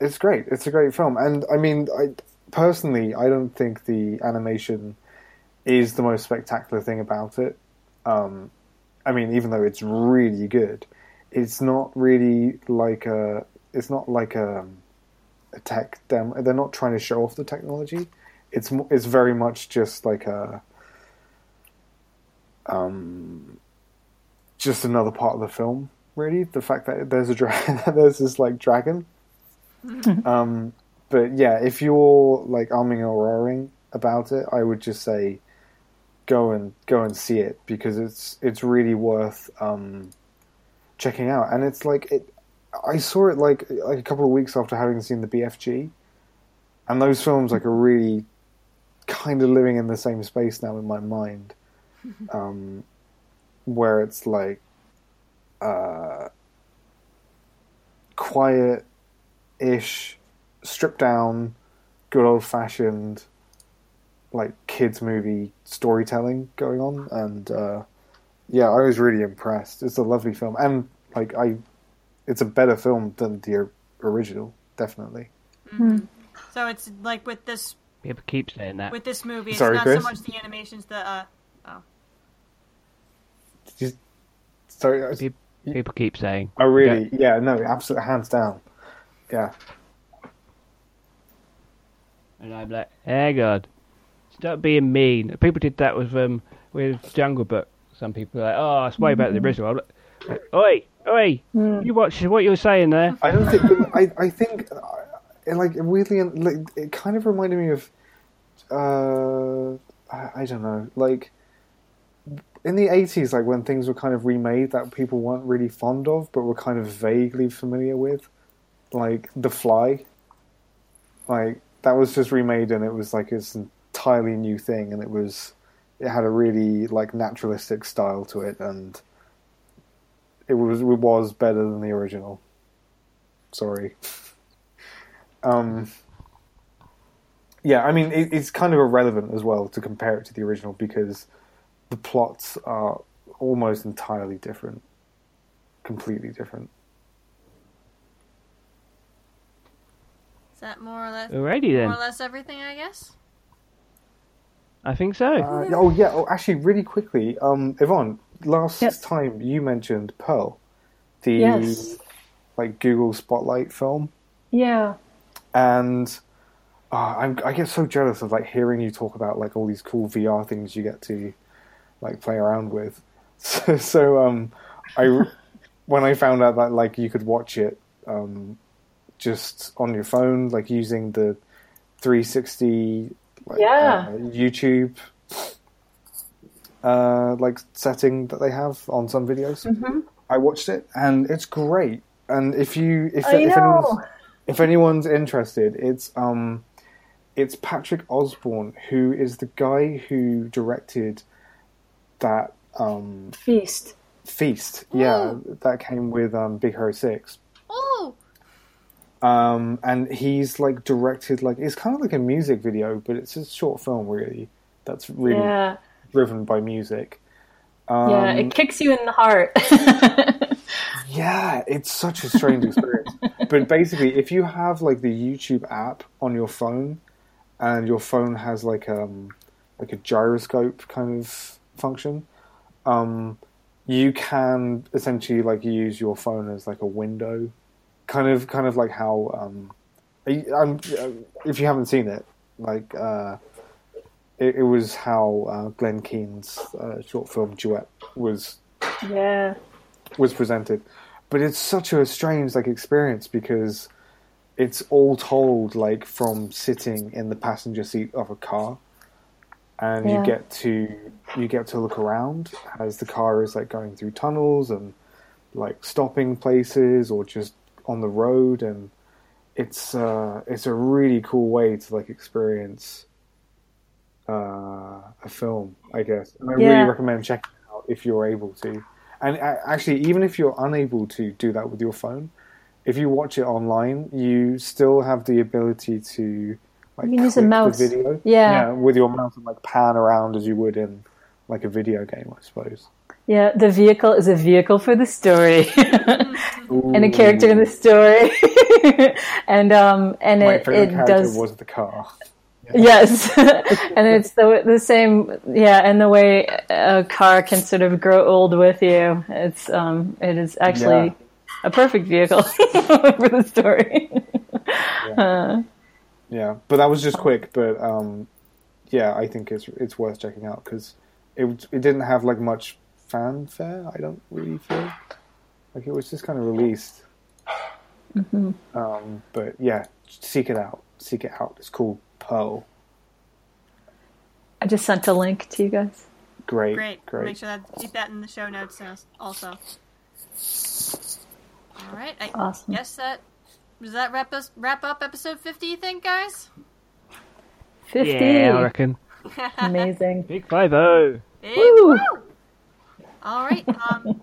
[0.00, 0.46] it's great.
[0.48, 2.14] It's a great film, and I mean, I
[2.50, 4.96] personally I don't think the animation
[5.64, 7.58] is the most spectacular thing about it.
[8.04, 8.50] Um,
[9.06, 10.86] I mean, even though it's really good,
[11.30, 13.44] it's not really like a.
[13.72, 14.66] It's not like a,
[15.52, 16.40] a tech demo.
[16.40, 18.06] They're not trying to show off the technology.
[18.52, 20.62] It's it's very much just like a.
[22.66, 23.58] Um,
[24.56, 26.44] just another part of the film, really.
[26.44, 29.06] The fact that there's a dragon, there's this like dragon.
[30.24, 30.72] um,
[31.10, 35.38] but yeah, if you're like arming or roaring about it, I would just say
[36.26, 40.10] go and go and see it because it's it's really worth um,
[40.98, 41.52] checking out.
[41.52, 42.28] And it's like it.
[42.86, 45.90] I saw it like like a couple of weeks after having seen the BFG,
[46.88, 48.24] and those films like are really
[49.06, 51.54] kind of living in the same space now in my mind,
[52.30, 52.82] um,
[53.66, 54.60] where it's like
[55.60, 56.28] uh,
[58.16, 58.84] quiet
[59.64, 60.18] ish,
[60.62, 61.54] stripped down,
[62.10, 63.24] good old fashioned
[64.32, 67.82] like kids movie storytelling going on, and uh,
[68.48, 69.82] yeah, I was really impressed.
[69.82, 71.56] It's a lovely film, and like I,
[72.26, 73.68] it's a better film than the
[74.02, 75.28] original, definitely.
[76.52, 78.92] So it's like with this People keep saying that.
[78.92, 80.02] with this movie, it's Sorry, not Chris?
[80.02, 81.24] so much the animations, the uh,
[81.66, 81.82] oh,
[83.78, 83.96] Just,
[84.68, 85.34] sorry, I, Peop-
[85.64, 86.52] People keep saying.
[86.58, 88.60] I really, yeah, no, absolutely, hands down,
[89.34, 89.52] yeah.
[92.40, 93.66] And I'm like, hey God,
[94.30, 95.36] stop being mean.
[95.38, 96.40] People did that with um
[96.72, 97.68] with Jungle Book.
[97.92, 99.70] Some people are like, oh, it's way better than the original.
[99.70, 99.80] I'm
[100.28, 103.16] like, oi, oi, you watch what you're saying there.
[103.22, 103.62] I don't think.
[103.94, 107.90] I I think uh, like weirdly, like it kind of reminded me of.
[108.70, 109.76] Uh,
[110.10, 111.30] I, I don't know, like
[112.64, 116.08] in the eighties, like when things were kind of remade that people weren't really fond
[116.08, 118.28] of, but were kind of vaguely familiar with,
[118.94, 120.04] like The Fly.
[121.28, 125.10] Like that was just remade, and it was like this entirely new thing, and it
[125.10, 125.54] was
[126.00, 129.00] it had a really like naturalistic style to it, and
[130.48, 132.40] it was it was better than the original.
[133.52, 133.94] Sorry.
[135.44, 135.90] Um,
[137.62, 140.42] yeah, I mean, it, it's kind of irrelevant as well to compare it to the
[140.42, 141.26] original because
[141.90, 143.02] the plots are
[143.38, 144.82] almost entirely different,
[145.82, 146.70] completely different.
[150.64, 152.60] That more or less Alrighty more or less everything?
[152.60, 153.12] I guess.
[154.84, 155.34] I think so.
[155.36, 156.10] Uh, oh yeah.
[156.12, 158.18] Oh, actually, really quickly, um, Yvonne.
[158.44, 159.00] Last Yes.
[159.00, 160.58] time you mentioned Pearl,
[161.22, 161.96] the Yes.
[162.56, 164.10] like Google Spotlight film,
[164.50, 164.94] Yeah.
[165.54, 166.18] and
[166.92, 169.82] uh, I'm, I get so jealous of like hearing you talk about like all these
[169.82, 171.32] cool VR things you get to
[172.00, 173.00] like play around with.
[173.38, 174.52] So, so um,
[174.96, 175.06] I
[175.86, 178.56] when I found out that like you could watch it um,
[179.18, 181.36] just on your phone, like using the
[182.00, 183.14] 360
[183.46, 184.06] like, Yeah.
[184.08, 184.96] uh, YouTube
[186.82, 189.66] uh, like setting that they have on some videos.
[190.28, 192.02] I watched it, and it's great.
[192.28, 193.98] And if you if, if anyone's
[194.46, 196.64] if anyone's interested, it's um
[197.36, 201.22] it's Patrick Osborne who is the guy who directed
[202.20, 203.94] that um Feast.
[204.24, 204.84] feast.
[204.92, 207.38] Yeah, that came with um Big Hero Six.
[207.68, 208.14] Oh,
[209.24, 213.36] Um, and he's like directed like it's kind of like a music video, but it's
[213.36, 214.48] a short film really.
[214.84, 215.76] That's really Yeah.
[216.12, 217.20] driven by music.
[217.88, 219.52] Um, Yeah, it kicks you in the heart.
[221.08, 223.10] Yeah, it's such a strange experience.
[223.48, 227.00] but basically, if you have like the YouTube app on your phone,
[227.60, 229.30] and your phone has like um
[229.78, 232.26] like a gyroscope kind of function,
[232.84, 233.38] um,
[233.86, 237.50] you can essentially like use your phone as like a window,
[238.06, 239.72] kind of kind of like how um,
[240.26, 240.80] I- I'm,
[241.44, 242.24] if you haven't seen it,
[242.58, 243.36] like uh,
[244.38, 247.86] it, it was how uh, Glenn Keane's uh, short film duet
[248.16, 248.56] was
[249.08, 249.54] yeah.
[250.18, 250.82] was presented.
[251.30, 253.88] But it's such a strange like experience because
[254.56, 258.78] it's all told like from sitting in the passenger seat of a car
[259.80, 260.20] and Yeah.
[260.20, 260.94] you get to
[261.36, 264.94] you get to look around as the car is like going through tunnels and
[265.54, 267.54] like stopping places or just
[267.86, 268.90] on the road and
[269.56, 273.06] it's uh it's a really cool way to like experience
[274.28, 276.68] uh a film i guess and i Yeah.
[276.70, 278.82] really recommend checking it out if you're able to
[279.20, 282.30] and uh, actually even if you're unable to do that with your phone
[282.84, 286.58] if you watch it online you still have the ability to
[286.96, 287.78] like You use a mouse.
[287.78, 288.72] video Yeah.
[288.72, 291.04] with your mouse and like pan around as you would in
[291.48, 292.88] like a video game i suppose
[293.26, 295.68] Yeah, the vehicle is a vehicle for the story.
[296.68, 298.30] and a character in the story.
[299.48, 302.06] and um and my it, it does was the car
[302.74, 305.30] Yes, and it's the the same.
[305.52, 309.24] Yeah, and the way a car can sort of grow old with you.
[309.28, 311.12] It's um, it is actually Yeah.
[311.64, 314.10] a perfect vehicle for the story.
[315.16, 315.62] Uh,
[316.28, 317.52] Yeah, but that was just quick.
[317.52, 318.28] But um,
[318.90, 320.94] yeah, I think it's it's worth checking out because
[321.36, 322.78] it it didn't have like much
[323.08, 323.88] fanfare.
[323.94, 324.90] I don't really feel
[325.74, 327.04] like it was just kind of released.
[328.74, 330.82] Um, but yeah, seek it out.
[330.98, 331.54] Seek it out.
[331.58, 332.64] It's called Pearl.
[334.62, 336.06] I just sent a link to you guys.
[336.46, 337.06] Great, great.
[337.06, 337.24] great.
[337.24, 338.80] Make sure that keep that in the show notes
[339.18, 339.58] also.
[341.76, 342.14] All right.
[342.20, 342.74] I Awesome.
[342.74, 343.20] guess that
[343.82, 345.66] does that wrap us wrap up episode fifty.
[345.66, 346.50] You think, guys?
[347.86, 348.96] Fifty, Yeah, I reckon.
[349.58, 350.22] amazing.
[350.22, 351.20] Big five oh.
[351.42, 351.88] Big Woo!
[351.88, 351.98] woo!
[353.24, 353.64] All right.
[353.90, 354.22] Um,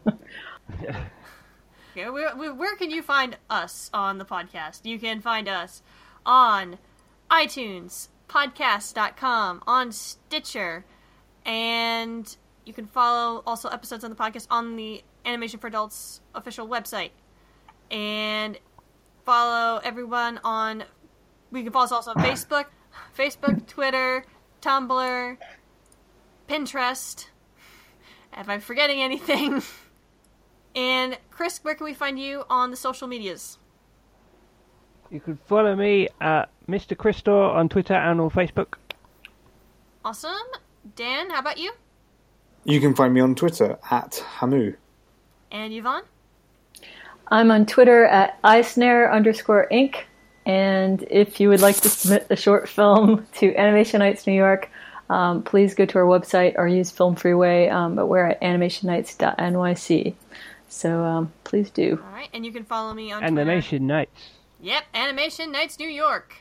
[1.92, 4.86] okay, where, where, where can you find us on the podcast?
[4.86, 5.84] You can find us
[6.26, 6.78] on
[7.30, 10.86] iTunes, podcast.com, on Stitcher,
[11.46, 16.68] and you can follow also episodes on the podcast on the Animation for Adults official
[16.68, 17.12] website.
[17.90, 18.58] And
[19.26, 20.84] follow everyone on.
[21.52, 22.66] We can follow us also on Facebook,
[23.18, 24.24] Facebook, Twitter,
[24.62, 25.38] Tumblr,
[26.48, 27.26] Pinterest.
[28.38, 29.62] If I'm forgetting anything.
[30.76, 33.58] And Chris, where can we find you on the social medias?
[35.10, 36.96] You can follow me at Mr.
[36.96, 38.76] Christor on Twitter and on Facebook.
[40.06, 40.32] Awesome.
[40.96, 41.74] Dan, how about you?
[42.64, 44.76] You can find me on Twitter at Hamu.
[45.52, 46.04] And Yvonne?
[47.28, 50.04] I'm on Twitter at iSnare underscore Inc.
[50.46, 54.70] And if you would like to submit a short film to Animation Nights New York,
[55.12, 57.68] um, please go to our website or use Film Freeway.
[57.68, 60.14] Um, but we're at animationnights.nyc.
[60.70, 62.00] So um, please do.
[62.04, 63.80] All right, and you can follow me on And the Twitter.
[63.80, 64.30] Nights.
[64.62, 66.36] Yep, Animation Nights New York.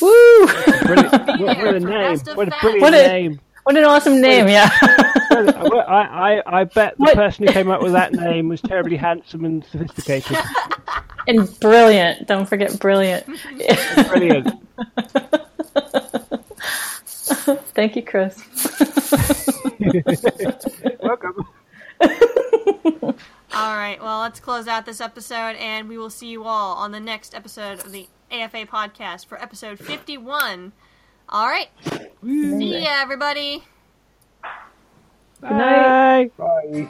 [0.00, 0.46] Woo!
[0.46, 2.18] What, what a name.
[2.34, 3.40] What a brilliant What a- name.
[3.64, 4.68] What an awesome name, yeah.
[4.80, 7.14] I, I, I bet the What?
[7.16, 10.36] person who came up with that name was terribly handsome and sophisticated.
[11.26, 12.28] and brilliant.
[12.28, 13.26] Don't forget brilliant.
[14.08, 14.52] Brilliant.
[17.74, 18.40] Thank you, Chris.
[21.02, 21.44] Welcome.
[23.52, 26.92] All right, well, let's close out this episode, and we will see you all on
[26.92, 30.72] the next episode of the AFA podcast for episode 51.
[31.28, 31.68] All right,
[32.22, 33.64] see ya, everybody.
[35.40, 36.30] Bye.
[36.36, 36.88] Bye.